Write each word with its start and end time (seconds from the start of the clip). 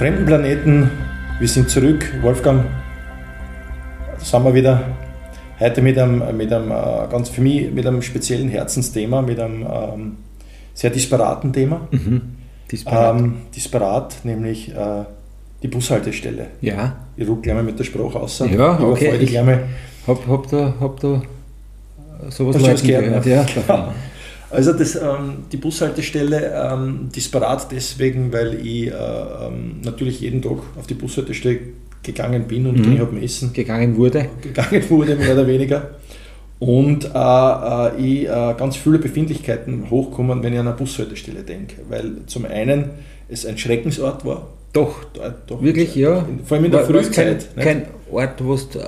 Fremden 0.00 0.24
Planeten, 0.24 0.90
wir 1.38 1.46
sind 1.46 1.68
zurück. 1.68 2.10
Wolfgang, 2.22 2.64
sind 4.16 4.44
wir 4.44 4.54
wieder. 4.54 4.82
Heute 5.58 5.82
mit 5.82 5.98
einem, 5.98 6.22
mit 6.38 6.50
einem 6.50 6.70
äh, 6.70 7.06
ganz 7.10 7.28
für 7.28 7.42
mich 7.42 7.70
mit 7.70 7.86
einem 7.86 8.00
speziellen 8.00 8.48
Herzensthema, 8.48 9.20
mit 9.20 9.38
einem 9.38 9.66
ähm, 9.70 10.16
sehr 10.72 10.88
disparaten 10.88 11.52
Thema. 11.52 11.86
Mhm. 11.90 12.22
Disparat. 12.72 13.20
Ähm, 13.20 13.34
disparat, 13.54 14.16
nämlich 14.24 14.74
äh, 14.74 15.04
die 15.62 15.68
Bushaltestelle. 15.68 16.46
Ja. 16.62 16.96
Ich 17.18 17.28
rufe 17.28 17.42
gleich 17.42 17.56
mal 17.56 17.62
mit 17.62 17.78
der 17.78 17.84
Sprache 17.84 18.20
aus. 18.20 18.38
Ja, 18.38 18.80
okay. 18.80 19.18
Ich 19.20 19.28
gleich 19.28 19.44
mal. 19.44 19.64
Hab, 20.06 20.26
hab, 20.26 20.48
da, 20.48 20.72
hab 20.80 20.98
da 21.00 21.20
sowas 22.30 22.56
gehört. 22.56 22.82
gehört. 22.82 23.26
Ja. 23.26 23.92
Also 24.50 24.72
das, 24.72 24.96
ähm, 24.96 25.44
die 25.52 25.56
Bushaltestelle 25.56 26.52
ähm, 26.54 27.08
disparat 27.14 27.70
deswegen, 27.70 28.32
weil 28.32 28.54
ich 28.54 28.88
äh, 28.88 28.92
ähm, 28.92 29.80
natürlich 29.84 30.20
jeden 30.20 30.42
Tag 30.42 30.58
auf 30.76 30.86
die 30.88 30.94
Bushaltestelle 30.94 31.60
gegangen 32.02 32.44
bin 32.48 32.66
und 32.66 32.84
mhm. 32.84 32.98
habe 32.98 33.20
Essen. 33.20 33.52
Gegangen 33.52 33.96
wurde. 33.96 34.28
Gegangen 34.40 34.88
wurde, 34.90 35.16
mehr 35.16 35.34
oder 35.34 35.46
weniger. 35.46 35.90
Und 36.58 37.04
äh, 37.04 37.08
äh, 37.14 37.96
ich 37.98 38.28
äh, 38.28 38.54
ganz 38.58 38.76
viele 38.76 38.98
Befindlichkeiten 38.98 39.88
hochkommen, 39.90 40.42
wenn 40.42 40.52
ich 40.52 40.58
an 40.58 40.68
eine 40.68 40.76
Bushaltestelle 40.76 41.42
denke. 41.42 41.76
Weil 41.88 42.26
zum 42.26 42.44
einen 42.44 42.90
es 43.28 43.46
ein 43.46 43.56
Schreckensort 43.56 44.24
war, 44.24 44.48
doch, 44.72 45.04
doch 45.46 45.62
wirklich, 45.62 45.94
ja. 45.96 46.24
Vor 46.44 46.56
allem 46.56 46.66
in 46.66 46.72
der 46.72 46.84
Frühzeit. 46.84 47.48
Kein, 47.56 47.64
kein, 47.64 47.86
Ort, 48.12 48.44
wo 48.44 48.56
du 48.56 48.78
äh, 48.78 48.82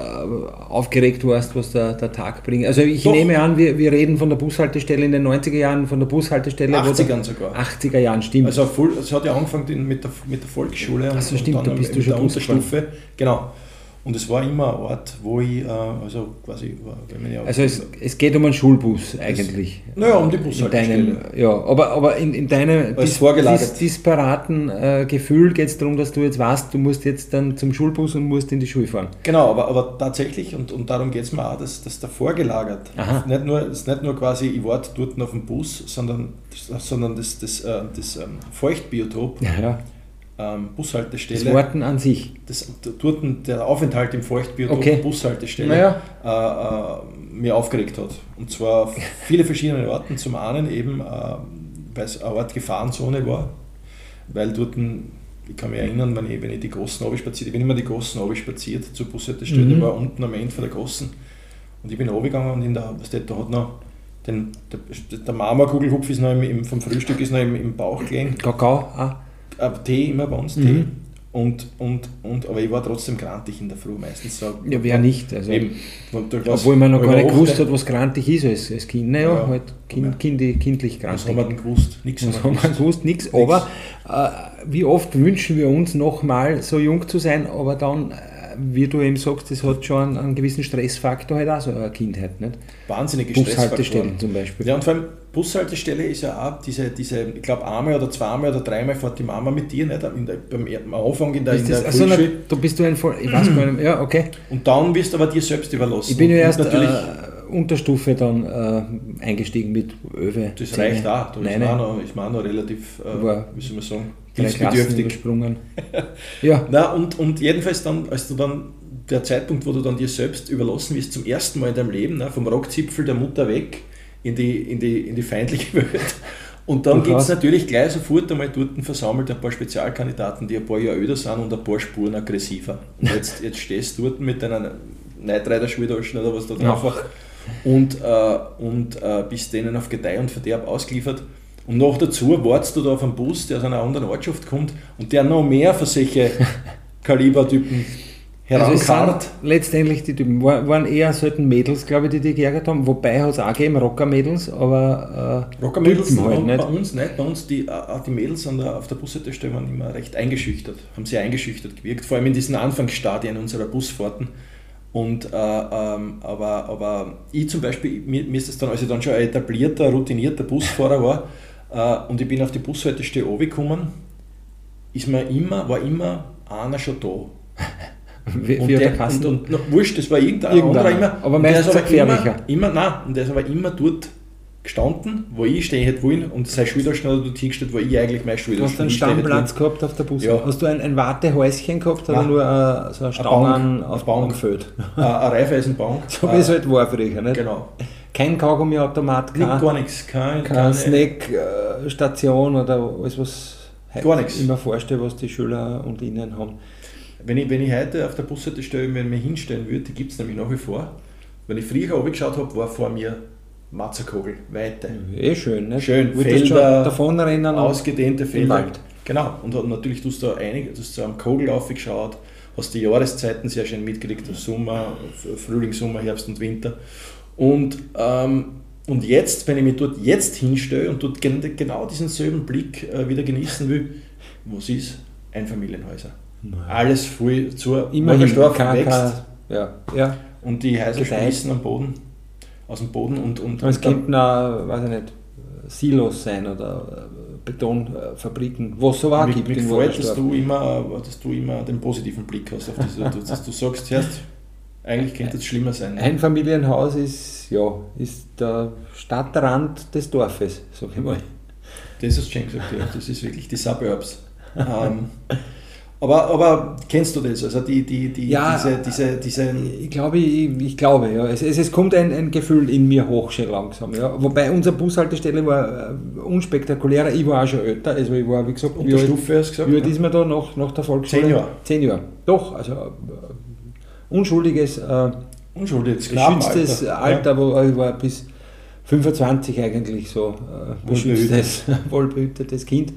aufgeregt 0.69 1.25
warst, 1.25 1.55
was 1.55 1.73
der, 1.73 1.93
der 1.93 2.11
Tag 2.11 2.43
bringt. 2.43 2.67
Also 2.67 2.83
ich 2.83 3.05
doch. 3.05 3.13
nehme 3.13 3.39
an, 3.39 3.57
wir, 3.57 3.79
wir 3.79 3.93
reden 3.93 4.19
von 4.19 4.29
der 4.29 4.37
Bushaltestelle 4.37 5.05
in 5.05 5.13
den 5.13 5.27
90er 5.27 5.57
Jahren, 5.57 5.87
von 5.87 6.01
der 6.01 6.07
Bushaltestelle. 6.07 6.77
80ern 6.77 7.23
sogar. 7.23 7.55
80er 7.55 7.99
Jahren, 7.99 8.23
stimmt. 8.23 8.47
Also 8.47 8.69
es 8.99 9.13
hat 9.13 9.25
ja 9.25 9.35
angefangen 9.35 9.87
mit 9.87 10.03
der, 10.03 10.11
mit 10.27 10.43
der 10.43 10.49
Volksschule. 10.49 11.13
Ach 11.17 11.23
so, 11.23 11.37
stimmt, 11.37 11.67
da 11.67 11.73
bist 11.73 11.95
du 11.95 12.03
schon 12.03 12.15
Unterstufe. 12.15 12.89
Genau. 13.17 13.53
Und 14.05 14.17
es 14.17 14.29
war 14.29 14.43
immer 14.43 14.75
ein 14.75 14.81
Ort, 14.81 15.15
wo 15.23 15.41
ich, 15.41 15.65
äh, 15.65 15.69
also 15.69 16.35
quasi, 16.45 16.77
wenn 17.09 17.23
man 17.23 17.33
ja 17.33 17.45
Also 17.45 17.63
es, 17.63 17.87
es 18.01 18.19
geht 18.19 18.35
um 18.35 18.45
einen 18.45 18.53
Schulbus 18.53 19.17
eigentlich. 19.21 19.81
Es, 19.91 19.97
naja, 19.97 20.17
um 20.17 20.29
die 20.29 20.39
Bushaltestelle. 20.39 21.19
Ja, 21.37 21.51
aber, 21.51 21.91
aber 21.91 22.17
in, 22.17 22.35
in 22.35 22.49
deinem 22.49 22.97
dis, 22.97 23.21
dis, 23.21 23.75
disparaten 23.75 24.69
äh, 24.71 25.07
Gefühl 25.09 25.53
geht 25.53 25.69
es 25.69 25.79
darum, 25.79 25.97
dass 25.97 26.11
du 26.11 26.21
jetzt 26.21 26.39
weißt, 26.39 26.75
du 26.75 26.79
musst 26.79 27.05
jetzt 27.05 27.33
dann 27.33 27.57
zum 27.57 27.73
Schulbus 27.73 28.17
und 28.17 28.25
musst 28.25 28.51
in 28.51 28.59
die 28.59 28.67
Schule 28.67 28.89
fahren. 28.89 29.07
Genau, 29.23 29.51
aber, 29.51 29.69
aber 29.69 29.97
tatsächlich, 29.99 30.57
und, 30.57 30.73
und 30.73 30.91
darum 30.91 31.13
geht 31.13 31.23
es 31.23 31.33
mir 31.33 31.49
auch, 31.49 31.59
dass 31.59 31.85
das 31.85 32.01
davor 32.01 32.35
gelagert. 32.35 32.91
Aha. 32.97 33.25
Nicht 33.29 33.45
nur, 33.45 33.63
es 33.63 33.81
ist 33.81 33.89
nicht 33.89 34.03
nur 34.03 34.17
quasi, 34.17 34.49
ich 34.49 34.65
warte 34.65 34.91
dort 34.97 35.21
auf 35.21 35.31
dem 35.31 35.47
Bus, 35.47 35.85
sondern, 35.87 36.33
sondern 36.51 37.15
das, 37.15 37.39
das, 37.39 37.63
das, 37.63 37.85
das 37.95 38.17
ähm, 38.17 38.39
Feuchtbiotop. 38.51 39.41
Ja, 39.41 39.61
ja 39.61 39.79
ähm, 40.43 40.71
Bushaltestelle. 40.77 41.45
Das 41.45 41.55
Warten 41.55 41.83
an 41.83 41.99
sich. 41.99 42.33
Das, 42.47 42.73
dort 42.99 43.47
der 43.47 43.67
Aufenthalt 43.67 44.15
im 44.15 44.23
Feuchtbiotop 44.23 44.79
okay. 44.79 44.97
Bushaltestelle 45.03 45.69
naja. 45.69 46.03
äh, 46.25 47.01
äh, 47.01 47.35
mir 47.35 47.57
aufgeregt 47.57 47.99
hat. 47.99 48.11
Und 48.37 48.51
zwar 48.51 48.85
auf 48.85 48.97
viele 49.27 49.45
verschiedene 49.45 49.89
Orten. 49.91 50.17
Zum 50.17 50.35
einen 50.37 50.71
eben, 50.71 51.01
äh, 51.01 51.05
weil 51.95 52.05
es 52.05 52.23
eine 52.23 52.37
Art 52.37 52.55
Gefahrenzone 52.55 53.27
war, 53.27 53.51
weil 54.29 54.53
dort, 54.53 54.77
ich 54.77 55.57
kann 55.57 55.71
mich 55.71 55.81
erinnern, 55.81 56.17
wenn 56.17 56.31
ich, 56.31 56.41
wenn 56.43 56.51
ich 56.51 56.61
die 56.61 56.71
Großen 56.71 57.07
spaziert, 57.19 57.49
ich 57.49 57.53
bin 57.53 57.63
immer 57.63 57.75
die 57.75 57.85
Großen 57.85 58.37
spaziert 58.37 58.85
zur 58.95 59.07
Bushaltestelle, 59.07 59.77
mhm. 59.77 59.81
war 59.81 59.95
unten 59.95 60.23
am 60.25 60.35
Ende 60.35 60.51
von 60.51 60.65
der 60.65 60.73
Großen. 60.73 61.11
Und 61.83 61.91
ich 61.91 61.99
bin 61.99 62.09
runtergegangen 62.09 62.53
und 62.53 62.63
in 62.63 62.75
der, 62.75 62.95
was 62.99 63.11
da 63.11 63.19
hat 63.19 63.51
noch 63.51 63.81
den, 64.27 64.53
der, 64.71 64.79
der 65.19 65.35
Marmorkugelhupf 65.35 66.09
ist 66.09 66.21
noch 66.21 66.31
im, 66.31 66.45
im, 66.45 66.65
vom 66.65 66.81
Frühstück 66.81 67.21
ist 67.21 67.33
noch 67.33 67.41
im, 67.41 67.57
im 67.57 67.77
Bauch 67.77 68.05
gelegen. 68.05 68.39
Kakao, 68.39 68.89
ah 68.95 69.22
äh, 69.59 69.71
Tee 69.85 70.11
immer 70.11 70.27
bei 70.27 70.37
uns, 70.37 70.57
mhm. 70.57 70.63
Tee. 70.63 70.85
Und, 71.33 71.67
und, 71.79 72.11
und, 72.23 72.47
aber 72.47 72.61
ich 72.61 72.71
war 72.71 72.85
trotzdem 72.85 73.17
grantig 73.17 73.59
in 73.63 73.69
der 73.71 73.79
Früh 73.79 73.93
meistens. 73.93 74.39
So, 74.39 74.59
ja, 74.69 74.83
wer 74.83 74.99
nicht? 74.99 75.33
Also, 75.33 75.51
eben, 75.51 75.77
obwohl 76.13 76.77
man 76.77 76.91
noch 76.91 77.01
gar 77.01 77.17
nicht 77.17 77.31
gewusst 77.31 77.59
hat, 77.59 77.73
was 77.73 77.87
grantig 77.87 78.29
ist 78.29 78.45
als, 78.45 78.71
als 78.71 78.87
Kind. 78.87 79.09
Naja, 79.09 79.35
ja, 79.35 79.47
halt 79.47 79.63
kind, 79.89 80.19
kind, 80.19 80.61
kindlich 80.61 81.01
grantig. 81.01 81.23
Was 81.23 81.29
haben 81.29 81.37
wir 81.39 81.45
denn 81.45 81.57
gewusst? 81.57 82.01
Nichts 82.05 82.27
was 82.27 82.45
haben 82.45 82.63
wir 82.63 82.69
gewusst, 82.69 83.07
nichts. 83.07 83.33
Aber 83.33 83.67
äh, 84.07 84.29
wie 84.67 84.85
oft 84.85 85.19
wünschen 85.19 85.57
wir 85.57 85.71
uns 85.71 85.95
nochmal 85.95 86.63
so 86.63 86.79
jung 86.79 87.09
zu 87.09 87.19
sein, 87.19 87.47
aber 87.47 87.77
dann 87.77 88.11
äh, 88.11 88.17
wie 88.59 88.87
du 88.87 89.01
eben 89.01 89.17
sagst, 89.17 89.51
das 89.51 89.63
hat 89.63 89.87
schon 89.87 90.19
einen 90.19 90.35
gewissen 90.35 90.63
Stressfaktor 90.63 91.39
halt 91.39 91.49
auch 91.49 91.63
so 91.63 91.71
eine 91.71 91.91
Kindheit. 91.91 92.43
Nicht? 92.43 92.59
Wahnsinnige 92.89 93.33
Bushaltestellen 93.33 94.19
zum 94.19 94.35
Beispiel. 94.35 94.67
Ja, 94.67 94.75
und 94.75 94.85
vor 94.85 94.93
allem 94.93 95.05
Bushaltestelle 95.33 96.05
ist 96.05 96.23
ja 96.23 96.47
auch 96.47 96.61
diese, 96.61 96.91
diese 96.91 97.23
ich 97.35 97.43
glaube, 97.43 97.67
einmal 97.67 97.95
oder 97.95 98.11
zweimal 98.11 98.51
oder 98.51 98.61
dreimal 98.61 98.95
fährt 98.95 99.19
die 99.19 99.23
Mama 99.23 99.51
mit 99.51 99.73
dir, 99.73 99.87
nicht? 99.87 100.03
In 100.03 100.27
der, 100.27 100.37
beim 100.37 100.95
Anfang 100.95 101.35
in 101.35 101.45
der, 101.45 101.55
in 101.55 101.67
der 101.67 101.87
also, 101.87 102.05
na, 102.07 102.17
Du 102.49 102.57
bist 102.57 102.79
du 102.79 102.85
ein 102.85 102.97
Voll, 102.97 103.17
ich 103.23 103.33
weiß 103.33 103.55
gar 103.55 103.67
nicht, 103.67 103.83
ja, 103.83 104.01
okay. 104.01 104.27
Und 104.51 104.67
dann 104.67 104.95
wirst 104.95 105.13
du 105.15 105.17
aber 105.17 105.29
dir 105.29 105.41
selbst 105.41 105.73
überlassen. 105.73 106.13
Ich 106.13 106.19
bin 106.19 106.31
ja 106.31 106.37
erst 106.37 106.59
natürlich 106.59 106.91
äh, 106.91 107.51
Unterstufe 107.51 108.15
dann 108.15 108.45
äh, 108.45 109.25
eingestiegen 109.25 109.73
mit 109.73 109.95
Öwe. 110.15 110.53
Das 110.59 110.77
reicht 110.77 111.07
auch, 111.07 111.33
da 111.33 111.41
ist 111.41 111.59
man 111.59 111.79
noch, 111.79 112.03
ist 112.03 112.15
man 112.15 112.33
noch 112.33 112.45
relativ, 112.45 113.01
äh, 113.01 113.45
wie 113.55 113.63
soll 113.63 113.77
man 113.77 113.83
sagen, 113.83 114.13
hilfsbedürftig. 114.35 115.05
gesprungen. 115.05 115.57
ja. 116.43 116.67
Na, 116.71 116.93
und, 116.93 117.19
und 117.19 117.41
jedenfalls 117.41 117.83
dann, 117.83 118.07
als 118.11 118.29
du 118.29 118.35
dann 118.35 118.75
der 119.09 119.23
Zeitpunkt, 119.25 119.65
wo 119.65 119.73
du 119.73 119.81
dann 119.81 119.97
dir 119.97 120.09
selbst 120.09 120.51
überlassen 120.51 120.95
wirst, 120.95 121.15
zum 121.15 121.25
ersten 121.25 121.61
Mal 121.61 121.71
in 121.71 121.75
deinem 121.75 121.91
Leben, 121.91 122.19
ne, 122.19 122.31
vom 122.31 122.47
Rockzipfel 122.47 123.07
der 123.07 123.15
Mutter 123.15 123.49
weg 123.49 123.79
in 124.23 124.35
die, 124.35 124.59
in 124.63 124.79
die, 124.79 125.09
in 125.09 125.15
die 125.15 125.23
feindliche 125.23 125.75
Welt. 125.75 126.15
Und 126.65 126.87
dann 126.87 127.03
gibt 127.03 127.21
es 127.21 127.29
natürlich 127.29 127.67
gleich 127.67 127.93
sofort 127.93 128.31
einmal 128.31 128.49
dort 128.49 128.71
versammelt 128.83 129.31
ein 129.31 129.41
paar 129.41 129.51
Spezialkandidaten, 129.51 130.47
die 130.47 130.57
ein 130.57 130.65
paar 130.65 130.79
Jahre 130.79 130.97
älter 130.97 131.17
sind 131.17 131.39
und 131.39 131.53
ein 131.53 131.65
paar 131.65 131.81
Spuren 131.81 132.15
aggressiver. 132.15 132.79
Und 133.01 133.13
jetzt, 133.13 133.43
jetzt 133.43 133.59
stehst 133.59 133.99
du 133.99 134.03
dort 134.03 134.21
mit 134.21 134.41
deiner 134.41 134.77
Neidreiter-Schultaschen 135.21 136.21
oder 136.21 136.35
was 136.35 136.47
da 136.47 136.55
drauf 136.55 136.85
war 136.85 136.95
und, 137.65 138.01
äh, 138.01 138.39
und 138.63 139.03
äh, 139.03 139.25
bist 139.29 139.53
denen 139.53 139.77
auf 139.77 139.89
Gedeih 139.89 140.19
und 140.21 140.31
Verderb 140.31 140.67
ausgeliefert. 140.67 141.23
Und 141.67 141.79
noch 141.79 141.99
dazu 141.99 142.45
wartest 142.45 142.77
du 142.77 142.83
da 142.83 142.91
auf 142.91 143.03
einen 143.03 143.15
Bus, 143.15 143.47
der 143.47 143.59
aus 143.59 143.65
einer 143.65 143.83
anderen 143.83 144.09
Ortschaft 144.09 144.47
kommt 144.47 144.73
und 144.99 145.13
der 145.13 145.25
noch 145.25 145.43
mehr 145.43 145.75
für 145.75 145.87
solche 145.87 146.31
Kalibertypen 147.03 147.85
herankarrt. 148.53 149.15
Also 149.15 149.29
letztendlich 149.43 150.03
die 150.03 150.15
Typen 150.15 150.43
waren 150.43 150.87
eher 150.87 151.13
selten 151.13 151.49
Mädels, 151.49 151.87
glaube 151.87 152.07
ich, 152.07 152.13
die 152.13 152.21
die 152.21 152.35
geärgert 152.35 152.69
haben. 152.69 152.87
Wobei 152.87 153.21
hat 153.23 153.31
es 153.31 153.39
auch 153.39 153.53
gegeben, 153.53 153.77
Rocker-Mädels, 153.77 154.51
aber 154.51 155.49
äh, 155.61 155.65
Rocker-Mädels 155.65 156.19
halt 156.21 156.47
nicht. 156.47 156.59
bei 156.59 156.65
uns 156.65 156.95
nicht. 156.95 157.17
Bei 157.17 157.23
uns, 157.23 157.47
die, 157.47 157.67
äh, 157.67 157.73
die 158.07 158.11
Mädels 158.11 158.47
an 158.47 158.59
der, 158.59 158.77
auf 158.77 158.87
der 158.87 158.97
Bushaltestelle 158.97 159.55
waren 159.55 159.69
immer 159.69 159.95
recht 159.95 160.17
eingeschüchtert, 160.17 160.77
haben 160.97 161.07
sehr 161.07 161.23
eingeschüchtert 161.23 161.77
gewirkt, 161.77 162.05
vor 162.05 162.17
allem 162.17 162.27
in 162.27 162.33
diesen 162.33 162.55
Anfangsstadien 162.55 163.37
unserer 163.37 163.65
Busfahrten. 163.65 164.29
Und, 164.93 165.33
äh, 165.33 165.37
ähm, 165.37 166.19
aber, 166.21 166.67
aber 166.69 167.19
ich 167.33 167.49
zum 167.49 167.63
Beispiel, 167.63 168.03
mir, 168.03 168.25
mir, 168.25 168.37
ist 168.37 168.49
das 168.49 168.59
dann, 168.59 168.69
als 168.69 168.83
ich 168.83 168.89
dann 168.89 169.01
schon 169.01 169.15
ein 169.15 169.23
etablierter, 169.23 169.91
routinierter 169.91 170.45
Busfahrer 170.45 171.03
war, 171.03 171.29
äh, 171.73 172.11
und 172.11 172.21
ich 172.21 172.29
bin 172.29 172.43
auf 172.43 172.53
die 172.53 172.59
Bushaltestelle 172.59 173.25
runtergekommen, 173.25 173.89
ist 174.93 175.09
mir 175.09 175.23
immer, 175.23 175.67
war 175.69 175.81
immer 175.81 176.25
einer 176.49 176.79
schon 176.79 177.01
da. 177.01 177.09
Wie, 178.27 178.59
und, 178.59 178.69
wie 178.69 178.77
der, 178.77 179.01
und, 179.01 179.25
und, 179.25 179.55
und 179.55 179.73
wurscht, 179.73 179.99
das 179.99 180.11
war 180.11 180.19
irgendein, 180.19 180.57
irgendein 180.57 180.87
anderer 180.87 180.99
immer. 180.99 181.17
Aber 181.23 181.39
meistens 181.39 181.69
aber 181.69 181.81
gefährlicher. 181.83 182.37
Immer, 182.47 182.69
immer, 182.69 182.73
nein, 182.73 182.93
und 183.07 183.17
der 183.17 183.25
ist 183.25 183.31
aber 183.31 183.47
immer 183.47 183.71
dort 183.71 184.09
gestanden, 184.63 185.25
wo 185.35 185.45
ich 185.45 185.67
stehen 185.67 185.85
hätte 185.85 186.03
wollen 186.05 186.31
und 186.31 186.47
sein 186.47 186.67
Schulterstand 186.67 187.27
dort 187.27 187.37
hingestellt, 187.37 187.73
wo 187.73 187.79
ich 187.79 187.99
eigentlich 187.99 188.25
mein 188.25 188.39
Schulterstand 188.39 188.61
Du 188.61 188.73
hast 188.75 188.81
einen 188.81 188.91
Stammplatz 188.91 189.55
gehabt 189.57 189.83
auf 189.83 189.97
der 189.97 190.05
Bus. 190.05 190.23
Ja. 190.23 190.41
Hast 190.45 190.63
du 190.63 190.67
ein, 190.67 190.81
ein 190.81 190.95
Wartehäuschen 190.95 191.81
gehabt 191.81 192.09
oder 192.09 192.23
nur 192.23 192.39
uh, 192.39 192.93
so 192.93 193.05
eine 193.05 193.13
Stangen 193.13 193.83
auf 193.83 194.05
Baum 194.05 194.29
gefüllt? 194.29 194.73
Eine 194.97 195.33
Reifeisenbank. 195.33 196.03
So 196.07 196.31
wie 196.31 196.37
es 196.37 196.49
halt 196.49 196.71
war 196.71 196.87
früher, 196.87 197.21
nicht? 197.21 197.35
Genau. 197.35 197.71
Kein 198.15 198.39
Kaugummiautomat, 198.39 199.35
kein, 199.35 199.61
gar 199.61 199.73
nichts. 199.73 200.07
Kein, 200.07 200.45
keine 200.45 200.75
Snackstation 200.75 202.55
oder 202.57 202.75
alles, 203.01 203.19
was 203.19 203.57
gar 204.03 204.17
nichts. 204.17 204.39
ich 204.39 204.47
mir 204.47 204.57
vorstelle, 204.57 205.03
was 205.03 205.17
die 205.17 205.29
Schüler 205.29 205.83
und 205.85 206.03
ihnen 206.03 206.39
haben. 206.39 206.59
Wenn 207.25 207.37
ich, 207.37 207.49
wenn 207.49 207.63
ich 207.63 207.73
heute 207.73 208.07
auf 208.07 208.15
der 208.15 208.25
Bushaltestelle 208.25 208.93
wenn 208.95 209.09
mich 209.09 209.23
hinstellen 209.23 209.67
würde, 209.69 209.81
die 209.81 209.93
gibt 209.93 210.13
es 210.13 210.19
nämlich 210.19 210.37
nach 210.37 210.51
wie 210.51 210.57
vor. 210.57 211.01
Wenn 211.47 211.59
ich 211.59 211.65
früher 211.65 211.95
runtergeschaut 211.95 212.37
habe, 212.37 212.55
war 212.57 212.69
vor 212.69 212.89
mir 212.89 213.17
Matzerkogel, 213.71 214.35
Weite. 214.51 214.91
Eh 215.17 215.35
schön, 215.35 215.69
ne? 215.69 215.81
Schön, 215.81 216.15
Felder, 216.15 216.47
schon 216.47 216.57
davonrennen. 216.57 217.57
Ausgedehnte 217.57 218.27
Felder. 218.27 218.71
Genau, 219.05 219.41
und 219.43 219.69
natürlich 219.69 220.03
tust 220.03 220.23
du 220.23 220.35
einige, 220.35 220.71
du 220.71 220.79
hast 220.79 220.99
am 221.01 221.19
Kogel 221.19 221.51
aufgeschaut, 221.51 222.19
hast 222.57 222.73
die 222.75 222.81
Jahreszeiten 222.81 223.49
sehr 223.49 223.65
schön 223.65 223.85
mitgekriegt, 223.85 224.27
Sommer, 224.37 224.97
Frühling, 225.37 225.73
Sommer, 225.73 226.01
Herbst 226.01 226.29
und 226.29 226.39
Winter. 226.39 226.79
Und, 227.37 227.79
ähm, 227.97 228.61
und 228.87 229.05
jetzt, 229.05 229.49
wenn 229.49 229.57
ich 229.57 229.65
mich 229.65 229.77
dort 229.77 229.99
jetzt 229.99 230.37
hinstelle 230.37 230.91
und 230.91 231.03
dort 231.03 231.21
genau 231.21 231.87
diesen 231.87 232.09
selben 232.09 232.47
Blick 232.47 232.93
äh, 232.93 233.09
wieder 233.09 233.23
genießen 233.23 233.69
will, 233.69 234.03
was 234.45 234.69
ist? 234.69 234.99
Einfamilienhäuser. 235.33 236.11
Nein. 236.43 236.61
Alles 236.69 237.07
voll 237.07 237.55
zu, 237.55 237.77
immer 237.93 238.17
der 238.17 238.27
Stoff 238.27 238.59
wächst. 238.59 239.25
Ja. 239.49 239.75
Ja. 239.95 240.17
Und 240.43 240.63
die 240.63 240.83
Häuser 240.83 241.05
sprießen 241.05 241.51
am 241.51 241.61
Boden, 241.61 241.95
aus 242.67 242.81
dem 242.81 242.91
Boden 242.91 243.19
und. 243.19 243.39
und 243.41 243.63
es 243.63 243.81
gibt 243.81 244.09
noch, 244.09 244.67
weiß 244.67 244.85
ich 244.85 244.91
nicht, 244.91 245.13
Silos 245.69 246.25
sein 246.25 246.47
oder 246.47 247.09
äh, 247.09 247.37
Betonfabriken, 247.45 248.75
wo 248.79 248.91
es 248.91 249.01
so 249.01 249.11
war. 249.11 249.27
Mir, 249.27 249.37
mir 249.37 249.43
gefällt, 249.43 249.99
dass 249.99 250.15
du, 250.15 250.33
immer, 250.33 250.85
dass 251.05 251.21
du 251.21 251.33
immer 251.33 251.63
den 251.63 251.81
positiven 251.81 252.25
Blick 252.25 252.51
hast 252.53 252.71
auf 252.71 252.77
die 252.85 252.89
Situation. 252.89 253.25
dass 253.25 253.45
du 253.45 253.53
sagst, 253.53 253.91
erst, 253.93 254.21
eigentlich 254.85 255.15
könnte 255.15 255.37
es 255.37 255.45
schlimmer 255.45 255.73
sein. 255.73 255.99
Ein 255.99 256.19
Familienhaus 256.19 256.97
ist, 256.97 257.51
ja, 257.51 257.75
ist 257.97 258.29
der 258.39 258.73
Stadtrand 258.95 259.95
des 259.95 260.11
Dorfes, 260.11 260.63
sag 260.73 260.91
ich 260.97 261.03
mal. 261.03 261.17
Das 262.01 262.19
hast 262.19 262.27
du 262.27 262.33
schön 262.33 262.47
gesagt, 262.47 262.73
ja. 262.77 262.89
Das 262.93 263.09
ist 263.09 263.23
wirklich 263.23 263.47
die 263.47 263.57
Suburbs. 263.57 264.23
ähm, 264.57 265.09
aber, 266.03 266.31
aber 266.31 266.77
kennst 266.89 267.15
du 267.15 267.21
das? 267.21 267.45
Also 267.45 267.61
die, 267.61 267.87
die, 267.87 268.09
die, 268.09 268.29
Ja, 268.29 268.57
diese, 268.57 268.79
diese, 268.79 269.17
diese 269.17 269.55
Ich 269.81 269.89
glaube, 269.89 270.19
ich, 270.19 270.61
ich 270.61 270.77
glaube, 270.77 271.09
ja. 271.11 271.27
Es, 271.27 271.43
es, 271.43 271.59
es 271.59 271.71
kommt 271.71 271.95
ein, 271.95 272.13
ein 272.13 272.31
Gefühl 272.33 272.69
in 272.69 272.89
mir 272.89 273.09
hoch 273.09 273.31
schon 273.31 273.49
langsam. 273.49 273.95
Ja. 273.95 274.21
Wobei 274.21 274.51
unsere 274.51 274.75
Bushaltestelle 274.75 275.47
war 275.47 275.91
äh, 275.91 276.21
unspektakulärer. 276.21 277.13
Ich 277.13 277.25
war 277.25 277.45
auch 277.45 277.47
schon 277.47 277.61
älter. 277.61 277.93
Also 277.93 278.15
ich 278.15 278.29
war, 278.29 278.47
wie 278.49 278.53
gesagt, 278.53 278.75
wie 278.79 278.93
alt, 278.93 279.03
Unterstufe 279.05 279.39
hast 279.39 279.47
du 279.47 279.51
gesagt. 279.53 279.71
wie 279.71 279.77
alt 279.77 279.85
ne? 279.85 279.91
ist 279.93 280.01
man 280.01 280.11
da 280.11 280.25
nach, 280.25 280.57
nach 280.57 280.73
der 280.73 280.85
Volksschule? 280.85 281.23
Zehn 281.23 281.31
Jahre. 281.31 281.49
Zehn 281.63 281.83
Jahre. 281.83 282.01
Doch, 282.27 282.55
also 282.57 282.73
äh, 282.73 284.11
unschuldiges, 284.11 284.79
äh, 284.79 285.11
Unschuldig, 285.55 285.97
geschütztes 285.97 286.81
Knabenalter. 286.81 287.03
Alter, 287.03 287.37
wo 287.37 287.61
ich 287.61 287.77
war 287.77 287.93
bis 287.99 288.27
25 288.85 289.61
eigentlich 289.61 290.11
so 290.11 290.31
äh, 290.31 290.89
beschütztes, 290.89 291.65
wohlbehütetes 291.91 292.67
Kind. 292.67 292.93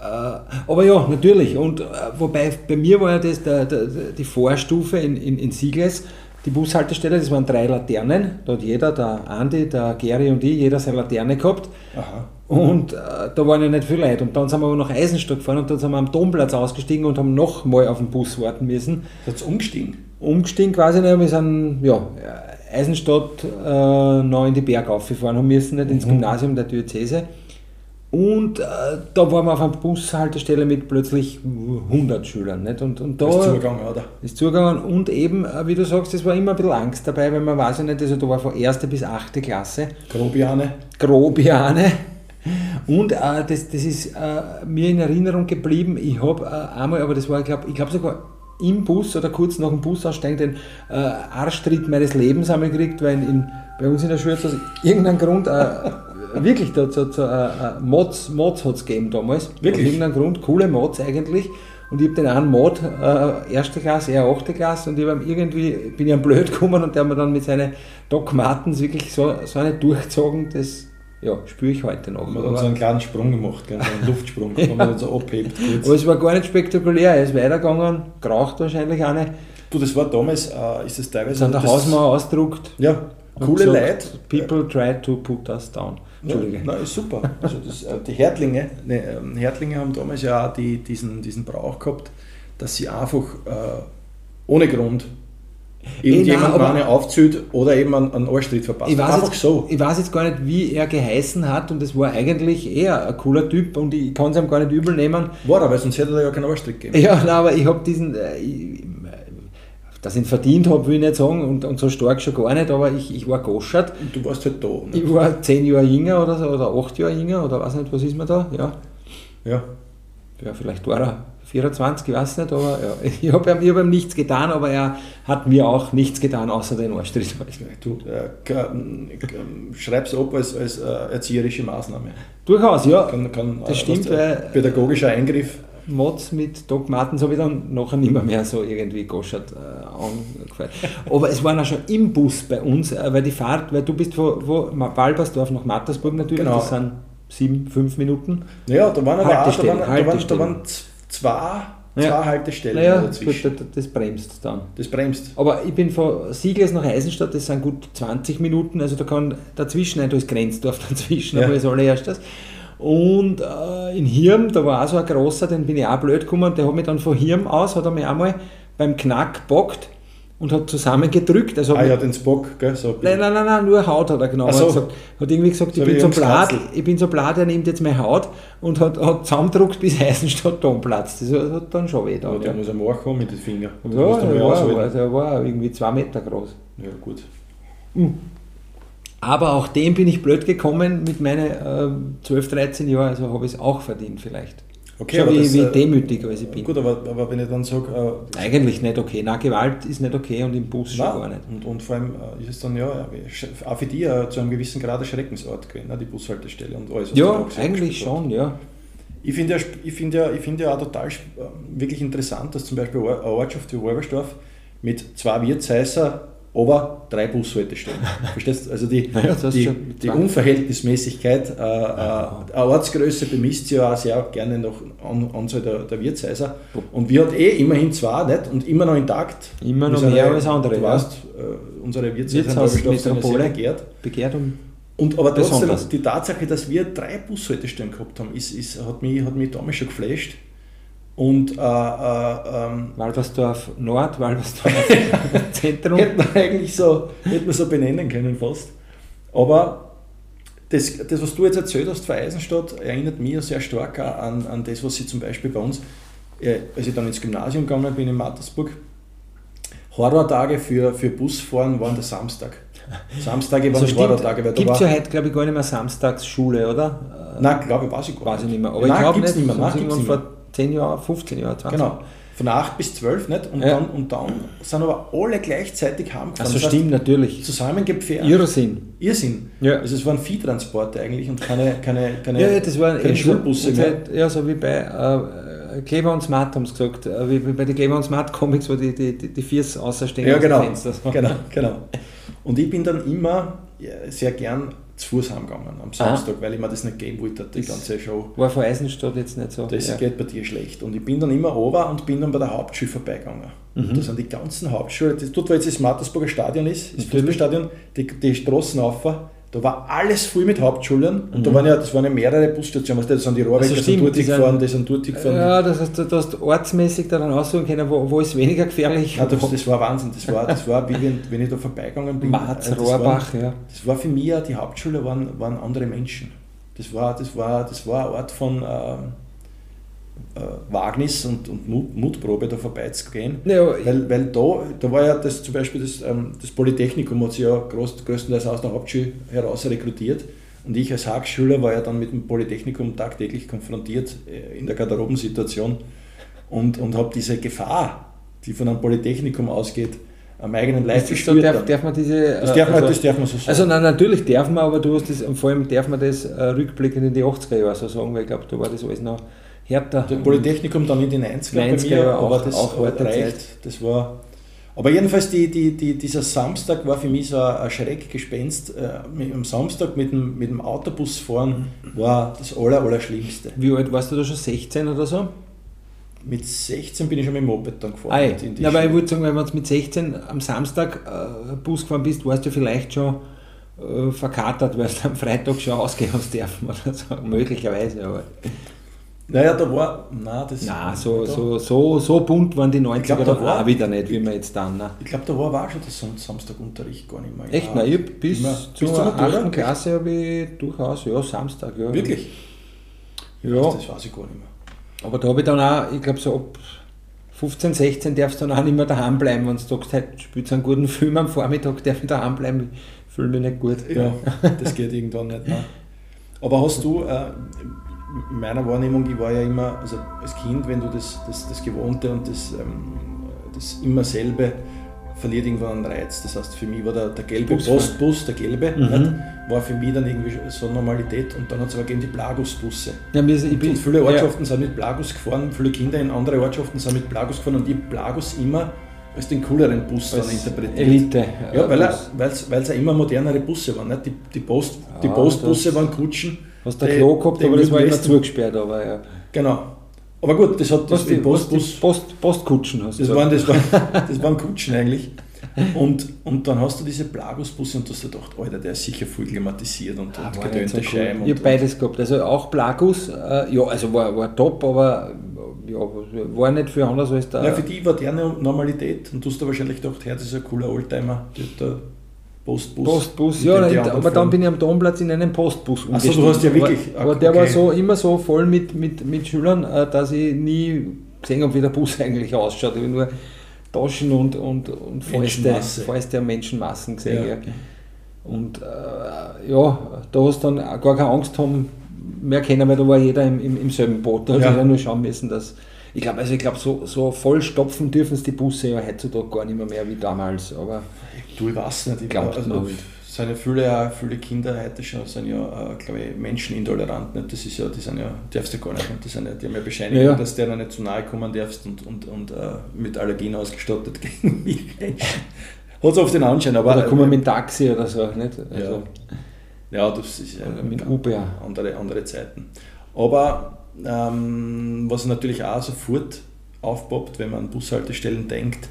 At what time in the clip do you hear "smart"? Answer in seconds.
286.22-286.54, 288.04-288.32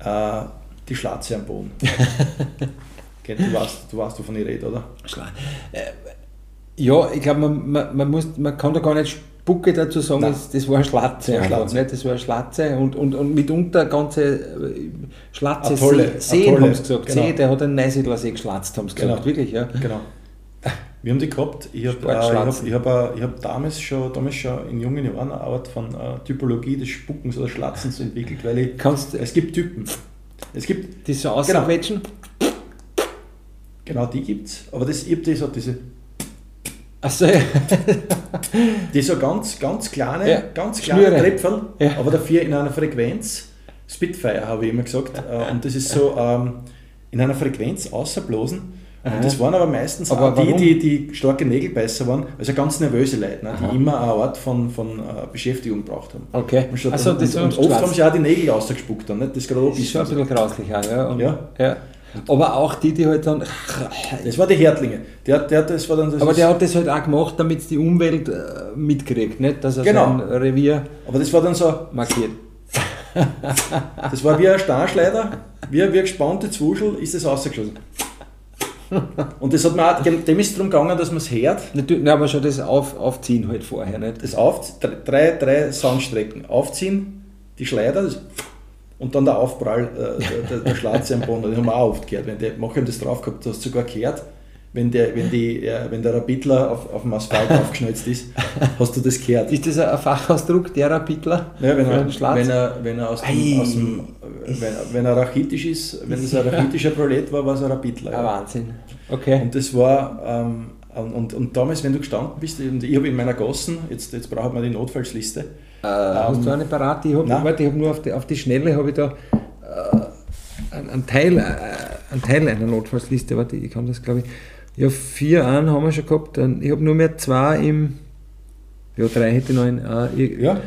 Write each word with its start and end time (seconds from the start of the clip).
äh, 0.00 0.42
die 0.88 0.96
Schlatze 0.96 1.36
am 1.36 1.44
Boden. 1.44 1.72
du, 3.26 3.52
weißt, 3.52 3.86
du 3.90 3.96
weißt, 3.96 4.18
wovon 4.18 4.36
ich 4.36 4.46
rede, 4.46 4.68
oder? 4.68 4.84
Äh, 5.72 5.80
ja, 6.76 7.10
ich 7.12 7.20
glaube, 7.20 7.40
man, 7.40 7.70
man, 7.70 8.10
man, 8.10 8.24
man 8.36 8.56
kann 8.56 8.74
da 8.74 8.80
gar 8.80 8.94
nicht 8.94 9.18
Spucke 9.46 9.72
dazu 9.72 10.00
sagen, 10.00 10.22
das, 10.22 10.50
das 10.50 10.68
war 10.68 10.74
eine 10.74 10.84
Schlatze. 10.84 11.32
Das 11.32 11.40
war, 11.42 11.46
Schlatze. 11.46 11.76
Nicht? 11.76 11.92
Das 11.92 12.04
war 12.04 12.10
eine 12.10 12.18
Schlatze 12.18 12.76
und, 12.76 12.96
und, 12.96 13.14
und 13.14 13.32
mitunter 13.32 13.86
ganze 13.86 14.34
äh, 14.34 14.90
Schlatze 15.30 15.74
Atolle, 15.74 16.20
Seen, 16.20 16.60
haben 16.60 16.74
sie 16.74 16.82
gesagt. 16.82 17.06
Genau. 17.06 17.22
See, 17.22 17.32
der 17.32 17.50
hat 17.50 17.62
einen 17.62 17.76
Neusiedler 17.76 18.16
See 18.16 18.32
geschlatzt, 18.32 18.76
haben 18.76 18.88
sie 18.88 18.96
gesagt, 18.96 19.14
genau. 19.14 19.24
wirklich. 19.24 19.52
Ja. 19.52 19.68
Genau. 19.80 20.00
Wir 21.06 21.12
haben 21.12 21.20
die 21.20 21.30
gehabt. 21.30 21.68
Ich 21.72 21.86
habe 21.86 21.98
äh, 22.08 22.14
hab, 22.16 22.46
hab, 22.48 23.16
äh, 23.16 23.22
hab 23.22 23.40
damals, 23.40 23.80
schon, 23.80 24.12
damals 24.12 24.34
schon 24.34 24.68
in 24.68 24.80
jungen 24.80 25.04
Jahren 25.04 25.30
eine 25.30 25.40
Art 25.40 25.68
von 25.68 25.94
äh, 25.94 26.18
Typologie 26.24 26.76
des 26.76 26.88
Spuckens 26.88 27.38
oder 27.38 27.48
Schlatzens 27.48 28.00
entwickelt, 28.00 28.40
weil 28.42 28.58
ich, 28.58 28.76
Kannst, 28.76 29.14
es 29.14 29.32
gibt 29.32 29.54
Typen. 29.54 29.84
Es 30.52 30.66
gibt, 30.66 31.06
die 31.06 31.14
so 31.14 31.28
ausquetschen? 31.28 32.00
Genau, 32.40 32.50
genau 33.84 34.06
die 34.06 34.20
gibt 34.20 34.48
es. 34.48 34.64
Aber 34.72 34.84
das, 34.84 35.04
ich 35.06 35.12
habe 35.12 35.22
das, 35.22 35.52
diese 35.52 35.78
Achso, 37.02 37.26
ja. 37.26 37.40
die 38.92 39.00
so 39.00 39.16
ganz, 39.16 39.60
ganz 39.60 39.92
kleine, 39.92 40.28
Ja. 40.28 40.42
ganz 40.54 40.82
kleine. 40.82 41.20
Tröpfel, 41.20 41.66
Ja. 41.78 41.98
aber 42.00 42.10
dafür 42.10 42.42
in 42.42 42.52
einer 42.52 42.72
Frequenz. 42.72 43.50
Spitfire 43.86 44.44
habe 44.48 44.66
ich 44.66 44.72
immer 44.72 44.82
gesagt. 44.82 45.16
Äh, 45.18 45.52
Und 45.52 45.64
das 45.64 45.76
ist 45.76 45.88
so 45.88 46.16
ähm, 46.18 46.54
in 47.12 47.20
einer 47.20 47.36
Frequenz 47.36 47.92
außerblasen. 47.92 48.75
Aha. 49.06 49.14
Und 49.16 49.24
das 49.24 49.38
waren 49.38 49.54
aber 49.54 49.66
meistens 49.66 50.10
Aber 50.10 50.32
die, 50.32 50.54
die, 50.56 50.78
die 51.08 51.14
starke 51.14 51.44
Nägelbeißer 51.44 52.06
waren, 52.08 52.26
also 52.38 52.52
ganz 52.54 52.80
nervöse 52.80 53.16
Leute, 53.18 53.44
ne, 53.44 53.54
die 53.72 53.76
immer 53.76 54.00
eine 54.00 54.10
Art 54.12 54.36
von, 54.36 54.68
von 54.68 54.98
äh, 54.98 55.02
Beschäftigung 55.30 55.84
braucht 55.84 56.14
haben. 56.14 56.26
Okay. 56.32 56.64
Und, 56.70 56.76
statt- 56.78 56.94
Achso, 56.94 57.10
und, 57.10 57.22
das 57.22 57.36
und, 57.36 57.48
ist 57.50 57.58
oft 57.58 57.70
haben 57.82 57.92
sie 57.94 58.02
auch 58.02 58.12
die 58.12 58.18
Nägel 58.18 58.50
rausgespuckt 58.50 59.08
dann, 59.08 59.18
nicht? 59.20 59.30
das 59.30 59.44
ist 59.44 59.48
gerade 59.48 59.60
auch 59.60 59.70
Das 59.70 59.78
ist 59.78 59.90
schon 59.92 60.00
ein 60.00 60.08
bisschen 60.08 60.26
grauslich, 60.28 60.74
auch, 60.74 60.84
ja. 60.84 61.06
Und, 61.08 61.20
Ja. 61.20 61.38
ja. 61.58 61.76
Aber 62.28 62.56
auch 62.56 62.74
die, 62.76 62.92
die 62.94 63.06
halt 63.06 63.26
dann. 63.26 63.44
Das 64.24 64.38
war 64.38 64.46
die 64.46 64.54
Härtlinge. 64.54 65.00
Der, 65.26 65.40
der, 65.40 65.62
das 65.62 65.88
war 65.88 65.98
dann 65.98 66.10
das 66.10 66.20
Aber 66.22 66.32
der 66.32 66.48
hat 66.48 66.60
das 66.62 66.74
halt 66.74 66.88
auch 66.88 67.02
gemacht, 67.04 67.34
damit 67.36 67.58
es 67.60 67.68
die 67.68 67.76
Umwelt 67.78 68.28
äh, 68.28 68.32
mitkriegt, 68.74 69.38
nicht? 69.38 69.62
Dass 69.62 69.76
er 69.76 69.84
Genau. 69.84 70.18
sein 70.18 70.20
Revier 70.20 70.82
aber 71.06 71.18
das 71.18 71.32
war 71.32 71.42
dann 71.42 71.54
so, 71.54 71.72
markiert. 71.92 72.30
das 74.10 74.24
war 74.24 74.38
wie 74.38 74.48
ein 74.48 74.58
Starschleider, 74.58 75.30
wie, 75.70 75.78
wie 75.78 75.82
eine 75.82 75.92
gespannte 76.02 76.50
Zwuschel 76.50 76.96
ist 77.00 77.14
das 77.14 77.24
rausgeschossen. 77.24 77.78
Und 79.40 79.52
das 79.52 79.64
hat 79.64 79.76
mir 79.76 79.96
auch, 79.96 80.02
dem 80.02 80.38
ist 80.38 80.56
darum 80.56 80.70
gegangen, 80.70 80.96
dass 80.96 81.10
man 81.10 81.18
es 81.18 81.30
hört, 81.30 81.74
Natürlich, 81.74 82.02
nein, 82.02 82.14
aber 82.14 82.28
schon 82.28 82.42
das 82.42 82.60
Auf, 82.60 82.98
Aufziehen 82.98 83.48
halt 83.48 83.64
vorher, 83.64 83.98
nicht? 83.98 84.22
das 84.22 84.34
auf, 84.34 84.78
drei, 84.80 85.32
drei 85.32 85.72
Soundstrecken. 85.72 86.46
Aufziehen, 86.46 87.24
die 87.58 87.66
Schleider 87.66 88.02
das, 88.02 88.20
und 88.98 89.14
dann 89.14 89.24
der 89.24 89.38
Aufprall 89.38 90.18
äh, 90.20 90.48
der, 90.48 90.58
der, 90.60 90.74
Schlatze 90.74 91.14
am 91.14 91.20
Boden. 91.20 91.42
Den 91.42 91.56
haben 91.56 91.66
wir 91.66 91.76
auch 91.76 91.90
oft 91.90 92.08
gehört. 92.08 92.26
Wenn 92.26 92.38
der, 92.38 92.52
manche 92.56 92.76
haben 92.76 92.86
das 92.86 92.98
drauf 92.98 93.20
gehabt, 93.20 93.44
du 93.44 93.50
hast 93.50 93.62
sogar 93.62 93.82
gehört, 93.82 94.22
wenn 94.76 94.90
der, 94.90 95.16
wenn 95.16 95.30
die, 95.30 95.66
äh, 95.66 95.90
wenn 95.90 96.02
der 96.02 96.12
Rapidler 96.14 96.70
auf, 96.70 96.92
auf 96.92 97.02
dem 97.02 97.14
Asphalt 97.14 97.50
aufgeschnalzt 97.62 98.06
ist, 98.06 98.26
hast 98.78 98.94
du 98.94 99.00
das 99.00 99.18
gehört. 99.26 99.50
Ist 99.50 99.66
das 99.66 99.78
ein 99.78 99.96
Fachausdruck, 99.98 100.72
der 100.74 100.90
Rapidler? 100.90 101.46
Ja, 101.60 101.74
wenn, 101.76 101.86
er, 101.86 102.06
wenn, 102.36 102.50
er, 102.50 102.76
wenn 102.82 102.98
er 102.98 103.10
aus 103.10 103.22
dem, 103.22 103.60
aus 103.60 103.72
dem 103.72 104.00
wenn, 104.46 104.72
wenn 104.92 105.06
er 105.06 105.16
rachitisch 105.16 105.64
ist, 105.64 106.08
wenn 106.08 106.18
es 106.22 106.34
ein 106.34 106.46
rachitischer 106.46 106.90
Prolet 106.90 107.32
war, 107.32 107.44
war 107.46 107.54
es 107.54 107.62
ein 107.62 107.70
Rapidler. 107.72 108.10
Ah, 108.10 108.14
Ja. 108.14 108.24
Wahnsinn. 108.24 108.66
Okay. 109.08 109.40
Und 109.42 109.54
das 109.54 109.72
war, 109.74 110.20
ähm, 110.26 110.66
und, 110.94 111.12
und, 111.12 111.34
und 111.34 111.56
damals, 111.56 111.82
wenn 111.82 111.94
du 111.94 111.98
gestanden 111.98 112.32
bist, 112.38 112.60
und 112.60 112.82
ich 112.82 112.94
habe 112.96 113.08
in 113.08 113.16
meiner 113.16 113.34
Gossen, 113.34 113.78
jetzt, 113.88 114.12
jetzt 114.12 114.28
braucht 114.28 114.52
man 114.52 114.62
die 114.62 114.70
Notfallsliste, 114.70 115.40
Äh, 115.82 115.86
hast 115.86 116.44
du 116.44 116.50
eine 116.50 116.64
parat? 116.66 117.04
Ich 117.06 117.14
habe 117.14 117.30
hab 117.30 117.74
nur 117.74 117.90
auf 117.90 118.02
die, 118.02 118.12
auf 118.12 118.26
die 118.26 118.36
Schnelle 118.36 118.76
habe 118.76 118.90
ich 118.90 118.94
da 118.94 119.14
äh, 119.62 120.76
einen, 120.92 121.06
Teil, 121.06 121.38
äh, 121.38 121.42
einen 122.12 122.22
Teil 122.22 122.46
einer 122.48 122.66
Notfallsliste. 122.66 123.36
Warte, 123.36 123.56
ich 123.56 123.70
kann 123.70 123.86
das 123.86 124.02
glaube 124.02 124.20
ich. 124.20 124.26
Ja, 124.76 124.90
vier 124.90 125.46
an 125.46 125.70
haben 125.70 125.84
wir 125.84 125.92
schon 125.92 126.06
gehabt. 126.06 126.36
Dann- 126.36 126.60
Ich 126.62 126.70
habe 126.70 126.82
nur 126.84 126.94
mehr 126.94 127.16
zwei 127.16 127.58
im. 127.60 127.94
Ja, 128.96 129.06
drei 129.12 129.30
hätte 129.32 129.52
ich 129.52 129.56
noch 129.58 129.66
in. 129.66 129.78
Äh, 129.78 130.08
ich, 130.16 130.38
ja, 130.40 130.58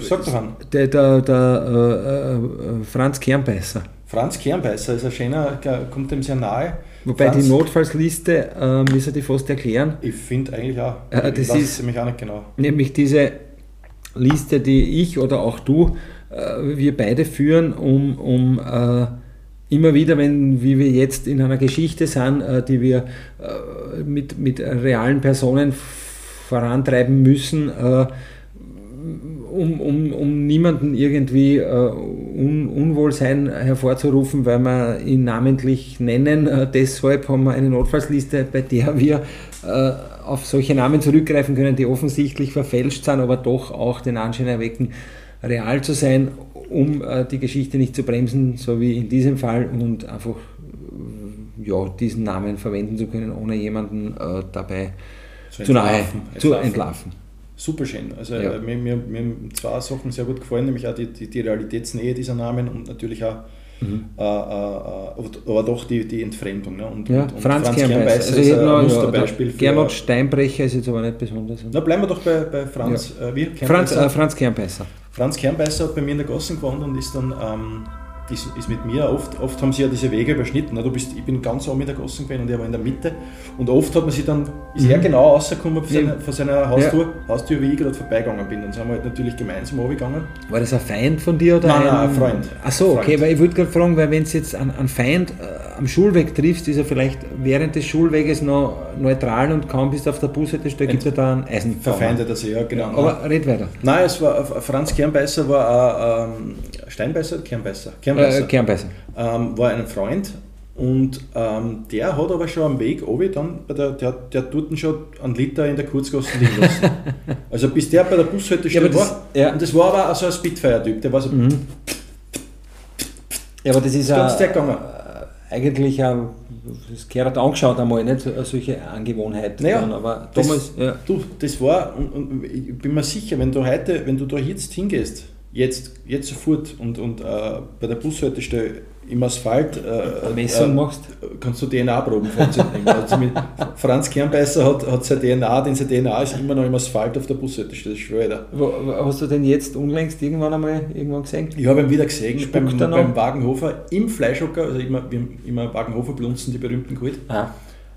sag 0.00 0.24
doch 0.24 0.34
an. 0.34 0.56
Der, 0.72 0.86
der, 0.86 1.20
der 1.20 1.64
äh, 1.68 2.34
äh, 2.80 2.84
Franz 2.84 3.20
Kernbeißer. 3.20 3.82
Franz 4.06 4.38
Kernbeißer 4.38 4.94
ist 4.94 5.04
ein 5.04 5.10
schöner, 5.10 5.58
kommt 5.90 6.10
dem 6.10 6.22
sehr 6.22 6.36
nahe. 6.36 6.74
Wobei 7.04 7.26
Franz- 7.30 7.44
die 7.44 7.50
Notfallsliste, 7.50 8.50
äh, 8.58 8.82
müssen 8.92 9.12
die 9.12 9.20
fast 9.22 9.48
erklären, 9.50 9.94
Ich 10.00 10.14
finde 10.14 10.52
eigentlich 10.54 10.80
auch. 10.80 10.96
Äh, 11.10 11.28
ich 11.30 11.34
das 11.34 11.48
weiß 11.50 11.62
ist- 11.62 11.78
nämlich 11.80 11.98
auch 11.98 12.04
nicht 12.06 12.18
genau. 12.18 12.44
nämlich 12.56 12.92
diese 12.92 13.32
Liste, 14.14 14.60
die 14.60 15.02
ich 15.02 15.18
oder 15.18 15.40
auch 15.40 15.58
du, 15.60 15.96
äh, 16.30 16.76
wir 16.76 16.96
beide 16.96 17.24
führen, 17.24 17.72
um, 17.74 18.16
um 18.18 18.58
äh, 18.60 19.06
immer 19.74 19.94
wieder, 19.94 20.16
wenn 20.16 20.62
wie 20.62 20.78
wir 20.78 20.90
jetzt 20.90 21.26
in 21.26 21.40
einer 21.40 21.56
Geschichte 21.56 22.06
sind, 22.06 22.40
äh, 22.40 22.62
die 22.62 22.80
wir 22.80 23.04
äh, 23.38 24.02
mit, 24.02 24.38
mit 24.38 24.60
realen 24.60 25.20
Personen 25.20 25.72
vorantreiben 26.48 27.22
müssen, 27.22 27.68
äh, 27.68 28.06
um, 29.50 29.80
um, 29.80 30.12
um 30.12 30.46
niemanden 30.46 30.94
irgendwie 30.94 31.60
Un 31.60 32.68
Unwohlsein 32.68 33.48
hervorzurufen, 33.48 34.44
weil 34.44 34.58
wir 34.58 35.00
ihn 35.06 35.22
namentlich 35.24 36.00
nennen. 36.00 36.48
Deshalb 36.72 37.28
haben 37.28 37.44
wir 37.44 37.52
eine 37.52 37.68
Notfallsliste, 37.68 38.46
bei 38.50 38.62
der 38.62 38.98
wir 38.98 39.22
auf 40.24 40.44
solche 40.44 40.74
Namen 40.74 41.00
zurückgreifen 41.00 41.54
können, 41.54 41.76
die 41.76 41.86
offensichtlich 41.86 42.52
verfälscht 42.52 43.04
sind, 43.04 43.20
aber 43.20 43.36
doch 43.36 43.70
auch 43.70 44.00
den 44.00 44.16
Anschein 44.16 44.48
erwecken, 44.48 44.90
real 45.44 45.82
zu 45.82 45.92
sein, 45.92 46.28
um 46.70 47.02
äh, 47.02 47.24
die 47.24 47.38
Geschichte 47.38 47.76
nicht 47.78 47.94
zu 47.94 48.02
bremsen, 48.02 48.56
so 48.56 48.80
wie 48.80 48.96
in 48.98 49.08
diesem 49.08 49.36
Fall, 49.36 49.68
und 49.72 50.04
einfach 50.08 50.36
äh, 50.36 51.68
ja, 51.68 51.88
diesen 51.88 52.24
Namen 52.24 52.56
verwenden 52.58 52.96
zu 52.96 53.06
können, 53.06 53.32
ohne 53.32 53.54
jemanden 53.54 54.14
äh, 54.18 54.42
dabei 54.52 54.92
So 55.50 55.64
zu 55.64 55.72
nahe 55.72 55.98
entlarven, 55.98 56.22
zu 56.38 56.52
entlarven. 56.54 57.12
Super 57.56 57.86
schön. 57.86 58.12
Also 58.18 58.34
Ja. 58.34 58.54
äh, 58.54 58.58
mir, 58.58 58.76
mir, 58.76 58.96
mir 58.96 59.18
haben 59.20 59.48
zwei 59.54 59.78
Sachen 59.80 60.10
sehr 60.10 60.24
gut 60.24 60.40
gefallen, 60.40 60.66
nämlich 60.66 60.86
auch 60.88 60.94
die, 60.94 61.06
die, 61.06 61.28
die 61.30 61.40
Realitätsnähe 61.40 62.12
dieser 62.14 62.34
Namen 62.34 62.68
und 62.68 62.88
natürlich 62.88 63.24
auch 63.24 63.36
Mhm. 63.80 64.04
äh, 64.16 64.22
äh, 64.22 64.26
äh, 64.26 65.50
aber 65.50 65.62
doch 65.64 65.84
die, 65.84 66.06
die 66.06 66.22
Entfremdung. 66.22 66.76
Ne? 66.76 66.86
Und, 66.86 67.08
Ja, 67.08 67.22
und, 67.24 67.32
und 67.34 67.40
Franz, 67.40 67.70
Kernbeißer. 67.74 68.30
Also 68.30 68.40
ist 68.40 68.52
ein 68.52 68.64
noch, 68.64 68.76
ja, 68.78 68.82
Musterbeispiel 68.82 69.50
für. 69.50 69.58
Gernot 69.58 69.92
Steinbrecher 69.92 70.64
ist 70.64 70.74
jetzt 70.74 70.88
aber 70.88 71.02
nicht 71.02 71.18
besonders. 71.18 71.60
Na, 71.70 71.80
bleiben 71.80 72.02
wir 72.02 72.06
doch 72.06 72.20
bei, 72.20 72.40
bei 72.44 72.66
Franz. 72.66 73.14
Äh, 73.20 73.34
wie? 73.34 73.46
Franz, 73.66 73.92
Franz 73.92 74.36
Kernbeißer. 74.36 74.86
Franz 75.14 75.36
Kernbeißer 75.36 75.84
hat 75.84 75.94
bei 75.94 76.00
mir 76.02 76.12
in 76.12 76.18
der 76.18 76.26
Gassen 76.26 76.56
gewohnt 76.56 76.82
und 76.82 76.96
ist 76.98 77.14
dann 77.14 77.32
ähm, 77.40 77.84
ist, 78.30 78.48
ist 78.58 78.70
mit 78.70 78.84
mir, 78.86 79.08
oft, 79.10 79.38
oft 79.38 79.60
haben 79.60 79.70
sie 79.72 79.82
ja 79.82 79.88
diese 79.88 80.10
Wege 80.10 80.32
überschnitten. 80.32 80.74
Du 80.76 80.90
bist, 80.90 81.12
ich 81.14 81.22
bin 81.24 81.42
ganz 81.42 81.68
oben 81.68 81.82
in 81.82 81.86
der 81.88 81.94
Gassen 81.94 82.26
gewesen 82.26 82.42
und 82.44 82.50
er 82.50 82.58
war 82.58 82.64
in 82.64 82.72
der 82.72 82.80
Mitte. 82.80 83.12
Und 83.58 83.68
oft 83.68 83.94
hat 83.94 84.02
man 84.02 84.10
sich 84.10 84.24
dann, 84.24 84.48
ist 84.74 84.88
er 84.88 84.96
Mhm. 84.96 85.02
genau 85.02 85.28
rausgekommen 85.34 85.84
von 85.84 85.94
Ja. 85.94 86.00
seiner, 86.00 86.20
von 86.20 86.32
seiner 86.32 86.68
Haustür, 86.70 87.12
Haustür, 87.28 87.60
wie 87.60 87.72
ich 87.72 87.76
gerade 87.76 87.92
vorbeigegangen 87.92 88.48
bin. 88.48 88.62
Dann 88.62 88.72
sind 88.72 88.86
wir 88.88 88.94
halt 88.94 89.04
natürlich 89.04 89.36
gemeinsam 89.36 89.78
runtergegangen. 89.78 90.22
War 90.48 90.58
das 90.60 90.72
ein 90.72 90.80
Feind 90.80 91.20
von 91.20 91.36
dir 91.36 91.58
oder 91.58 91.68
Nein, 91.68 91.80
ein, 91.82 91.86
nein, 91.86 92.08
ein 92.08 92.14
Freund. 92.14 92.48
Ach 92.64 92.72
so, 92.72 92.92
okay, 92.98 93.20
weil 93.20 93.34
ich 93.34 93.38
wollte 93.38 93.54
gerade 93.56 93.70
fragen, 93.70 93.94
weil 93.96 94.10
wenn 94.10 94.24
du 94.24 94.30
jetzt 94.30 94.54
einen, 94.54 94.70
einen 94.70 94.88
Feind 94.88 95.30
äh, 95.32 95.73
am 95.78 95.86
Schulweg 95.88 96.34
triffst, 96.34 96.68
ist 96.68 96.76
er 96.76 96.84
vielleicht 96.84 97.18
während 97.42 97.74
des 97.74 97.84
Schulweges 97.84 98.42
noch 98.42 98.76
neutral 98.98 99.52
und 99.52 99.68
kaum 99.68 99.90
bist 99.90 100.06
du 100.06 100.10
auf 100.10 100.18
der 100.20 100.28
Bushaltestelle, 100.28 100.90
gibt 100.90 101.04
er 101.06 101.12
da 101.12 101.32
einen 101.32 101.44
Eisenbahn. 101.44 101.82
Verfeindet 101.82 102.28
er 102.28 102.36
sich, 102.36 102.50
ja, 102.50 102.62
genau. 102.62 102.86
Aber 102.96 103.28
red 103.28 103.46
weiter. 103.46 103.68
Nein, 103.82 104.04
es 104.06 104.20
war 104.20 104.44
Franz 104.44 104.94
Kernbeißer 104.94 105.48
war 105.48 106.24
ein 106.26 106.30
ähm, 106.30 106.54
Steinbeißer, 106.88 107.38
Kernbeißer, 107.38 107.92
Kernbeißer. 108.00 108.40
Äh, 108.40 108.46
Kernbeißer. 108.46 108.86
ähm, 109.16 109.58
war 109.58 109.70
ein 109.70 109.86
Freund 109.86 110.32
und 110.76 111.20
ähm, 111.36 111.84
der 111.92 112.16
hat 112.16 112.30
aber 112.32 112.48
schon 112.48 112.62
am 112.64 112.78
Weg 112.80 113.06
obi 113.06 113.30
dann 113.30 113.60
der, 113.68 113.90
der, 113.92 114.12
der 114.12 114.50
tut 114.50 114.70
ihn 114.72 114.76
schon 114.76 114.96
einen 115.22 115.34
Liter 115.34 115.66
in 115.68 115.76
der 115.76 115.86
Kurzgasse 115.86 116.36
liegen 116.40 116.60
lassen. 116.60 116.90
also 117.50 117.68
bis 117.68 117.88
der 117.90 118.04
bei 118.04 118.16
der 118.16 118.24
Bushaltestelle 118.24 118.86
Ja, 118.86 118.92
das- 118.92 119.10
war. 119.10 119.22
ja. 119.34 119.52
Und 119.52 119.62
das 119.62 119.72
war 119.74 119.92
aber 119.94 120.10
auch 120.10 120.14
so 120.16 120.26
ein 120.26 120.32
Spitfire-Typ, 120.32 121.00
der 121.00 121.12
war 121.12 121.20
so 121.20 121.28
Mhm. 121.30 121.48
Ja, 123.62 123.72
aber 123.72 123.80
das 123.80 123.94
ist 123.94 124.08
ganz 124.10 124.32
ja 124.32 124.38
der 124.38 124.48
gegangen. 124.48 124.76
Eigentlich 125.50 126.02
ein, 126.02 126.28
das 126.90 127.08
gehört 127.08 127.36
angeschaut 127.38 127.78
einmal, 127.78 128.02
nicht 128.04 128.20
so- 128.20 128.30
solche 128.42 128.80
Angewohnheit. 128.82 129.60
Naja, 129.60 129.80
dann, 129.80 129.92
aber 129.92 130.28
das- 130.34 130.46
damals, 130.46 130.72
ja. 130.76 130.96
Du, 131.06 131.22
das 131.38 131.60
war, 131.60 131.94
und, 131.96 132.12
und 132.12 132.44
ich 132.44 132.76
bin 132.78 132.94
mir 132.94 133.02
sicher, 133.02 133.38
wenn 133.38 133.52
du 133.52 133.64
heute, 133.64 134.06
wenn 134.06 134.16
du 134.16 134.26
da 134.26 134.36
jetzt 134.38 134.72
hingehst, 134.72 135.24
jetzt, 135.52 135.92
jetzt 136.06 136.28
sofort 136.28 136.74
und, 136.78 136.98
und 136.98 137.20
äh, 137.20 137.24
bei 137.80 137.86
der 137.86 137.94
Bushaltestelle 137.96 138.82
im 139.08 139.22
Asphalt 139.22 139.76
äh, 139.76 140.32
Messung 140.34 140.70
äh, 140.70 140.74
machst. 140.74 141.00
kannst 141.40 141.60
du 141.62 141.66
DNA-Proben 141.66 142.28
vornehmen. 142.28 142.86
Also 142.86 143.16
Franz 143.76 144.08
Kernbeißer 144.10 144.64
hat, 144.64 144.86
hat 144.90 145.04
sein 145.04 145.20
DNA, 145.20 145.60
denn 145.62 145.74
sein 145.74 145.88
DNA 145.88 146.22
ist 146.22 146.38
immer 146.38 146.54
noch 146.54 146.64
im 146.64 146.74
Asphalt 146.74 147.16
auf 147.18 147.26
der 147.26 147.34
Bushaltestelle, 147.34 147.94
das 147.94 148.00
ist 148.02 148.06
schwer. 148.08 148.28
da. 148.28 148.46
Wo, 148.52 148.72
wo- 148.84 149.04
hast 149.06 149.20
du 149.22 149.26
den 149.26 149.44
jetzt 149.44 149.76
unlängst 149.76 150.22
irgendwann 150.22 150.54
einmal 150.54 150.80
irgendwann 150.94 151.22
gesehen? 151.22 151.48
Ich 151.56 151.66
habe 151.66 151.80
ihn 151.80 151.90
wieder 151.90 152.04
gesehen 152.06 152.38
Spuckt 152.38 152.78
beim, 152.78 152.90
beim 152.90 153.14
Wagenhofer 153.16 153.84
im 153.90 154.08
Fleischhocker, 154.08 154.62
also 154.64 154.78
immer, 154.78 155.02
immer 155.46 155.72
Wagenhofer 155.74 156.12
Blunzen, 156.12 156.52
die 156.52 156.58
berühmten 156.58 156.94
geholt. 156.94 157.18
Ah, 157.28 157.48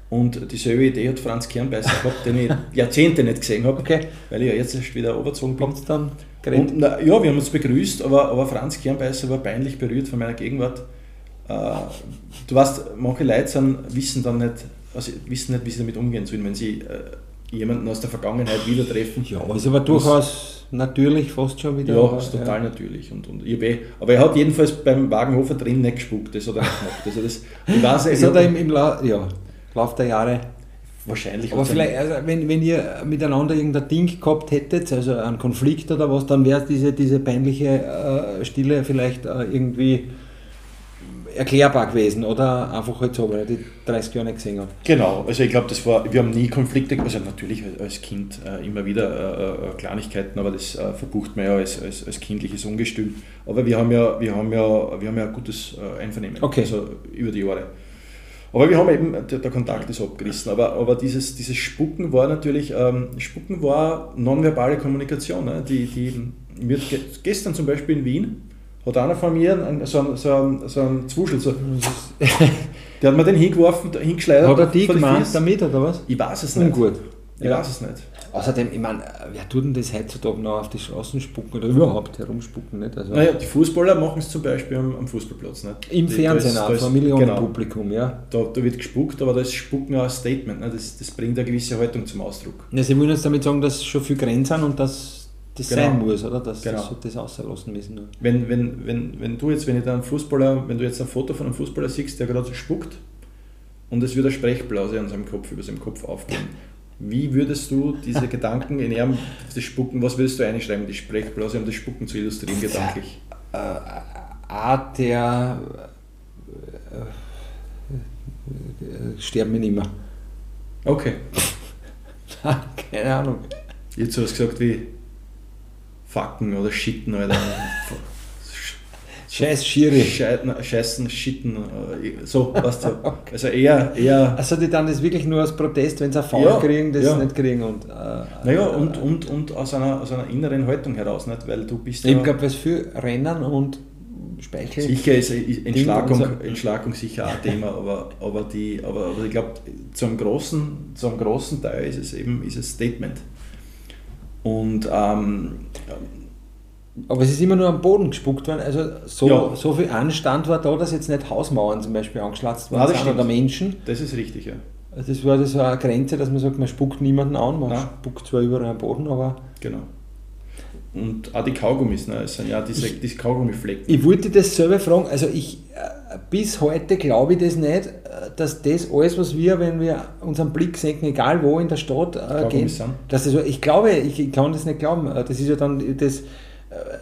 Und 0.09 0.51
dieselbe 0.51 0.85
Idee 0.85 1.09
hat 1.09 1.19
Franz 1.19 1.47
Kernbeißer 1.47 1.91
gehabt, 2.03 2.25
den 2.25 2.37
ich 2.37 2.51
Jahrzehnte 2.73 3.23
nicht 3.23 3.41
gesehen 3.41 3.63
habe, 3.65 3.79
okay. 3.79 4.01
weil 4.29 4.41
ich 4.41 4.49
ja 4.49 4.55
jetzt 4.55 4.75
erst 4.75 4.93
wieder 4.95 5.15
überzogen 5.17 5.55
bin. 5.55 5.73
Dann 5.87 6.11
geredet? 6.41 6.71
Und, 6.71 6.79
na, 6.79 6.99
ja, 7.01 7.21
wir 7.21 7.29
haben 7.29 7.37
uns 7.37 7.49
begrüßt, 7.49 8.03
aber, 8.03 8.29
aber 8.29 8.45
Franz 8.45 8.81
Kernbeißer 8.81 9.29
war 9.29 9.39
peinlich 9.39 9.77
berührt 9.77 10.07
von 10.07 10.19
meiner 10.19 10.33
Gegenwart. 10.33 10.83
Äh, 11.47 11.53
du 12.47 12.55
weißt, 12.55 12.97
manche 12.97 13.23
Leute 13.23 13.47
sind, 13.47 13.77
wissen 13.89 14.23
dann 14.23 14.37
nicht, 14.39 14.65
also 14.93 15.11
wissen 15.27 15.53
nicht, 15.53 15.65
wie 15.65 15.69
sie 15.69 15.79
damit 15.79 15.97
umgehen 15.97 16.25
sollen, 16.25 16.43
wenn 16.43 16.55
sie 16.55 16.81
äh, 16.81 17.55
jemanden 17.55 17.87
aus 17.87 18.01
der 18.01 18.09
Vergangenheit 18.09 18.65
wieder 18.67 18.87
treffen. 18.87 19.25
Ja, 19.27 19.41
ist 19.55 19.67
aber 19.67 19.79
durchaus 19.79 20.65
natürlich 20.71 21.31
fast 21.31 21.59
schon 21.59 21.77
wieder. 21.77 21.95
Ja, 21.95 22.01
aber, 22.01 22.17
ist 22.17 22.31
total 22.31 22.61
natürlich. 22.63 23.11
Und, 23.11 23.27
und 23.27 23.45
ich 23.45 23.61
eh, 23.61 23.79
aber 23.99 24.13
er 24.13 24.19
hat 24.19 24.35
jedenfalls 24.35 24.71
beim 24.71 25.09
Wagenhofer 25.09 25.55
drin 25.55 25.81
nicht 25.81 25.95
gespuckt, 25.95 26.35
das 26.35 26.47
hat 26.47 26.57
er 26.57 26.61
nicht 26.63 26.79
gemacht. 26.79 27.01
Also 27.05 27.21
das, 27.21 27.41
ich 27.67 27.83
weiß, 27.83 28.03
Das 28.03 28.23
hat 28.23 28.35
er 28.35 28.41
im, 28.43 28.55
im 28.55 28.69
La 28.69 29.01
ja, 29.03 29.27
Lauf 29.73 29.95
der 29.95 30.07
Jahre 30.07 30.41
wahrscheinlich. 31.05 31.53
Aber 31.53 31.65
vielleicht, 31.65 31.97
also 31.97 32.15
wenn, 32.25 32.49
wenn 32.49 32.61
ihr 32.61 33.01
miteinander 33.05 33.55
irgendein 33.55 33.87
Ding 33.87 34.19
gehabt 34.19 34.51
hättet, 34.51 34.91
also 34.91 35.15
einen 35.15 35.37
Konflikt 35.37 35.89
oder 35.91 36.11
was, 36.11 36.25
dann 36.25 36.43
wäre 36.43 36.65
diese, 36.67 36.91
diese 36.91 37.19
peinliche 37.19 37.83
äh, 38.41 38.45
Stille 38.45 38.83
vielleicht 38.83 39.25
äh, 39.25 39.43
irgendwie 39.43 40.09
erklärbar 41.37 41.87
gewesen 41.87 42.23
oder 42.23 42.71
einfach 42.73 42.99
halt 43.01 43.15
so, 43.15 43.29
weil 43.29 43.39
er 43.39 43.45
die 43.45 43.59
30 43.85 44.13
Jahre 44.13 44.25
nicht 44.27 44.35
gesehen 44.35 44.59
hat. 44.59 44.69
Genau, 44.83 45.23
also 45.27 45.43
ich 45.43 45.49
glaube, 45.49 45.67
das 45.67 45.85
war, 45.85 46.11
wir 46.11 46.19
haben 46.19 46.31
nie 46.31 46.47
Konflikte, 46.47 46.97
also 46.99 47.19
natürlich 47.19 47.63
als 47.79 48.01
Kind 48.01 48.39
äh, 48.45 48.65
immer 48.65 48.85
wieder 48.85 49.09
äh, 49.63 49.69
äh, 49.69 49.73
Kleinigkeiten, 49.77 50.39
aber 50.39 50.51
das 50.51 50.75
äh, 50.75 50.93
verbucht 50.93 51.35
man 51.35 51.45
ja 51.45 51.55
als, 51.55 51.81
als, 51.81 52.05
als 52.05 52.19
kindliches 52.19 52.65
Ungestüm. 52.65 53.15
Aber 53.45 53.65
wir 53.65 53.77
haben 53.77 53.91
ja, 53.91 54.19
wir 54.19 54.35
haben 54.35 54.51
ja, 54.51 55.01
wir 55.01 55.07
haben 55.07 55.17
ja 55.17 55.25
ein 55.25 55.33
gutes 55.33 55.77
äh, 55.77 56.03
Einvernehmen, 56.03 56.37
Okay. 56.41 56.61
also 56.61 56.89
über 57.13 57.31
die 57.31 57.41
Jahre. 57.41 57.67
Aber 58.53 58.69
wir 58.69 58.77
haben 58.77 58.89
eben, 58.89 59.11
der, 59.27 59.39
der 59.39 59.51
Kontakt 59.51 59.89
ist 59.89 60.01
abgerissen, 60.01 60.51
aber, 60.51 60.73
aber 60.73 60.95
dieses, 60.95 61.35
dieses 61.35 61.57
Spucken 61.57 62.13
war 62.13 62.27
natürlich, 62.27 62.73
ähm, 62.75 63.09
Spucken 63.17 63.61
war 63.61 64.13
nonverbale 64.15 64.77
Kommunikation. 64.77 65.45
Ne? 65.45 65.63
Die, 65.67 65.85
die, 65.85 66.31
mir 66.59 66.79
gestern 67.23 67.53
zum 67.53 67.65
Beispiel 67.65 67.97
in 67.99 68.05
Wien, 68.05 68.41
hat 68.87 68.97
einer 68.97 69.15
von 69.15 69.33
mir 69.33 69.53
einen, 69.53 69.85
so 69.85 69.99
einen, 69.99 70.17
so 70.17 70.33
einen, 70.33 70.67
so 70.69 70.81
einen 70.81 71.07
Zwuschel, 71.09 71.39
so, 71.39 71.53
der 73.01 73.09
hat 73.11 73.17
mir 73.17 73.23
den 73.23 73.35
hingeworfen, 73.35 73.91
hingeschleudert. 73.99 74.47
Hat 74.49 74.59
er 74.59 74.65
die 74.67 74.87
gemacht 74.87 75.27
damit 75.33 75.61
oder 75.61 75.81
was? 75.83 76.01
Ich 76.07 76.17
weiß 76.17 76.43
es 76.43 76.55
nicht. 76.55 76.67
Ungut. 76.73 76.93
Ich 77.39 77.45
Ja. 77.45 77.59
weiß 77.59 77.69
es 77.69 77.81
nicht. 77.81 77.93
Außerdem, 78.33 78.67
ich 78.71 78.79
meine, 78.79 78.99
wer 79.31 79.47
tut 79.47 79.63
denn 79.63 79.73
das 79.73 79.93
heutzutage 79.93 80.39
noch 80.39 80.59
auf 80.59 80.69
die 80.69 80.77
Straßen 80.79 81.19
spucken 81.21 81.57
oder 81.57 81.67
überhaupt 81.69 82.17
herumspucken? 82.19 82.79
Nicht? 82.79 82.97
Also 82.97 83.13
Naja, 83.13 83.31
die 83.33 83.45
Fußballer 83.45 83.95
machen 83.95 84.19
es 84.19 84.29
zum 84.29 84.41
Beispiel 84.41 84.77
am, 84.77 84.95
am 84.95 85.07
Fußballplatz. 85.07 85.63
Nicht? 85.63 85.75
Im 85.91 86.07
Die- 86.07 86.13
Fernsehen 86.13 86.53
da 86.55 86.59
ist- 86.61 86.63
auch, 86.63 86.67
da 86.69 86.73
ist- 86.73 86.81
vor 86.81 86.89
Millionen 86.89 87.19
genau, 87.21 87.39
Publikum, 87.39 87.91
ja. 87.91 88.23
Da, 88.29 88.39
da 88.53 88.63
wird 88.63 88.77
gespuckt, 88.77 89.21
aber 89.21 89.33
da 89.33 89.41
ist 89.41 89.53
Spucken 89.53 89.95
auch 89.95 90.03
ein 90.03 90.09
Statement. 90.09 90.59
Ne? 90.59 90.69
Das, 90.71 90.97
das 90.97 91.09
bringt 91.11 91.37
eine 91.37 91.47
gewisse 91.47 91.77
Haltung 91.77 92.05
zum 92.05 92.21
Ausdruck. 92.21 92.55
ja. 92.71 92.83
Sie 92.83 92.97
wollen 92.99 93.11
uns 93.11 93.21
damit 93.21 93.43
sagen, 93.43 93.61
dass 93.61 93.83
schon 93.83 94.01
viel 94.01 94.17
Grenzen 94.17 94.55
sind 94.55 94.63
und 94.63 94.79
dass 94.79 95.26
das 95.57 95.69
Genau. 95.69 95.81
sein 95.81 95.99
muss, 95.99 96.23
oder? 96.23 96.39
Dass 96.39 96.61
Genau. 96.61 96.77
das, 96.89 96.99
das 97.01 97.17
auslassen 97.17 97.73
müssen. 97.73 97.99
Wenn, 98.19 98.47
wenn, 98.49 98.85
wenn, 98.85 99.19
wenn 99.19 99.37
du 99.37 99.51
jetzt, 99.51 99.65
wenn 99.67 99.77
ich 99.79 99.87
einen 99.87 100.03
Fußballer, 100.03 100.67
wenn 100.67 100.77
du 100.77 100.83
jetzt 100.83 101.01
ein 101.01 101.07
Foto 101.07 101.33
von 101.33 101.47
einem 101.47 101.55
Fußballer 101.55 101.89
siehst, 101.89 102.19
der 102.19 102.27
gerade 102.27 102.53
spuckt 102.53 102.97
und 103.89 104.03
es 104.03 104.15
wird 104.15 104.25
eine 104.25 104.33
Sprechblase 104.35 104.99
an 104.99 105.09
seinem 105.09 105.25
Kopf, 105.25 105.51
über 105.51 105.63
seinem 105.63 105.79
Kopf 105.79 106.03
aufgehen, 106.03 106.47
wie 106.99 107.33
würdest 107.33 107.71
du 107.71 107.97
diese 108.05 108.27
Gedanken 108.35 108.79
in 108.79 108.91
ihrem, 108.91 109.17
das 109.53 109.63
Spucken, 109.63 110.01
was 110.01 110.17
würdest 110.17 110.39
du 110.39 110.47
einschreiben, 110.47 110.87
die 110.87 110.93
Sprechblase, 110.93 111.57
um 111.59 111.65
das 111.65 111.75
Spucken 111.75 112.07
zu 112.07 112.17
illustrieren, 112.17 112.59
gedanklich? 112.61 113.19
Äh, 113.53 113.57
Art 114.49 114.97
der 114.97 115.59
äh, 118.81 119.19
sterben 119.19 119.53
wir 119.53 119.59
nicht 119.59 119.75
mehr. 119.75 119.87
Okay. 120.85 121.13
Keine 122.91 123.13
Ahnung. 123.15 123.39
Jetzt 123.95 124.17
hast 124.17 124.39
du 124.39 124.45
gesagt 124.45 124.59
wie 124.59 124.87
Facken 126.07 126.55
oder 126.57 126.71
Schitten, 126.71 127.13
Alter. 127.15 127.35
Scheiß 129.29 129.67
Schiri. 129.67 130.01
Scheißen, 130.01 131.09
Schitten, 131.09 131.57
äh, 131.57 132.25
so, 132.25 132.53
weißt 132.53 132.85
du. 132.85 132.87
Also 133.31 133.47
eher, 133.49 133.93
eher, 133.95 134.35
Also 134.37 134.55
die 134.55 134.69
dann 134.69 134.87
das 134.87 135.03
wirklich 135.03 135.25
nur 135.25 135.41
als 135.41 135.55
Protest, 135.55 135.99
wenn 135.99 136.11
sie 136.11 136.19
ein 136.19 136.25
Foul 136.25 136.43
Ja, 136.45 136.59
kriegen, 136.59 136.93
das 136.93 137.03
ja. 137.03 137.17
nicht 137.17 137.35
kriegen. 137.35 137.61
Und, 137.61 137.85
äh, 137.85 137.89
naja, 137.89 138.67
äh, 138.67 138.75
und, 138.75 138.97
und, 138.97 139.29
und 139.29 139.51
aus, 139.55 139.73
einer, 139.73 140.01
aus 140.01 140.11
einer 140.13 140.29
inneren 140.29 140.65
Haltung 140.65 140.95
heraus, 140.95 141.27
nicht? 141.27 141.45
Weil 141.47 141.65
du 141.65 141.77
bist 141.77 142.05
Ich 142.05 142.11
ja, 142.11 142.23
glaube, 142.23 142.41
was 142.41 142.55
für 142.55 142.85
Rennen 142.95 143.43
und 143.43 143.79
Speichel. 144.39 144.83
sicher 144.83 145.15
ist 145.15 145.31
Entschlagung, 145.31 146.19
Ding 146.19 146.29
und 146.29 146.43
Entschlagung 146.43 146.93
sicher 146.93 147.25
auch 147.27 147.31
ein 147.31 147.41
Thema, 147.43 147.67
aber, 147.67 148.09
aber, 148.19 148.43
die, 148.43 148.81
aber, 148.83 149.07
aber 149.07 149.25
ich 149.25 149.31
glaube, 149.31 149.53
zu 149.93 150.05
einem 150.05 150.17
großen, 150.17 150.93
zu 150.95 151.07
einem 151.07 151.17
großen 151.17 151.61
Teil 151.61 151.85
ist 151.85 151.97
es 151.97 152.13
eben 152.13 152.43
ist 152.43 152.55
es 152.55 152.69
Statement. 152.69 153.17
Und 154.47 154.87
ähm, 154.91 155.51
Aber 157.07 157.21
es 157.21 157.31
ist 157.31 157.41
immer 157.41 157.55
nur 157.55 157.67
am 157.67 157.81
Boden 157.81 158.09
gespuckt 158.09 158.47
worden. 158.47 158.59
Also 158.61 158.89
so, 159.05 159.27
Ja. 159.27 159.55
so 159.55 159.73
viel 159.73 159.89
Anstand 159.89 160.47
war 160.47 160.59
da, 160.61 160.75
dass 160.75 160.91
jetzt 160.91 161.09
nicht 161.09 161.29
Hausmauern 161.29 161.81
zum 161.81 161.93
Beispiel 161.93 162.21
angeschlatzt 162.21 162.71
worden 162.71 162.95
sind 162.95 163.07
oder. 163.13 163.23
Menschen. 163.23 163.75
das 163.85 164.01
ist 164.01 164.15
richtig, 164.15 164.45
ja. 164.45 164.53
Das 164.95 165.23
war 165.23 165.43
so 165.45 165.59
eine 165.61 165.77
Grenze, 165.77 166.17
dass 166.17 166.29
man 166.29 166.39
sagt, 166.39 166.57
man 166.57 166.67
spuckt 166.67 167.01
niemanden 167.01 167.35
an, 167.35 167.59
man 167.59 167.69
Nein. 167.69 167.87
spuckt 167.99 168.25
zwar 168.25 168.41
überall 168.41 168.65
am 168.65 168.77
Boden, 168.79 169.07
aber 169.07 169.35
Genau. 169.59 169.79
Und 170.95 171.35
auch 171.35 171.43
die 171.43 171.53
Kaugummis, 171.53 172.07
ne? 172.07 172.23
es 172.23 172.35
sind 172.37 172.49
ja 172.49 172.61
diese, 172.61 172.89
diese 172.89 173.15
Kaugummiflecken. 173.17 173.83
ich 173.93 174.03
wollte 174.03 174.31
das 174.31 174.55
selber 174.55 174.79
fragen, 174.79 175.05
also 175.07 175.27
ich 175.31 175.59
äh, 175.75 176.17
bis 176.31 176.59
heute 176.61 176.97
glaube 176.97 177.33
ich 177.33 177.39
das 177.39 177.55
nicht, 177.55 177.89
dass 178.35 178.61
das 178.61 178.91
alles, 178.91 179.17
was 179.17 179.35
wir, 179.35 179.59
wenn 179.59 179.79
wir 179.79 180.05
unseren 180.21 180.51
Blick 180.51 180.77
senken, 180.77 181.05
egal 181.05 181.43
wo 181.43 181.59
in 181.59 181.67
der 181.67 181.77
Stadt 181.77 182.15
äh, 182.15 182.47
gehen, 182.49 182.71
dass 183.07 183.23
das, 183.23 183.33
ich 183.33 183.61
glaube, 183.61 183.91
ich, 183.91 184.19
ich 184.19 184.31
kann 184.31 184.51
das 184.53 184.65
nicht 184.65 184.79
glauben, 184.79 185.07
Äh, 185.07 185.23
das 185.23 185.39
ist 185.39 185.47
ja 185.47 185.55
dann 185.55 185.97
das 185.97 186.23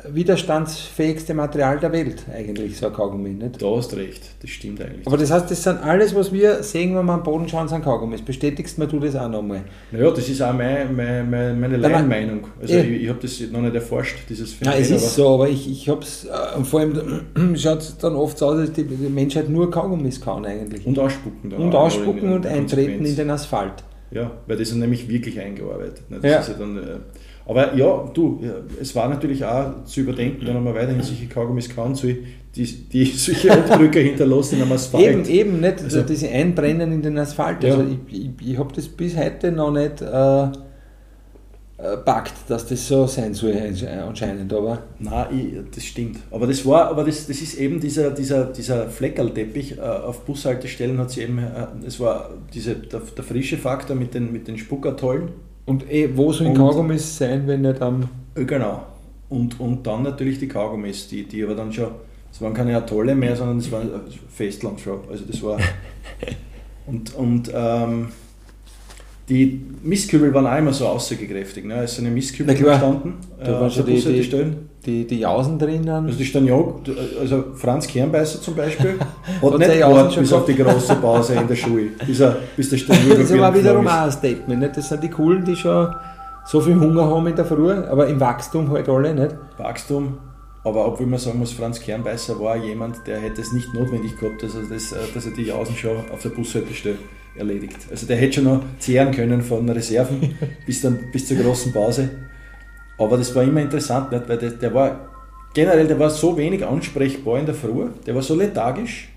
widerstandsfähigste 0.07 1.33
Material 1.33 1.79
der 1.79 1.91
Welt 1.91 2.23
eigentlich, 2.33 2.77
so 2.77 2.87
ein 2.87 2.93
Kaugummi, 2.93 3.29
nicht? 3.29 3.61
Da 3.61 3.67
hast 3.75 3.95
recht, 3.95 4.21
das 4.41 4.49
stimmt 4.49 4.81
eigentlich. 4.81 5.05
Aber 5.07 5.17
das 5.17 5.31
heißt, 5.31 5.49
das 5.49 5.63
sind 5.63 5.77
alles, 5.83 6.13
was 6.15 6.31
wir 6.31 6.63
sehen, 6.63 6.95
wenn 6.95 7.05
wir 7.05 7.13
am 7.13 7.23
Boden 7.23 7.47
schauen, 7.47 7.67
sind 7.67 7.83
Kaugummis. 7.83 8.21
Bestätigst 8.21 8.77
mir 8.77 8.87
du 8.87 8.99
das 8.99 9.15
auch 9.15 9.29
nochmal? 9.29 9.61
Naja, 9.91 10.11
das 10.11 10.27
ist 10.29 10.41
auch 10.41 10.53
meine, 10.53 10.85
meine, 10.91 11.23
meine, 11.23 11.53
meine 11.53 11.77
Nein, 11.77 11.81
nein. 11.81 11.91
Laienmeinung. 12.09 12.47
Also 12.61 12.73
Ja. 12.73 12.79
ich, 12.81 13.03
ich 13.03 13.09
habe 13.09 13.19
das 13.21 13.39
noch 13.51 13.61
nicht 13.61 13.75
erforscht, 13.75 14.17
dieses 14.29 14.53
Phänomen. 14.53 14.81
es 14.81 14.87
aber- 14.91 14.97
ist 14.97 15.15
so, 15.15 15.33
aber 15.35 15.49
ich, 15.49 15.69
ich 15.69 15.89
habe 15.89 16.01
es, 16.01 16.25
äh, 16.25 16.63
vor 16.63 16.79
allem 16.79 17.55
schaut 17.55 17.79
es 17.79 17.97
dann 17.97 18.15
oft 18.15 18.37
so 18.37 18.47
aus, 18.47 18.57
dass 18.57 18.71
die, 18.73 18.83
die 18.83 19.09
Menschheit 19.09 19.49
nur 19.49 19.69
Kaugummis 19.71 20.19
kann 20.21 20.45
eigentlich. 20.45 20.85
Und 20.85 20.97
ausspucken. 20.99 21.49
dann 21.49 21.59
Und 21.61 21.75
ausspucken 21.75 22.33
und 22.33 22.45
eintreten 22.45 23.05
in 23.05 23.15
den 23.15 23.29
Asphalt. 23.29 23.83
Ja, 24.11 24.31
weil 24.47 24.57
das 24.57 24.69
ist 24.69 24.75
nämlich 24.75 25.07
wirklich 25.09 25.39
eingearbeitet. 25.39 26.09
Ne? 26.09 26.19
Ja. 26.23 26.29
Ja 26.41 26.45
dann, 26.57 26.77
äh, 26.77 26.81
aber 27.47 27.75
ja, 27.75 28.09
du, 28.13 28.39
ja, 28.41 28.53
es 28.81 28.95
war 28.95 29.07
natürlich 29.07 29.43
auch 29.45 29.83
zu 29.85 30.01
überdenken, 30.01 30.45
wenn 30.47 30.63
man 30.63 30.73
weiterhin 30.73 31.01
solche 31.01 31.27
Kaugummis 31.27 31.69
kann, 31.69 31.93
so, 31.93 32.07
die, 32.07 32.63
die 32.65 33.05
solche 33.15 33.51
Abdrücke 33.51 33.99
hinterlassen 33.99 34.61
am 34.61 34.71
Asphalt. 34.71 35.05
Eben, 35.05 35.25
eben, 35.25 35.59
nicht 35.59 35.83
Also- 35.83 36.01
diese 36.01 36.29
Einbrennen 36.29 36.91
in 36.91 37.01
den 37.01 37.17
Asphalt. 37.17 37.63
Also 37.63 37.83
ich, 38.09 38.31
ich, 38.41 38.51
ich 38.51 38.57
habe 38.57 38.73
das 38.73 38.87
bis 38.87 39.15
heute 39.17 39.51
noch 39.51 39.71
nicht 39.71 40.01
äh, 40.01 40.47
packt, 41.77 42.33
dass 42.47 42.65
das 42.67 42.87
so 42.87 43.05
sein 43.05 43.33
soll 43.33 43.53
anscheinend, 44.07 44.53
aber 44.53 44.83
Nein, 44.99 45.25
ich, 45.37 45.75
das 45.75 45.83
stimmt. 45.83 46.19
Aber 46.31 46.47
das 46.47 46.65
war, 46.65 46.87
aber 46.87 47.03
das, 47.03 47.27
das 47.27 47.41
ist 47.41 47.55
eben 47.59 47.79
dieser, 47.81 48.11
dieser, 48.11 48.45
dieser 48.45 48.89
Fleckerlteppich 48.89 49.77
äh, 49.77 49.81
auf 49.81 50.21
Bushaltestellen 50.21 50.97
hat 50.99 51.11
sie 51.11 51.23
eben, 51.23 51.37
äh, 51.39 51.67
es 51.85 51.99
war 51.99 52.29
diese, 52.53 52.75
der, 52.75 53.01
der 53.01 53.23
frische 53.25 53.57
Faktor 53.57 53.95
mit 53.97 54.13
den, 54.13 54.31
mit 54.31 54.47
den 54.47 54.57
Spuckertollen. 54.57 55.29
und 55.65 55.91
eh, 55.91 56.09
wo 56.15 56.31
sollen 56.31 56.51
Und- 56.51 56.57
Kaugummis 56.57 57.17
sein, 57.17 57.45
wenn 57.47 57.61
nicht 57.63 57.81
am 57.81 58.07
Äh, 58.35 58.45
Genau. 58.45 58.85
Und, 59.27 59.59
und 59.59 59.85
dann 59.85 60.03
natürlich 60.03 60.39
die 60.39 60.47
Kaugummis, 60.47 61.07
die, 61.09 61.23
die 61.23 61.43
aber 61.43 61.55
dann 61.55 61.73
schon, 61.73 61.89
das 62.31 62.39
waren 62.41 62.53
keine 62.53 62.77
Atolle 62.77 63.15
mehr, 63.15 63.35
sondern 63.35 63.57
das 63.59 63.69
war 63.71 63.81
äh, 63.81 63.85
Festland 64.33 64.79
schon. 64.79 64.99
Also 65.09 65.25
das 65.25 65.41
war. 65.43 65.57
Und, 66.87 67.15
und 67.15 67.51
ähm, 67.51 68.09
die 69.29 69.59
Mistkübel 69.83 70.33
waren 70.33 70.45
auch 70.45 70.57
immer 70.57 70.73
so 70.73 70.87
aussagekräftig. 70.87 71.65
Ne? 71.65 71.83
Es 71.83 71.95
sind 71.95 72.05
ja 72.05 72.11
Mistkübel 72.11 72.53
gestanden. 72.55 73.15
Da 73.39 73.53
waren 73.53 73.63
auf 73.65 73.73
schon 73.73 73.85
die, 73.85 73.99
die, 74.01 74.53
die, 74.85 75.07
die 75.07 75.19
Jausen 75.19 75.57
drinnen. 75.57 75.89
Also 75.89 76.17
die 76.17 76.25
stehen 76.25 76.45
ja, 76.45 76.63
also 77.19 77.45
Franz 77.55 77.87
Kernbeißer 77.87 78.41
zum 78.41 78.55
Beispiel, 78.55 78.99
hat 79.41 79.51
Hat 79.51 79.59
nicht 79.59 79.73
gewartet 79.73 80.19
bis 80.19 80.33
auf 80.33 80.45
die 80.45 80.55
große 80.55 80.95
Pause 80.95 81.33
in 81.35 81.47
der 81.47 81.55
Schule, 81.55 81.89
bis, 82.05 82.19
er, 82.19 82.37
bis 82.55 82.69
der 82.69 82.79
das 83.17 83.37
war 83.37 83.53
wiederum 83.53 83.85
ist. 83.85 83.91
auch 83.91 84.03
ein 84.03 84.11
Statement. 84.11 84.59
Nicht? 84.59 84.77
Das 84.77 84.89
sind 84.89 85.03
die 85.03 85.09
Coolen, 85.09 85.43
die 85.43 85.55
schon 85.55 85.93
so 86.45 86.61
viel 86.61 86.79
Hunger 86.79 87.09
haben 87.09 87.25
in 87.25 87.35
der 87.35 87.45
Früh, 87.45 87.71
aber 87.71 88.07
im 88.07 88.19
Wachstum 88.19 88.69
halt 88.69 88.87
alle 88.87 89.13
nicht. 89.13 89.35
Wachstum. 89.57 90.19
Aber 90.63 90.85
obwohl 90.87 91.07
man 91.07 91.19
sagen 91.19 91.39
muss, 91.39 91.51
Franz 91.51 91.79
Kernbeißer 91.79 92.39
war 92.39 92.57
jemand, 92.57 93.05
der 93.07 93.19
hätte 93.19 93.41
es 93.41 93.53
nicht 93.53 93.73
notwendig 93.73 94.17
gehabt, 94.19 94.41
dass 94.43 94.55
er, 94.55 94.63
das, 94.63 94.91
äh, 94.91 94.97
dass 95.13 95.25
er 95.25 95.31
die 95.33 95.43
Jausen 95.43 95.75
schon 95.75 95.97
auf 96.11 96.21
der 96.21 96.29
Bushaltestelle 96.29 96.97
erledigt. 97.37 97.77
Also 97.89 98.07
der 98.07 98.17
hätte 98.17 98.33
schon 98.33 98.45
noch 98.45 98.63
zehren 98.79 99.11
können 99.11 99.41
von 99.41 99.69
Reserven 99.69 100.35
bis, 100.65 100.81
dann, 100.81 101.11
bis 101.11 101.27
zur 101.27 101.37
großen 101.37 101.73
Pause. 101.73 102.09
Aber 102.97 103.17
das 103.17 103.33
war 103.35 103.43
immer 103.43 103.61
interessant, 103.61 104.11
nicht? 104.11 104.27
weil 104.27 104.37
der, 104.37 104.51
der 104.51 104.73
war 104.73 105.09
generell, 105.53 105.87
der 105.87 105.99
war 105.99 106.09
so 106.09 106.37
wenig 106.37 106.65
ansprechbar 106.65 107.39
in 107.39 107.45
der 107.45 107.55
Früh, 107.55 107.87
der 108.05 108.15
war 108.15 108.21
so 108.21 108.35
lethargisch, 108.35 109.09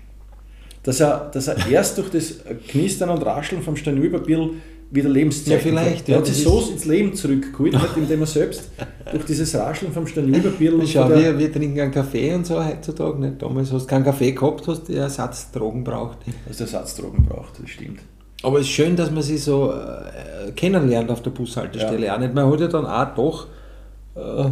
dass 0.83 0.99
er, 0.99 1.29
dass 1.33 1.47
er 1.47 1.67
erst 1.69 1.97
durch 1.97 2.09
das 2.09 2.39
Knistern 2.67 3.09
und 3.09 3.25
Rascheln 3.25 3.61
vom 3.61 3.75
Steinüberbill 3.75 4.51
wieder 4.91 5.09
Lebenszeichen 5.09 5.51
Ja, 5.51 5.59
vielleicht, 5.59 6.09
ja, 6.09 6.17
hat 6.17 6.25
sich 6.25 6.43
so 6.43 6.67
ins 6.71 6.85
Leben 6.85 7.13
zurückgeholt, 7.13 7.75
indem 7.95 8.21
er 8.21 8.25
selbst 8.25 8.69
durch 9.11 9.25
dieses 9.25 9.53
Rascheln 9.55 9.91
vom 9.91 10.07
Steinüberbill 10.07 10.73
und 10.73 10.87
Schau, 10.87 11.09
wir, 11.09 11.37
wir 11.37 11.51
trinken 11.51 11.79
einen 11.79 11.91
Kaffee 11.91 12.33
und 12.33 12.45
so 12.45 12.63
heutzutage 12.63 13.19
nicht. 13.19 13.41
Damals 13.41 13.71
hast 13.71 13.83
du 13.83 13.87
keinen 13.87 14.03
Kaffee 14.03 14.31
gehabt, 14.31 14.67
hast 14.67 14.89
du 14.89 14.93
Ersatzdrogen 14.93 15.83
braucht. 15.83 16.19
dass 16.47 16.57
der 16.57 16.65
Ersatzdrogen 16.65 17.25
braucht, 17.25 17.61
das 17.61 17.69
stimmt. 17.69 17.99
Aber 18.41 18.59
es 18.59 18.65
ist 18.65 18.71
schön, 18.71 18.95
dass 18.95 19.11
man 19.11 19.21
sich 19.21 19.43
so 19.43 19.73
äh, 19.73 20.51
kennenlernt 20.53 21.11
auf 21.11 21.21
der 21.21 21.31
Bushaltestelle. 21.31 22.05
Ja. 22.05 22.15
Auch 22.15 22.19
nicht. 22.19 22.33
Man 22.33 22.49
hat 22.49 22.59
ja 22.61 22.67
dann 22.67 22.85
auch 22.85 23.15
doch 23.15 23.47
äh, 24.15 24.49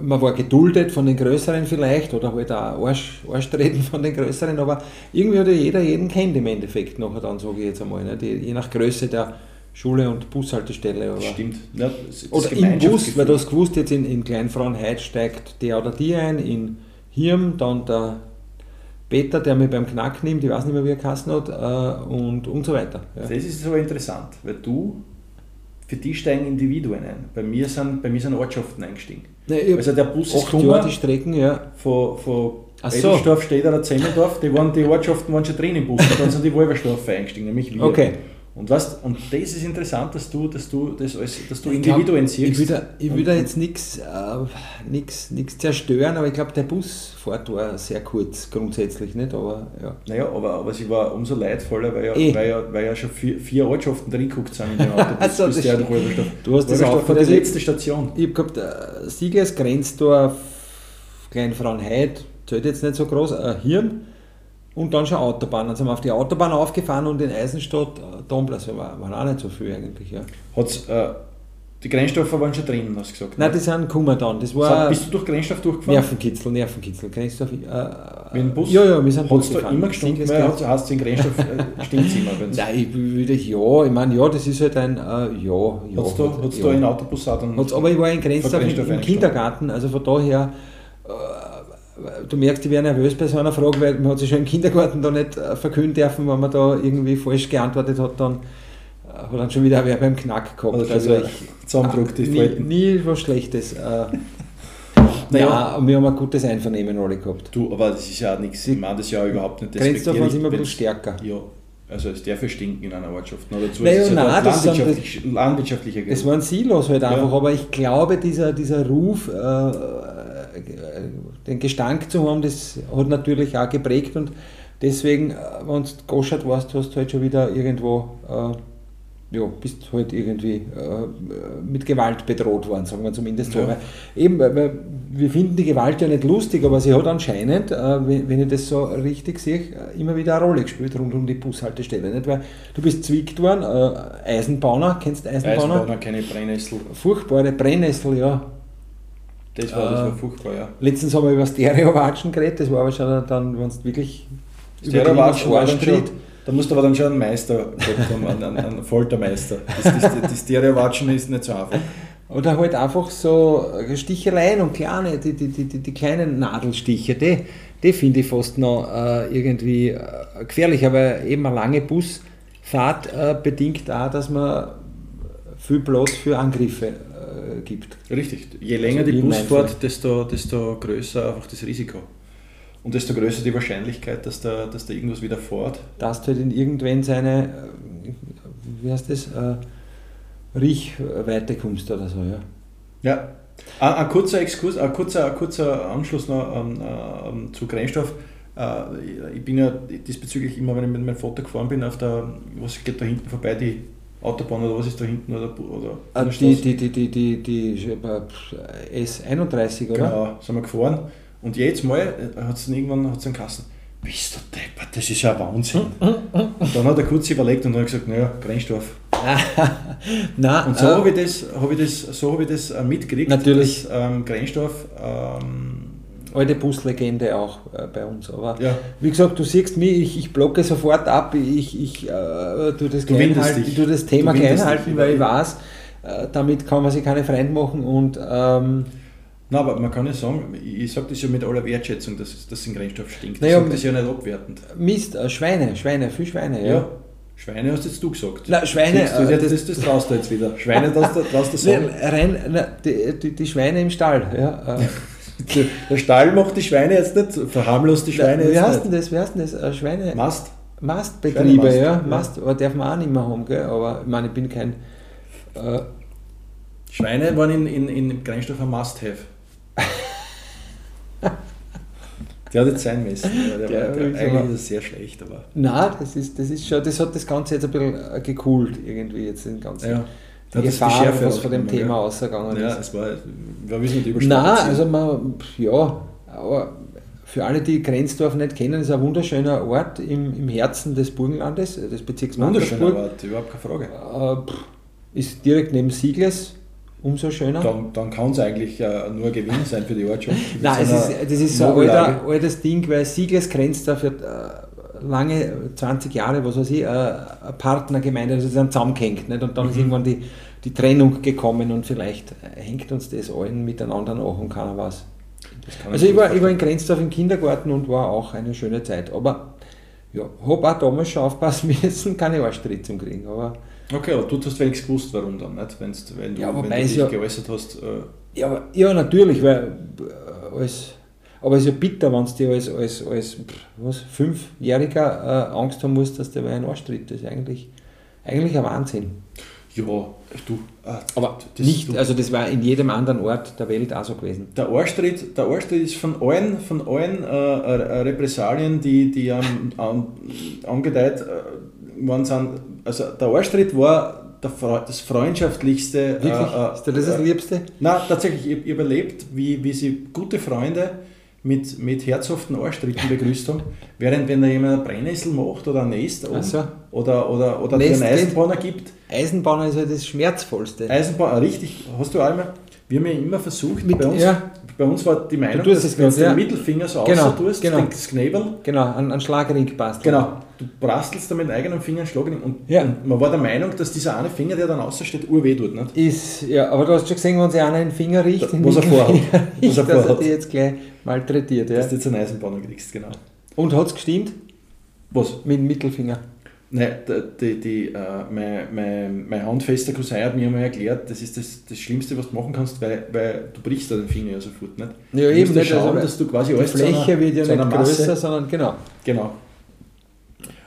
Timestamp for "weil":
13.16-13.26, 24.42-24.54, 51.94-52.04, 52.34-52.48, 52.70-52.84, 80.28-80.44, 93.80-93.94, 134.38-134.78, 142.26-142.42, 234.96-235.14, 302.88-303.06, 329.42-329.76, 402.80-403.04, 403.12-403.50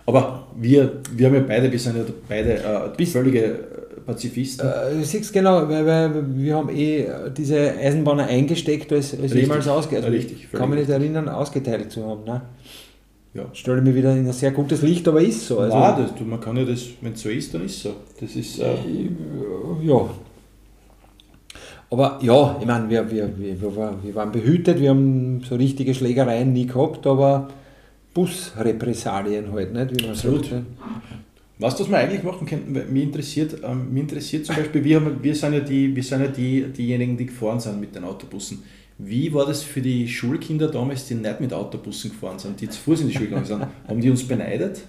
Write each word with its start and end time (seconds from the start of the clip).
Aber 0.07 0.47
wir, 0.55 1.01
wir 1.15 1.27
haben 1.27 1.35
ja 1.35 1.41
beide, 1.47 1.71
wir 1.71 1.79
sind 1.79 1.97
ja 1.97 2.03
beide 2.29 2.53
äh, 2.53 2.89
Bist- 2.95 3.13
völlige 3.13 3.43
äh, 3.43 3.57
Pazifisten. 4.05 4.67
Äh, 4.67 4.97
du 4.99 5.03
siehst 5.03 5.33
genau, 5.33 5.67
weil, 5.67 5.85
weil 5.85 6.11
wir 6.37 6.55
haben 6.55 6.69
eh 6.69 7.01
äh, 7.01 7.31
diese 7.35 7.71
Eisenbahner 7.71 8.27
eingesteckt, 8.27 8.91
als, 8.93 9.13
als 9.13 9.23
Richtig. 9.23 9.41
jemals 9.41 9.67
ausgeteilt. 9.67 10.13
Richtig, 10.13 10.37
ich 10.43 10.47
völlig 10.47 10.61
kann 10.61 10.69
mich 10.69 10.79
nicht 10.79 10.89
erinnern, 10.91 11.27
ausgeteilt 11.27 11.91
zu 11.91 12.05
haben. 12.05 12.23
Ne? 12.23 12.41
ja. 13.33 13.45
Stelle 13.53 13.81
mir 13.81 13.95
wieder 13.95 14.11
in 14.15 14.27
ein 14.27 14.33
sehr 14.33 14.51
gutes 14.51 14.81
Licht, 14.83 15.07
aber 15.07 15.21
ist 15.21 15.47
so. 15.47 15.59
Also, 15.59 15.77
Nein, 15.77 15.95
das, 16.17 16.25
man 16.25 16.39
kann 16.39 16.55
ja 16.57 16.65
das, 16.65 16.83
wenn 17.01 17.13
es 17.13 17.21
so 17.21 17.29
ist, 17.29 17.53
dann 17.53 17.65
ist 17.65 17.77
es 17.77 17.83
so. 17.83 17.93
Das 18.19 18.35
ist, 18.35 18.59
äh, 18.59 18.75
Ja. 19.81 20.09
Aber 21.91 22.19
ja, 22.21 22.57
ich 22.59 22.65
meine, 22.65 22.89
wir, 22.89 23.09
wir, 23.11 23.29
wir, 23.37 23.61
wir 24.03 24.15
waren 24.15 24.31
behütet, 24.31 24.79
wir 24.79 24.89
haben 24.89 25.41
so 25.47 25.55
richtige 25.55 25.93
Schlägereien 25.93 26.51
nie 26.51 26.65
gehabt, 26.65 27.05
aber 27.05 27.49
Busrepressalien 28.15 29.51
halt, 29.51 29.73
nicht? 29.73 29.91
Wie 29.99 30.01
man 30.03 30.11
Absolut. 30.13 30.45
sagt, 30.45 30.63
was 31.59 31.75
das 31.75 31.89
wir 31.89 31.97
eigentlich 31.97 32.23
machen 32.23 32.47
könnten, 32.47 32.73
weil 32.73 32.85
mich 32.85 33.03
interessiert, 33.03 33.57
ähm, 33.63 33.93
mich 33.93 34.03
interessiert 34.03 34.45
zum 34.45 34.55
Beispiel, 34.55 34.83
wir, 34.83 34.95
haben, 34.99 35.17
wir 35.21 35.35
sind 35.35 35.53
ja, 35.53 35.59
die, 35.59 35.95
wir 35.95 36.03
sind 36.03 36.21
ja 36.21 36.27
die, 36.27 36.63
diejenigen, 36.63 37.15
die 37.15 37.27
gefahren 37.27 37.59
sind 37.59 37.79
mit 37.79 37.95
den 37.95 38.03
Autobussen. 38.03 38.63
Wie 38.97 39.33
war 39.33 39.45
das 39.45 39.61
für 39.61 39.81
die 39.81 40.07
Schulkinder 40.07 40.69
damals, 40.69 41.05
die 41.07 41.15
nicht 41.15 41.41
mit 41.41 41.53
Autobussen 41.53 42.11
gefahren 42.11 42.39
sind, 42.39 42.59
die 42.59 42.69
zu 42.69 42.79
Fuß 42.79 43.01
in 43.01 43.07
die 43.09 43.13
Schule 43.13 43.27
gegangen 43.27 43.45
sind? 43.45 43.65
Haben 43.87 44.01
die 44.01 44.09
uns 44.09 44.25
beneidet? 44.27 44.81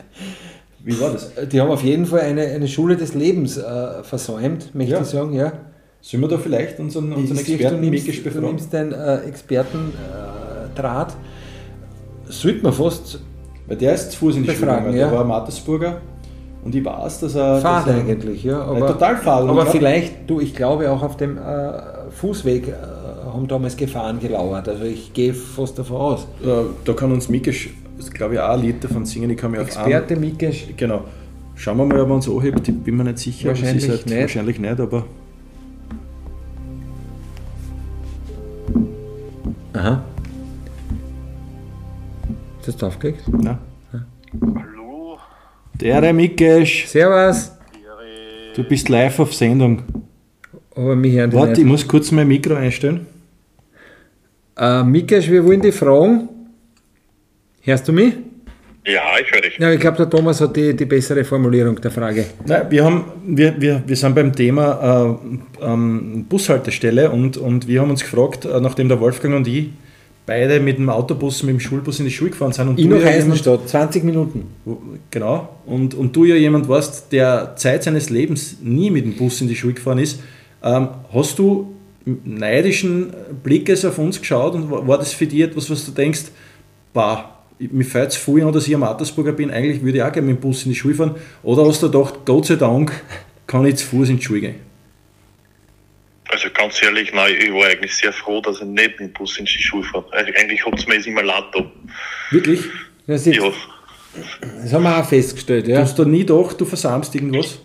Wie 0.84 0.98
war 1.00 1.12
das? 1.12 1.32
Die 1.50 1.60
haben 1.60 1.70
auf 1.70 1.82
jeden 1.82 2.06
Fall 2.06 2.20
eine, 2.20 2.42
eine 2.42 2.68
Schule 2.68 2.96
des 2.96 3.14
Lebens 3.14 3.56
äh, 3.56 4.04
versäumt, 4.04 4.72
möchte 4.72 4.92
Ja. 4.94 5.00
ich 5.00 5.06
sagen, 5.08 5.34
ja. 5.34 5.52
Sollen 6.00 6.22
wir 6.22 6.28
da 6.28 6.38
vielleicht 6.38 6.78
unseren, 6.78 7.12
unseren 7.12 7.38
Experten 7.38 7.82
du 7.82 7.90
nimmst, 7.90 8.06
du 8.24 8.40
nimmst 8.40 8.72
deinen 8.72 8.92
äh, 8.92 9.22
Expertendraht. 9.22 11.10
Äh. 11.10 11.14
Sollte 12.28 12.62
man 12.62 12.72
fast 12.72 13.20
Weil 13.66 13.76
der 13.76 13.94
ist 13.94 14.12
zu 14.12 14.18
Fuß 14.18 14.36
in 14.36 14.42
die 14.42 14.48
Befragen, 14.48 14.86
Schule 14.86 14.98
ja. 14.98 15.08
der 15.08 15.18
war 15.18 15.24
Mattersburger 15.24 16.00
und 16.66 16.74
ich 16.74 16.84
weiß, 16.84 17.20
dass 17.20 17.36
er... 17.36 17.60
fad 17.60 17.86
dass 17.86 17.94
er 17.94 18.00
eigentlich, 18.00 18.42
ja. 18.42 18.60
Aber, 18.60 18.88
total 18.88 19.16
fad. 19.18 19.48
Aber 19.48 19.66
vielleicht, 19.66 20.28
du, 20.28 20.40
ich 20.40 20.52
glaube 20.52 20.90
auch 20.90 21.00
auf 21.00 21.16
dem 21.16 21.38
äh, 21.38 21.40
Fußweg 22.10 22.66
äh, 22.66 22.72
haben 23.24 23.46
damals 23.46 23.76
Gefahren 23.76 24.18
gelauert. 24.18 24.68
Also 24.68 24.82
ich 24.82 25.12
gehe 25.12 25.32
fast 25.32 25.78
davon 25.78 25.96
aus. 25.96 26.26
Äh, 26.44 26.48
da 26.84 26.92
kann 26.92 27.12
uns 27.12 27.28
Mikisch, 27.28 27.70
glaube 28.12 28.34
ich, 28.34 28.40
auch 28.40 28.50
ein 28.50 28.62
Lied 28.62 28.82
davon 28.82 29.04
singen. 29.04 29.30
Ich 29.30 29.36
kann 29.36 29.54
auf 29.54 29.68
Experte 29.68 30.16
Mikesch. 30.16 30.66
einen, 30.66 30.76
Genau. 30.76 31.04
Schauen 31.54 31.78
wir 31.78 31.86
mal, 31.86 32.00
ob 32.00 32.08
er 32.08 32.14
uns 32.16 32.28
anhebt. 32.28 32.68
Ich 32.68 32.82
bin 32.82 32.96
mir 32.96 33.04
nicht 33.04 33.18
sicher. 33.18 33.48
Wahrscheinlich 33.50 33.88
ist 33.88 34.06
nicht. 34.06 34.20
Wahrscheinlich 34.20 34.58
nicht, 34.58 34.80
aber... 34.80 35.04
Aha. 39.72 40.02
Ist 42.66 42.74
das 42.74 42.80
draufgelegt? 42.80 43.22
Nein. 43.28 43.58
Hallo, 44.42 45.18
Der 45.80 46.12
Mikisch, 46.12 46.88
Servus. 46.88 47.52
Du 48.56 48.64
bist 48.64 48.88
live 48.88 49.20
auf 49.20 49.32
Sendung. 49.32 49.82
Aber 50.74 50.96
mich 50.96 51.14
hören 51.14 51.30
die 51.30 51.36
Warte, 51.36 51.52
ich 51.52 51.58
nicht. 51.58 51.66
muss 51.66 51.86
kurz 51.86 52.10
mein 52.10 52.26
Mikro 52.26 52.56
einstellen. 52.56 53.06
Äh, 54.58 54.82
Mikesch, 54.82 55.30
wir 55.30 55.44
wollen 55.44 55.60
dich 55.60 55.76
fragen. 55.76 56.28
Hörst 57.62 57.86
du 57.86 57.92
mich? 57.92 58.14
Ja, 58.84 59.02
ich 59.20 59.30
höre 59.30 59.42
dich. 59.42 59.58
Ja, 59.58 59.70
ich 59.70 59.78
glaube, 59.78 59.98
der 59.98 60.10
Thomas 60.10 60.40
hat 60.40 60.56
die, 60.56 60.74
die 60.74 60.86
bessere 60.86 61.22
Formulierung 61.22 61.80
der 61.80 61.92
Frage. 61.92 62.26
Nein, 62.46 62.62
wir, 62.68 62.84
haben, 62.84 63.04
wir, 63.26 63.60
wir, 63.60 63.80
wir 63.86 63.96
sind 63.96 64.12
beim 64.16 64.32
Thema 64.32 65.16
äh, 65.62 65.64
ähm, 65.64 66.26
Bushaltestelle 66.28 67.12
und, 67.12 67.36
und 67.36 67.68
wir 67.68 67.80
haben 67.80 67.90
uns 67.90 68.00
gefragt, 68.02 68.44
äh, 68.44 68.60
nachdem 68.60 68.88
der 68.88 68.98
Wolfgang 68.98 69.36
und 69.36 69.46
ich 69.46 69.70
beide 70.26 70.60
mit 70.60 70.78
dem 70.78 70.90
Autobus, 70.90 71.42
mit 71.44 71.54
dem 71.54 71.60
Schulbus 71.60 72.00
in 72.00 72.04
die 72.04 72.10
Schule 72.10 72.30
gefahren 72.30 72.52
sind 72.52 72.68
und 72.68 72.78
du 72.78 72.84
nach 72.88 72.96
ja 72.96 73.10
jemand, 73.10 73.16
Eisenstadt, 73.16 73.68
20 73.68 74.04
Minuten. 74.04 74.46
genau, 75.10 75.48
und, 75.64 75.94
und 75.94 76.14
du 76.14 76.24
ja 76.24 76.34
jemand 76.34 76.68
warst, 76.68 77.12
der 77.12 77.54
Zeit 77.56 77.84
seines 77.84 78.10
Lebens 78.10 78.56
nie 78.60 78.90
mit 78.90 79.04
dem 79.04 79.14
Bus 79.14 79.40
in 79.40 79.48
die 79.48 79.56
Schule 79.56 79.74
gefahren 79.74 79.98
ist, 79.98 80.20
ähm, 80.62 80.88
hast 81.12 81.38
du 81.38 81.72
neidischen 82.04 83.12
Blickes 83.42 83.84
auf 83.84 83.98
uns 83.98 84.20
geschaut 84.20 84.54
und 84.54 84.70
war, 84.70 84.86
war 84.86 84.98
das 84.98 85.12
für 85.12 85.26
dich 85.26 85.40
etwas, 85.40 85.70
was 85.70 85.86
du 85.86 85.92
denkst, 85.92 86.24
bah, 86.92 87.36
mir 87.58 87.84
fällt 87.84 88.10
es 88.10 88.16
viel 88.16 88.42
an, 88.42 88.52
dass 88.52 88.66
ich 88.66 88.74
am 88.74 88.80
Mattersburger 88.80 89.32
bin, 89.32 89.50
eigentlich 89.50 89.82
würde 89.82 89.98
ich 89.98 90.04
auch 90.04 90.12
gerne 90.12 90.26
mit 90.26 90.36
dem 90.36 90.40
Bus 90.40 90.64
in 90.64 90.70
die 90.70 90.76
Schule 90.76 90.94
fahren. 90.94 91.14
Oder 91.42 91.66
hast 91.66 91.82
du 91.82 91.90
gedacht, 91.90 92.20
Gott 92.24 92.46
sei 92.46 92.56
Dank 92.56 92.92
kann 93.46 93.64
ich 93.64 93.76
zu 93.76 93.86
Fuß 93.86 94.10
in 94.10 94.16
die 94.18 94.22
Schule 94.22 94.40
gehen? 94.40 94.65
Also 96.36 96.50
ganz 96.52 96.82
ehrlich, 96.82 97.14
nein, 97.14 97.32
ich 97.40 97.50
war 97.50 97.64
eigentlich 97.66 97.94
sehr 97.94 98.12
froh, 98.12 98.42
dass 98.42 98.58
ich 98.60 98.66
nicht 98.66 99.00
mit 99.00 99.08
dem 99.08 99.12
Bus 99.14 99.38
in 99.38 99.46
die 99.46 99.52
Schule 99.52 99.84
fahre. 99.84 100.04
Also 100.12 100.30
eigentlich 100.38 100.66
hat 100.66 100.78
es 100.78 100.86
mir 100.86 100.96
jetzt 100.96 101.06
immer 101.06 101.22
leid 101.22 101.44
da. 101.54 101.64
Wirklich? 102.30 102.60
Das, 103.06 103.26
ist, 103.26 103.36
Ja. 103.36 103.50
das 104.62 104.72
haben 104.74 104.82
wir 104.82 104.98
auch 104.98 105.08
festgestellt. 105.08 105.66
Du 105.66 105.70
Ja. 105.70 105.78
hast 105.80 105.98
da 105.98 106.04
nie 106.04 106.26
gedacht, 106.26 106.60
du 106.60 106.66
versamst 106.66 107.14
irgendwas? 107.14 107.58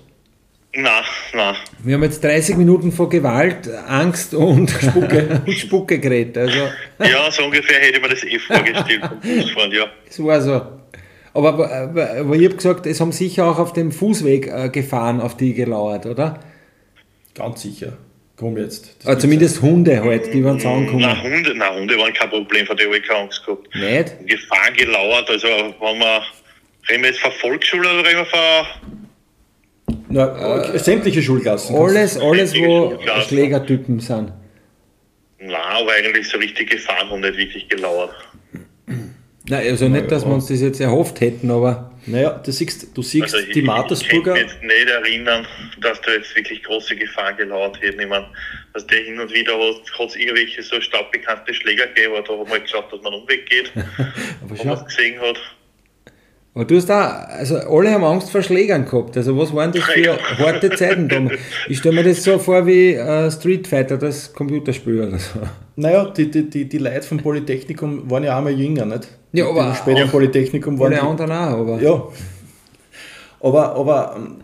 Nein, 0.73 1.03
nein. 1.33 1.55
Wir 1.83 1.95
haben 1.95 2.03
jetzt 2.03 2.23
30 2.23 2.55
Minuten 2.55 2.93
vor 2.93 3.09
Gewalt, 3.09 3.69
Angst 3.89 4.33
und 4.33 4.69
Spucke, 4.81 5.41
und 5.45 5.51
Spucke 5.53 5.99
geredet. 5.99 6.37
Also, 6.37 6.59
Ja, 7.03 7.29
so 7.29 7.43
ungefähr 7.43 7.77
hätte 7.77 7.97
ich 7.97 8.01
mir 8.01 8.07
das 8.07 8.23
eh 8.23 8.39
vorgestellt 8.39 9.01
beim 9.01 9.19
Busfahren, 9.19 9.71
ja. 9.73 9.87
es 10.09 10.17
war 10.23 10.39
so. 10.41 10.61
Aber, 11.33 11.69
aber, 11.69 12.11
aber 12.19 12.35
ich 12.37 12.45
habe 12.45 12.55
gesagt, 12.55 12.85
es 12.85 13.01
haben 13.01 13.11
sicher 13.11 13.47
auch 13.47 13.59
auf 13.59 13.73
dem 13.73 13.91
Fußweg 13.91 14.47
äh, 14.47 14.69
Gefahren 14.69 15.19
auf 15.19 15.35
die 15.35 15.53
gelauert, 15.53 16.05
oder? 16.05 16.39
Ganz 17.35 17.63
sicher. 17.63 17.97
Komm 18.41 18.57
jetzt. 18.57 18.97
Äh, 19.05 19.19
zumindest 19.19 19.61
Hunde 19.61 20.03
halt, 20.03 20.33
die 20.33 20.43
waren 20.43 20.59
zusammengekommen. 20.59 21.05
Nein, 21.05 21.21
Hunde, 21.21 21.53
nein, 21.53 21.75
Hunde 21.75 21.95
waren 21.95 22.11
kein 22.11 22.27
Problem, 22.27 22.65
vor 22.65 22.75
der 22.75 22.87
habe 22.87 22.97
ich 22.97 23.03
keine 23.03 23.19
Angst 23.19 23.45
gehabt. 23.45 23.67
Nicht? 23.75 24.27
Gefahren 24.27 24.73
gelauert, 24.73 25.29
also 25.29 25.47
wenn 25.47 25.99
wir, 25.99 26.23
reden 26.89 27.03
wir 27.03 27.09
jetzt 27.11 27.19
von 27.19 27.31
Volksschule 27.33 27.87
oder 27.87 28.03
reden 28.03 28.17
wir 28.17 28.25
von 28.25 29.99
Na, 30.09 30.79
sämtliche 30.79 31.21
Schulklassen. 31.21 31.75
Alles, 31.75 32.17
alles, 32.17 32.55
wo. 32.55 32.97
Schlägertypen 33.27 33.99
sind. 33.99 34.33
Na, 35.39 35.59
aber 35.59 35.91
eigentlich 35.91 36.27
so 36.27 36.39
richtig 36.39 36.71
Gefahren 36.71 37.11
haben 37.11 37.21
nicht 37.21 37.37
wirklich 37.37 37.69
gelauert. 37.69 38.15
Nein, 39.47 39.67
also 39.69 39.87
nicht, 39.87 40.09
dass 40.09 40.25
wir 40.25 40.33
uns 40.33 40.47
das 40.47 40.61
jetzt 40.61 40.81
erhofft 40.81 41.21
hätten, 41.21 41.51
aber 41.51 41.90
Naja, 42.05 42.41
du 42.43 42.51
siehst, 42.51 42.97
du 42.97 43.01
siehst 43.01 43.33
Also 43.33 43.37
ich, 43.37 43.53
die 43.53 43.59
ich 43.59 43.65
Mattersburger. 43.65 44.33
kann 44.33 44.43
mich 44.43 44.51
jetzt 44.51 44.63
nicht 44.63 44.89
erinnern, 44.89 45.47
dass 45.81 46.01
da 46.01 46.11
jetzt 46.11 46.35
wirklich 46.35 46.63
große 46.63 46.95
Gefahren 46.95 47.37
gelauert 47.37 47.79
hätten. 47.81 47.99
Ich 47.99 48.07
meine, 48.07 48.27
dass 48.73 48.87
der 48.87 48.99
hin 48.99 49.19
und 49.19 49.31
wieder 49.33 49.53
hat 49.53 50.07
es 50.09 50.15
irgendwelche 50.15 50.63
so 50.63 50.81
stadtbekannte 50.81 51.53
Schläger 51.53 51.87
gegeben, 51.87 52.13
aber 52.15 52.23
da 52.23 52.33
haben 52.33 52.45
wir 52.45 52.51
halt 52.53 52.63
geschaut, 52.63 52.91
dass 52.91 53.01
man 53.01 53.13
Umweg 53.13 53.47
geht, 53.49 53.71
aber 54.41 54.57
wo 54.57 54.63
man 54.63 54.77
es 54.77 54.85
gesehen 54.85 55.19
hat. 55.19 55.37
Aber 56.53 56.65
du 56.65 56.75
hast 56.75 56.87
da, 56.87 57.23
also 57.29 57.55
alle 57.57 57.91
haben 57.91 58.03
Angst 58.03 58.29
vor 58.29 58.41
Schlägern 58.41 58.83
gehabt. 58.85 59.15
Also 59.15 59.37
was 59.37 59.55
waren 59.55 59.71
das 59.71 59.83
für 59.85 60.17
harte 60.37 60.69
Zeiten 60.71 61.07
damals? 61.07 61.39
Ich 61.69 61.77
stelle 61.77 61.95
mir 61.95 62.03
das 62.03 62.23
so 62.23 62.39
vor 62.39 62.67
wie 62.67 62.93
äh, 62.93 63.31
Street 63.31 63.67
Fighter, 63.67 63.97
das 63.97 64.33
Computerspiel 64.33 65.01
oder 65.01 65.17
so. 65.17 65.39
Naja, 65.75 66.05
die, 66.05 66.29
die, 66.29 66.49
die, 66.49 66.67
die 66.67 66.77
Leute 66.77 67.01
vom 67.03 67.17
Polytechnikum 67.19 68.09
waren 68.11 68.23
ja 68.23 68.37
einmal 68.37 68.53
jünger, 68.53 68.85
nicht? 68.85 69.07
Ja, 69.31 69.47
aber 69.49 69.69
im 69.69 69.75
späteren 69.75 70.07
auch 70.07 70.11
Polytechnikum 70.11 70.77
waren. 70.79 70.93
Alle 70.93 71.01
anderen 71.03 71.31
auch, 71.31 71.35
aber. 71.59 71.81
Ja. 71.81 72.03
Aber, 73.39 73.75
aber 73.75 74.15
ähm, 74.17 74.35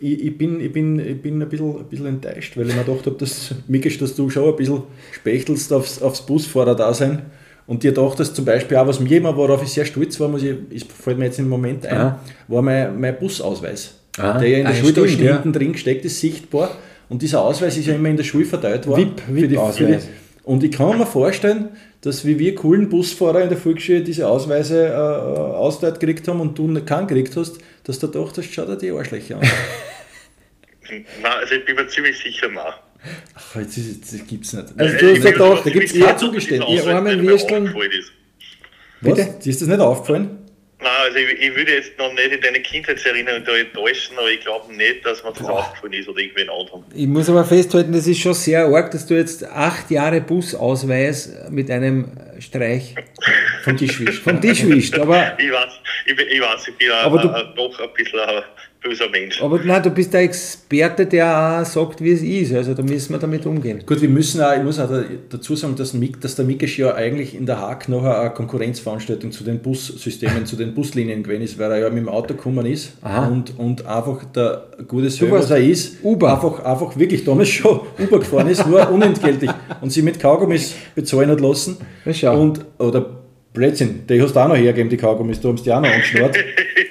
ich, 0.00 0.24
ich, 0.26 0.38
bin, 0.38 0.60
ich, 0.60 0.72
bin, 0.72 0.98
ich 0.98 1.20
bin 1.20 1.40
ein 1.40 1.48
bisschen, 1.48 1.76
ein 1.78 1.84
bisschen 1.84 2.06
enttäuscht, 2.06 2.56
weil 2.56 2.68
ich 2.68 2.74
mir 2.74 2.84
gedacht 2.84 3.06
habe, 3.06 3.16
dass, 3.16 3.54
Mikisch, 3.68 3.98
dass 3.98 4.14
du 4.14 4.30
schon 4.30 4.48
ein 4.48 4.56
bisschen 4.56 4.82
spechtelst 5.12 5.72
aufs, 5.72 6.00
aufs 6.02 6.22
Busfahrer-Dasein 6.24 7.22
und 7.66 7.82
dir 7.82 7.92
dachtest 7.92 8.34
zum 8.34 8.44
Beispiel 8.44 8.76
auch, 8.78 8.86
was 8.86 8.98
mir 8.98 9.16
immer, 9.18 9.36
worauf 9.36 9.62
ich 9.62 9.68
sehr 9.68 9.84
stolz 9.84 10.18
war, 10.18 10.28
muss 10.28 10.42
ich, 10.42 10.56
es 10.74 10.84
fällt 10.84 11.18
mir 11.18 11.26
jetzt 11.26 11.38
im 11.38 11.48
Moment 11.48 11.86
ein, 11.86 11.94
Ja. 11.96 12.20
war 12.48 12.62
mein, 12.62 12.98
mein 12.98 13.18
Busausweis. 13.18 13.94
Ah. 14.16 14.38
Der 14.38 14.48
ja 14.48 14.58
in 14.58 14.64
der 14.64 14.72
Ah, 14.72 14.76
Schultasche 14.76 15.08
stimmt, 15.10 15.24
ja. 15.28 15.32
hinten 15.34 15.52
drin 15.52 15.72
gesteckt 15.72 16.04
ist, 16.04 16.18
sichtbar. 16.18 16.70
Und 17.08 17.22
dieser 17.22 17.40
Ausweis 17.42 17.76
ist 17.76 17.86
ja 17.86 17.94
immer 17.94 18.08
in 18.10 18.16
der 18.16 18.24
Schule 18.24 18.44
verteilt 18.44 18.86
worden. 18.86 19.12
VIP, 19.16 19.20
für 19.20 19.32
die- 19.32 19.40
für 19.40 19.48
die- 19.48 19.54
VIP-Ausweis. 19.56 20.08
Und 20.44 20.62
ich 20.64 20.70
kann 20.72 20.96
mir 20.98 21.04
vorstellen, 21.06 21.68
dass 22.00 22.24
wie 22.24 22.38
wir 22.38 22.54
coolen 22.54 22.88
Busfahrer 22.88 23.42
in 23.42 23.48
der 23.50 23.58
Volksschule 23.58 24.02
diese 24.02 24.26
Ausweise 24.28 24.86
äh, 24.88 24.92
ausgeteilt 24.92 26.00
gekriegt 26.00 26.26
haben 26.28 26.40
und 26.40 26.56
du 26.58 26.82
keinen 26.84 27.06
gekriegt 27.06 27.36
hast, 27.36 27.58
dass 27.84 27.98
du 27.98 28.10
gedacht 28.10 28.36
hast, 28.38 28.52
schau 28.54 28.64
dir 28.64 28.76
die 28.76 28.90
Arschlöcher 28.90 29.36
an. 29.40 29.42
Na, 31.22 31.34
also 31.36 31.54
ich 31.54 31.64
bin 31.66 31.76
mir 31.76 31.86
ziemlich 31.88 32.16
sicher, 32.18 32.48
nein. 32.48 32.72
Ach, 33.34 33.56
jetzt 33.56 33.76
ist, 33.76 34.10
das 34.12 34.26
gibt's 34.26 34.52
nicht. 34.54 34.68
Also 34.76 34.94
Äh, 34.96 34.98
du 34.98 35.10
hast 35.10 35.22
mir 35.24 35.32
da 35.32 35.60
kein 35.62 35.86
sicher, 35.88 36.06
dass 36.12 36.20
Zugeständnis. 36.20 36.84
Ihr 36.84 36.86
armen 36.96 37.26
Würsteln. 37.26 37.74
Bitte? 39.02 39.34
Dir 39.44 39.50
ist 39.50 39.60
das 39.60 39.68
nicht 39.68 39.80
aufgefallen? 39.80 40.38
Nein, 40.80 40.90
also 41.06 41.18
ich, 41.18 41.40
ich 41.40 41.56
würde 41.56 41.72
jetzt 41.74 41.98
noch 41.98 42.12
nicht 42.12 42.30
in 42.30 42.40
deine 42.40 42.60
Kindheitserinnerung 42.60 43.42
da 43.44 43.56
enttäuschen, 43.56 44.16
aber 44.16 44.30
ich 44.30 44.40
glaube 44.40 44.72
nicht, 44.74 45.04
dass 45.04 45.24
mir 45.24 45.32
das 45.32 45.44
aufgefallen 45.44 45.92
ist 45.94 46.08
oder 46.08 46.20
irgendwen 46.20 46.48
anderen. 46.48 46.84
Ich 46.94 47.06
muss 47.08 47.28
aber 47.28 47.44
festhalten, 47.44 47.92
das 47.92 48.06
ist 48.06 48.20
schon 48.20 48.34
sehr 48.34 48.64
arg, 48.66 48.92
dass 48.92 49.04
du 49.04 49.14
jetzt 49.14 49.42
acht 49.44 49.90
Jahre 49.90 50.20
Busausweis 50.20 51.32
mit 51.50 51.68
einem 51.70 52.12
Streich 52.38 52.94
Vom 53.64 53.76
Tisch 53.76 53.98
wisch. 53.98 54.20
vom 54.20 54.40
Tisch 54.40 54.64
wischt. 54.66 54.96
Aber, 54.98 55.36
Ich 55.38 55.50
weiß, 55.50 55.72
ich, 56.06 56.14
bin- 56.16 56.28
ich, 56.30 56.40
weiß, 56.40 56.68
ich 56.68 56.76
bin 56.76 56.90
Aber 56.92 57.18
du- 57.22 57.28
ein, 57.28 57.34
ein, 57.34 57.54
doch 57.56 57.80
ein 57.80 57.88
bisschen 57.94 58.20
ein 58.20 58.42
böser 58.80 59.08
Mensch. 59.10 59.42
aber 59.42 59.58
nein, 59.64 59.82
du 59.82 59.90
bist 59.90 60.12
der 60.14 60.22
Experte, 60.22 61.06
der 61.06 61.60
auch 61.60 61.64
sagt, 61.66 62.02
wie 62.02 62.12
es 62.12 62.22
ist. 62.22 62.54
Also 62.54 62.74
da 62.74 62.82
müssen 62.82 63.12
wir 63.12 63.18
damit 63.18 63.44
umgehen. 63.46 63.82
Gut, 63.84 64.00
wir 64.00 64.08
müssen 64.08 64.40
auch, 64.40 64.56
ich 64.56 64.62
muss 64.62 64.78
auch 64.78 64.88
da- 64.88 65.04
dazu 65.30 65.56
sagen, 65.56 65.74
dass, 65.76 65.94
Mik, 65.94 66.20
dass 66.20 66.36
der 66.36 66.44
Mikesch 66.44 66.78
ja 66.78 66.94
eigentlich 66.94 67.34
in 67.34 67.44
der 67.46 67.58
Haag 67.60 67.88
nachher 67.88 68.20
eine 68.20 68.30
Konkurrenzveranstaltung 68.30 69.32
zu 69.32 69.42
den 69.44 69.58
Bussystemen, 69.60 70.46
zu 70.46 70.56
den 70.56 70.74
Buslinien 70.74 71.22
gewesen 71.22 71.42
ist, 71.42 71.58
weil 71.58 71.70
er 71.72 71.78
ja 71.78 71.88
mit 71.90 71.98
dem 71.98 72.08
Auto 72.08 72.34
gekommen 72.34 72.66
ist 72.66 72.92
Aha. 73.02 73.26
und, 73.26 73.58
und 73.58 73.84
einfach 73.86 74.24
der 74.24 74.68
gute 74.86 75.06
was 75.30 75.50
er 75.50 75.58
ist, 75.58 75.96
Uber. 76.04 76.32
Einfach, 76.34 76.64
einfach 76.64 76.96
wirklich 76.98 77.24
damals 77.24 77.48
schon 77.48 77.80
Uber 77.98 78.20
gefahren 78.20 78.48
ist, 78.48 78.66
nur 78.66 78.88
unentgeltlich 78.90 79.50
und 79.80 79.90
sie 79.90 80.02
mit 80.02 80.20
Kaugummis 80.20 80.74
bezahlen 80.94 81.30
hat 81.30 81.40
lassen. 81.40 81.76
Und, 82.32 82.60
oder 82.78 83.06
Blödsinn, 83.52 84.06
die 84.08 84.20
hast 84.22 84.36
du 84.36 84.40
auch 84.40 84.48
noch 84.48 84.56
hergegeben, 84.56 84.88
die 84.90 84.96
Kaugummis, 84.96 85.40
du 85.40 85.52
hast 85.52 85.64
die 85.66 85.72
auch 85.72 85.80
noch 85.80 85.88
angeschnurrt. 85.90 86.36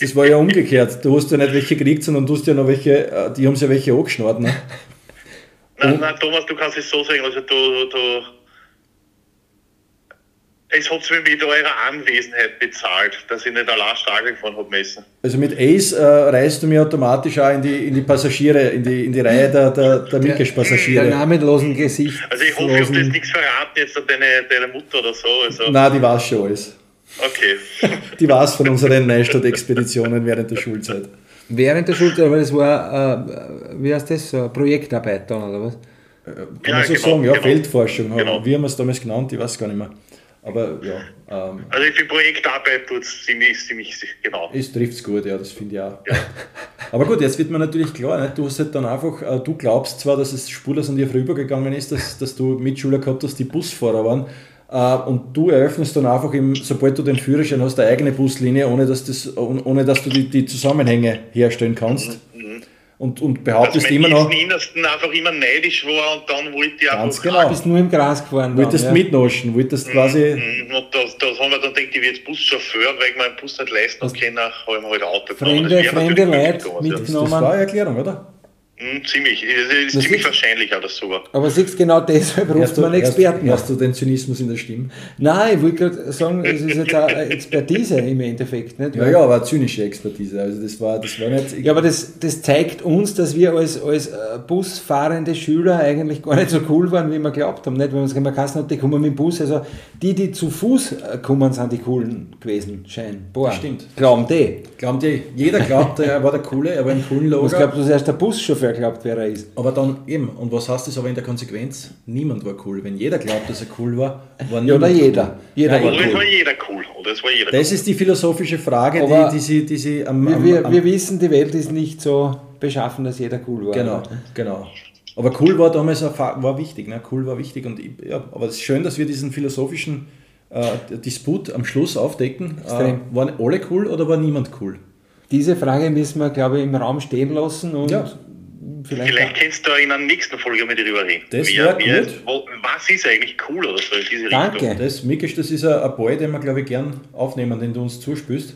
Das 0.00 0.14
war 0.14 0.26
ja 0.26 0.36
umgekehrt. 0.36 1.04
Du 1.04 1.16
hast 1.16 1.30
ja 1.30 1.36
nicht 1.36 1.52
welche 1.52 1.76
gekriegt, 1.76 2.04
sondern 2.04 2.24
du 2.26 2.34
hast 2.34 2.46
ja 2.46 2.54
noch 2.54 2.66
welche, 2.66 3.08
äh, 3.10 3.32
die 3.34 3.46
haben 3.46 3.56
sich 3.56 3.62
ja 3.62 3.68
welche 3.68 3.92
angeschnurrt. 3.92 4.40
Ne? 4.40 4.54
Nein, 5.80 5.98
nein, 6.00 6.14
Thomas, 6.20 6.44
du 6.46 6.54
kannst 6.54 6.78
es 6.78 6.88
so 6.90 7.02
sagen, 7.04 7.20
also 7.24 7.40
du, 7.40 7.88
du 7.90 8.22
es 10.70 10.90
hat 10.90 11.10
mir 11.10 11.20
mit 11.22 11.42
eurer 11.42 11.74
Anwesenheit 11.88 12.58
bezahlt, 12.58 13.16
dass 13.28 13.46
ich 13.46 13.52
nicht 13.52 13.68
allein 13.70 13.96
Stagel 13.96 14.32
gefahren 14.32 14.54
habe 14.56 14.68
müssen. 14.68 15.02
Also 15.22 15.38
mit 15.38 15.58
Ace 15.58 15.92
äh, 15.92 16.04
reißt 16.04 16.62
du 16.62 16.66
mir 16.66 16.82
automatisch 16.82 17.38
auch 17.38 17.50
in 17.54 17.62
die, 17.62 17.86
in 17.86 17.94
die 17.94 18.02
Passagiere, 18.02 18.68
in 18.68 18.82
die, 18.82 19.06
in 19.06 19.12
die 19.12 19.20
Reihe 19.20 19.50
der, 19.50 19.70
der, 19.70 20.00
der 20.00 20.20
Der 20.20 20.20
Mikesh-Passagiere. 20.20 21.06
namenlosen 21.06 21.74
Gesicht. 21.74 22.20
Also 22.28 22.44
ich 22.44 22.54
hoffe, 22.54 22.70
ich 22.76 22.86
habe 22.86 22.98
das 22.98 23.08
nichts 23.08 23.30
verraten 23.30 23.76
jetzt 23.76 23.96
an 23.96 24.02
deine, 24.06 24.44
deine 24.50 24.68
Mutter 24.70 24.98
oder 24.98 25.14
so. 25.14 25.28
Also, 25.46 25.70
Nein, 25.70 25.92
die 25.94 26.02
weiß 26.02 26.22
schon 26.26 26.42
alles. 26.44 26.76
Okay. 27.18 27.56
Die 28.20 28.28
weiß 28.28 28.54
von 28.56 28.68
unseren 28.68 29.06
Neustadt-Expeditionen 29.06 30.24
während 30.24 30.50
der 30.50 30.56
Schulzeit. 30.56 31.08
Während 31.48 31.88
der 31.88 31.94
Schulzeit, 31.94 32.26
aber 32.26 32.36
das 32.36 32.52
war, 32.52 33.26
äh, 33.28 33.74
wie 33.82 33.94
heißt 33.94 34.10
das, 34.10 34.34
eine 34.34 34.48
Projektarbeit 34.50 35.30
dann, 35.30 35.42
oder 35.42 35.62
was? 35.64 35.78
Kann 36.24 36.36
Ja, 36.66 36.74
man 36.74 36.82
so 36.84 36.92
genau, 36.92 37.04
sagen, 37.06 37.24
ja, 37.24 37.32
genau. 37.32 37.42
Feldforschung. 37.42 38.16
Genau. 38.16 38.44
Wie 38.44 38.54
haben 38.54 38.62
wir 38.62 38.66
es 38.66 38.76
damals 38.76 39.00
genannt? 39.00 39.32
Ich 39.32 39.38
weiß 39.38 39.58
gar 39.58 39.66
nicht 39.68 39.78
mehr. 39.78 39.90
Aber 40.42 40.78
ja, 40.82 41.00
ähm, 41.50 41.64
Also 41.68 41.92
für 41.94 42.04
Projektarbeit 42.04 42.86
tut 42.86 43.02
es 43.02 43.24
ziemlich, 43.24 43.58
ziemlich 43.58 43.94
genau. 44.22 44.50
es 44.54 44.72
trifft 44.72 44.92
es 44.92 45.02
gut, 45.02 45.26
ja, 45.26 45.36
das 45.36 45.52
finde 45.52 45.74
ich 45.74 45.80
auch. 45.80 45.98
Aber 46.92 47.04
gut, 47.04 47.20
jetzt 47.20 47.38
wird 47.38 47.50
mir 47.50 47.58
natürlich 47.58 47.92
klar, 47.92 48.20
nicht? 48.20 48.38
du 48.38 48.46
hast 48.46 48.58
halt 48.58 48.74
dann 48.74 48.86
einfach, 48.86 49.20
äh, 49.20 49.40
du 49.40 49.54
glaubst 49.56 50.00
zwar, 50.00 50.16
dass 50.16 50.32
es 50.32 50.48
spurlos 50.48 50.88
an 50.88 50.96
dir 50.96 51.06
vorübergegangen 51.06 51.72
ist, 51.72 51.92
dass, 51.92 52.18
dass 52.18 52.36
du 52.36 52.58
Mitschüler 52.58 52.98
gehabt 52.98 53.24
hast, 53.24 53.38
die 53.38 53.44
Busfahrer 53.44 54.04
waren, 54.04 54.22
äh, 54.22 54.26
und 54.70 55.34
du 55.34 55.48
eröffnest 55.50 55.96
dann 55.96 56.04
einfach, 56.06 56.32
im, 56.34 56.54
sobald 56.54 56.98
du 56.98 57.02
den 57.02 57.16
Führerschein 57.16 57.62
hast, 57.62 57.78
eine 57.80 57.88
eigene 57.88 58.12
Buslinie, 58.12 58.68
ohne 58.68 58.84
dass, 58.86 59.04
das, 59.04 59.34
ohne 59.36 59.84
dass 59.84 60.02
du 60.02 60.10
die, 60.10 60.28
die 60.28 60.44
Zusammenhänge 60.44 61.20
herstellen 61.32 61.74
kannst. 61.74 62.18
Und, 63.00 63.20
und 63.22 63.38
Also 63.38 63.44
behauptest 63.44 63.86
mein 63.86 63.94
immer 63.94 64.08
noch, 64.08 64.28
im 64.28 64.36
Innersten 64.40 64.84
einfach 64.84 65.12
immer 65.12 65.30
neidisch 65.30 65.86
war 65.86 66.16
und 66.16 66.28
dann 66.28 66.52
wollte 66.52 66.72
ich 66.80 66.88
ganz 66.90 67.16
einfach... 67.18 67.22
genau, 67.22 67.42
Du 67.44 67.48
bist 67.50 67.64
nur 67.64 67.78
im 67.78 67.88
Gras 67.88 68.24
gefahren. 68.28 68.56
wolltest 68.56 68.86
ja. 68.86 68.92
mitnaschen, 68.92 69.54
wolltest 69.54 69.88
quasi, 69.90 70.18
Mhm, 70.34 70.74
Und 70.74 70.86
da, 70.92 70.98
da 71.20 71.26
haben 71.38 71.50
wir 71.52 71.58
dann 71.60 71.72
gedacht, 71.72 71.88
ich 71.90 71.94
werde 71.94 72.06
jetzt 72.08 72.24
Buschauffeur, 72.24 72.88
weil 72.98 73.10
ich 73.12 73.16
meinen 73.16 73.36
Bus 73.40 73.56
nicht 73.56 73.70
leisten 73.72 74.00
kann, 74.00 74.36
habe 74.36 74.76
ich 74.76 74.82
mir 74.82 74.90
halt 74.90 75.02
Auto 75.04 75.32
genommen. 75.32 75.58
Fremde- 75.68 75.76
Das 75.82 75.86
fremde 75.92 76.24
Leute 76.24 76.26
möglich 76.26 76.64
gewesen, 76.64 76.82
mit- 76.82 76.90
ja. 76.92 76.98
das, 76.98 77.06
genommen. 77.06 77.30
das 77.30 77.40
war 77.40 77.52
eine 77.52 77.60
Erklärung, 77.62 77.96
oder? 78.00 78.34
Mhm, 78.80 79.04
ziemlich. 79.04 79.42
Es 79.44 79.86
ist 79.86 79.94
Das 79.96 80.02
ziemlich 80.04 80.20
ist- 80.20 80.26
wahrscheinlich 80.26 80.74
auch, 80.74 80.80
dass 80.80 80.96
so 80.96 81.10
war. 81.10 81.24
Aber 81.32 81.50
siehst 81.50 81.76
genau 81.76 82.00
deshalb 82.00 82.54
ruft 82.54 82.76
du, 82.76 82.82
man 82.82 82.94
Experten. 82.94 83.46
hörst, 83.48 83.68
hörst 83.68 83.70
du 83.70 83.74
den 83.74 83.92
Zynismus 83.92 84.38
in 84.40 84.48
der 84.48 84.56
Stimme? 84.56 84.90
Nein, 85.18 85.56
ich 85.56 85.62
wollte 85.62 85.76
gerade 85.76 86.12
sagen, 86.12 86.44
es 86.44 86.60
ist 86.60 86.76
jetzt 86.76 86.94
auch 86.94 87.08
eine 87.08 87.24
Expertise 87.30 87.98
im 87.98 88.20
Endeffekt. 88.20 88.78
Nicht? 88.78 88.94
Ja, 88.94 89.08
ja, 89.10 89.18
aber 89.20 89.34
eine 89.36 89.44
zynische 89.44 89.82
Expertise. 89.82 90.40
Also 90.40 90.62
das 90.62 90.80
war, 90.80 91.00
das 91.00 91.20
war 91.20 91.28
nicht. 91.28 91.58
Ja, 91.60 91.72
aber 91.72 91.82
das, 91.82 92.18
das 92.20 92.40
zeigt 92.42 92.82
uns, 92.82 93.14
dass 93.14 93.34
wir 93.34 93.52
als, 93.52 93.82
als 93.82 94.06
äh, 94.08 94.14
busfahrende 94.46 95.34
Schüler 95.34 95.78
eigentlich 95.80 96.22
gar 96.22 96.36
nicht 96.36 96.50
so 96.50 96.60
cool 96.68 96.90
waren, 96.92 97.10
wie 97.12 97.18
wir 97.18 97.30
glaubt 97.32 97.66
haben. 97.66 97.76
Nicht? 97.76 97.88
Wenn 97.90 97.98
man 97.98 98.04
es 98.06 98.12
immer 98.12 98.32
Kassen 98.32 98.60
hat, 98.62 98.70
die 98.70 98.76
kommen 98.76 99.00
mit 99.00 99.10
dem 99.10 99.16
Bus. 99.16 99.40
Also 99.40 99.62
die, 100.00 100.14
die 100.14 100.30
zu 100.30 100.50
Fuß 100.50 100.92
äh, 100.92 101.18
kommen, 101.20 101.52
sind 101.52 101.72
die 101.72 101.78
coolen 101.78 102.28
gewesen, 102.40 102.84
scheinbar. 102.86 103.52
Stimmt. 103.52 103.86
Glauben 103.96 104.26
die. 104.28 104.58
Glaubt 104.76 105.02
ihr, 105.02 105.18
jeder 105.34 105.58
glaubt, 105.60 105.98
er 105.98 106.22
war 106.22 106.30
der 106.30 106.40
Coole, 106.42 106.70
er 106.70 106.84
war 106.84 106.92
ein 106.92 107.04
coolen 107.08 107.24
Was 107.24 107.30
Logo. 107.30 107.48
glaubt, 107.48 107.76
dass 107.78 107.88
erst 107.88 108.06
der 108.06 108.12
Buschauffeur 108.12 108.67
glaubt, 108.72 109.04
wer 109.04 109.16
er 109.18 109.26
ist? 109.28 109.48
Aber 109.56 109.72
dann 109.72 109.98
eben, 110.06 110.28
und 110.28 110.50
was 110.52 110.68
heißt 110.68 110.86
das 110.88 110.96
aber 110.98 111.08
in 111.08 111.14
der 111.14 111.24
Konsequenz? 111.24 111.90
Niemand 112.06 112.44
war 112.44 112.54
cool. 112.66 112.82
Wenn 112.84 112.96
jeder 112.96 113.18
glaubt, 113.18 113.48
dass 113.48 113.60
er 113.60 113.66
cool 113.78 113.96
war, 113.96 114.22
war 114.50 114.58
Ja, 114.58 114.60
niemand 114.60 114.70
oder 114.82 114.88
cool. 114.88 114.92
jeder. 114.96 115.38
Jeder 115.54 115.72
Nein, 115.72 115.84
war 115.84 115.92
Oder 115.92 116.00
es 116.06 116.14
war 116.14 116.20
cool. 116.20 116.26
jeder 116.28 116.50
cool. 116.68 116.84
Oder 117.00 117.10
es 117.12 117.22
war 117.22 117.30
jeder 117.30 117.50
Das 117.50 117.72
ist 117.72 117.86
die 117.86 117.94
philosophische 117.94 118.58
Frage, 118.58 119.02
Aber 119.02 119.28
die, 119.30 119.36
die 119.36 119.40
sie, 119.42 119.66
die 119.66 119.76
sie 119.76 120.06
am, 120.06 120.26
Wir, 120.26 120.36
am, 120.36 120.44
wir, 120.44 120.66
am 120.66 120.72
wir 120.72 120.84
wissen, 120.84 121.18
die 121.18 121.30
Welt 121.30 121.54
ist 121.54 121.72
nicht 121.72 122.00
so 122.00 122.36
beschaffen, 122.60 123.04
dass 123.04 123.18
jeder 123.18 123.40
cool 123.46 123.66
war. 123.66 123.72
Genau, 123.74 124.02
genau. 124.34 124.66
Aber 125.16 125.32
cool 125.40 125.58
war 125.58 125.70
damals 125.72 126.02
war 126.02 126.58
wichtig, 126.58 126.86
ne? 126.88 127.00
cool 127.10 127.26
war 127.26 127.38
wichtig. 127.38 127.66
Und 127.66 127.80
ich, 127.80 127.90
ja, 128.08 128.22
aber 128.32 128.46
es 128.46 128.54
ist 128.54 128.62
schön, 128.62 128.84
dass 128.84 128.98
wir 128.98 129.06
diesen 129.06 129.32
philosophischen 129.32 130.06
äh, 130.50 130.62
Disput 131.04 131.52
am 131.52 131.64
Schluss 131.64 131.96
aufdecken. 131.96 132.58
Äh, 132.66 132.94
waren 133.12 133.32
alle 133.38 133.60
cool 133.70 133.86
oder 133.88 134.08
war 134.08 134.16
niemand 134.16 134.50
cool? 134.60 134.78
Diese 135.30 135.56
Frage 135.56 135.90
müssen 135.90 136.20
wir, 136.20 136.30
glaube 136.30 136.58
ich, 136.58 136.64
im 136.64 136.74
Raum 136.74 137.00
stehen 137.00 137.34
lassen 137.34 137.74
und 137.74 137.90
Ja. 137.90 138.08
Vielleicht, 138.84 139.10
Vielleicht 139.12 139.36
kannst 139.40 139.66
du 139.66 139.70
in 139.72 139.90
einer 139.90 140.04
nächsten 140.04 140.38
Folge 140.38 140.64
mit 140.64 140.78
drüber 140.78 141.04
reden. 141.04 141.24
Das 141.30 141.48
Wer- 141.48 141.64
wär 141.64 141.78
wer- 141.78 142.02
gut. 142.04 142.20
wo- 142.26 142.44
Was 142.62 142.88
ist 142.90 143.06
eigentlich 143.06 143.36
cool 143.48 143.64
oder 143.66 143.78
so 143.78 143.94
in 143.96 144.02
diese 144.10 144.28
Danke. 144.28 144.60
Richtung? 144.62 144.78
Das, 144.78 145.02
Mikisch, 145.04 145.34
das 145.34 145.50
ist 145.50 145.64
ein, 145.64 145.72
ein 145.80 145.96
Boy, 145.96 146.16
den 146.16 146.30
wir, 146.32 146.38
glaube 146.40 146.60
ich, 146.60 146.66
gern 146.66 147.00
aufnehmen, 147.12 147.58
den 147.60 147.72
du 147.72 147.82
uns 147.82 148.00
zuspürst. 148.00 148.54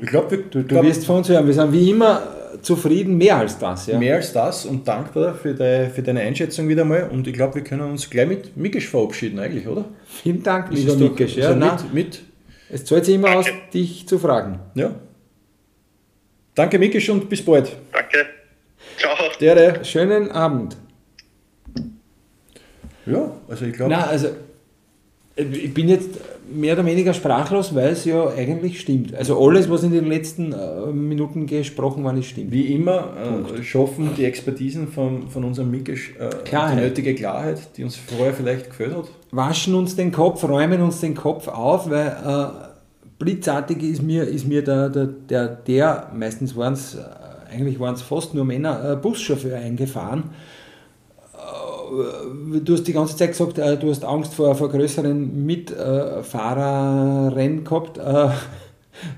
Ich 0.00 0.08
glaube, 0.08 0.36
du, 0.38 0.60
du 0.60 0.64
glaub, 0.64 0.84
wirst 0.84 1.04
von 1.06 1.16
uns 1.18 1.28
hören. 1.28 1.46
Wir 1.46 1.54
sind 1.54 1.72
wie 1.72 1.90
immer 1.90 2.58
zufrieden, 2.62 3.16
mehr 3.18 3.36
als 3.38 3.58
das. 3.58 3.86
Ja? 3.88 3.98
mehr 3.98 4.16
als 4.16 4.32
das 4.32 4.64
und 4.66 4.86
dankbar 4.86 5.34
für, 5.34 5.54
de, 5.54 5.88
für 5.90 6.02
deine 6.02 6.20
Einschätzung 6.20 6.68
wieder 6.68 6.84
mal. 6.84 7.08
Und 7.10 7.26
ich 7.26 7.32
glaube, 7.34 7.56
wir 7.56 7.64
können 7.64 7.82
uns 7.82 8.08
gleich 8.08 8.28
mit 8.28 8.56
Mikisch 8.56 8.88
verabschieden, 8.88 9.38
eigentlich, 9.40 9.66
oder? 9.66 9.86
Vielen 10.22 10.42
Dank, 10.42 10.70
Ist 10.72 10.84
lieber 10.98 11.20
ist 11.20 11.36
Ja, 11.36 11.54
nein, 11.54 11.76
mit, 11.92 11.94
mit, 11.94 12.22
es 12.70 12.84
zahlt 12.84 13.04
sich 13.06 13.14
immer 13.16 13.34
aus, 13.36 13.46
dich 13.74 14.06
zu 14.06 14.18
fragen. 14.18 14.60
ja. 14.74 14.94
Danke, 16.54 16.78
Mikisch, 16.78 17.08
und 17.08 17.28
bis 17.30 17.42
bald. 17.42 17.72
Danke. 17.92 18.26
Ciao. 18.98 19.16
Dere. 19.40 19.84
Schönen 19.84 20.30
Abend. 20.30 20.76
Ja, 23.06 23.32
also 23.48 23.64
ich 23.64 23.72
glaube. 23.72 23.92
Na, 23.92 24.06
also 24.06 24.28
ich 25.36 25.72
bin 25.72 25.88
jetzt 25.88 26.10
mehr 26.52 26.74
oder 26.74 26.84
weniger 26.84 27.14
sprachlos, 27.14 27.74
weil 27.74 27.88
es 27.88 28.04
ja 28.04 28.28
eigentlich 28.28 28.80
stimmt. 28.80 29.14
Also 29.14 29.42
alles, 29.42 29.70
was 29.70 29.82
in 29.82 29.92
den 29.92 30.06
letzten 30.06 30.52
äh, 30.52 30.86
Minuten 30.92 31.46
gesprochen 31.46 32.04
worden 32.04 32.18
ist, 32.18 32.26
stimmt. 32.26 32.52
Wie 32.52 32.74
immer 32.74 33.14
äh, 33.58 33.62
schaffen 33.62 34.10
die 34.16 34.24
Expertisen 34.24 34.88
von, 34.88 35.28
von 35.30 35.44
unserem 35.44 35.70
Mikisch 35.70 36.14
äh, 36.18 36.28
die 36.50 36.76
nötige 36.76 37.14
Klarheit, 37.14 37.76
die 37.76 37.84
uns 37.84 37.96
vorher 37.96 38.34
vielleicht 38.34 38.70
gefällt 38.70 38.94
hat. 38.94 39.08
Waschen 39.30 39.74
uns 39.74 39.96
den 39.96 40.12
Kopf, 40.12 40.44
räumen 40.44 40.82
uns 40.82 41.00
den 41.00 41.14
Kopf 41.14 41.48
auf, 41.48 41.88
weil 41.88 42.08
äh, 42.08 42.68
blitzartig 43.18 43.82
ist 43.82 44.02
mir, 44.02 44.24
ist 44.24 44.46
mir 44.46 44.62
der, 44.62 44.90
der, 44.90 45.06
der, 45.06 45.48
der 45.48 46.10
meistens 46.14 46.54
waren 46.56 46.74
es, 46.74 46.94
äh, 46.94 47.00
eigentlich 47.52 47.80
waren 47.80 47.94
es 47.94 48.02
fast 48.02 48.34
nur 48.34 48.44
Männer, 48.44 48.92
äh, 48.92 48.96
Buschauffeur 48.96 49.56
eingefahren. 49.56 50.24
Äh, 51.34 51.38
Du 52.64 52.72
hast 52.72 52.84
die 52.84 52.94
ganze 52.94 53.14
Zeit 53.16 53.32
gesagt, 53.32 53.58
äh, 53.58 53.76
du 53.76 53.90
hast 53.90 54.02
Angst 54.04 54.32
vor, 54.34 54.54
vor 54.54 54.70
größeren 54.70 55.44
Mitfahrerrennen 55.44 57.64
gehabt. 57.64 57.98
Äh, 57.98 58.02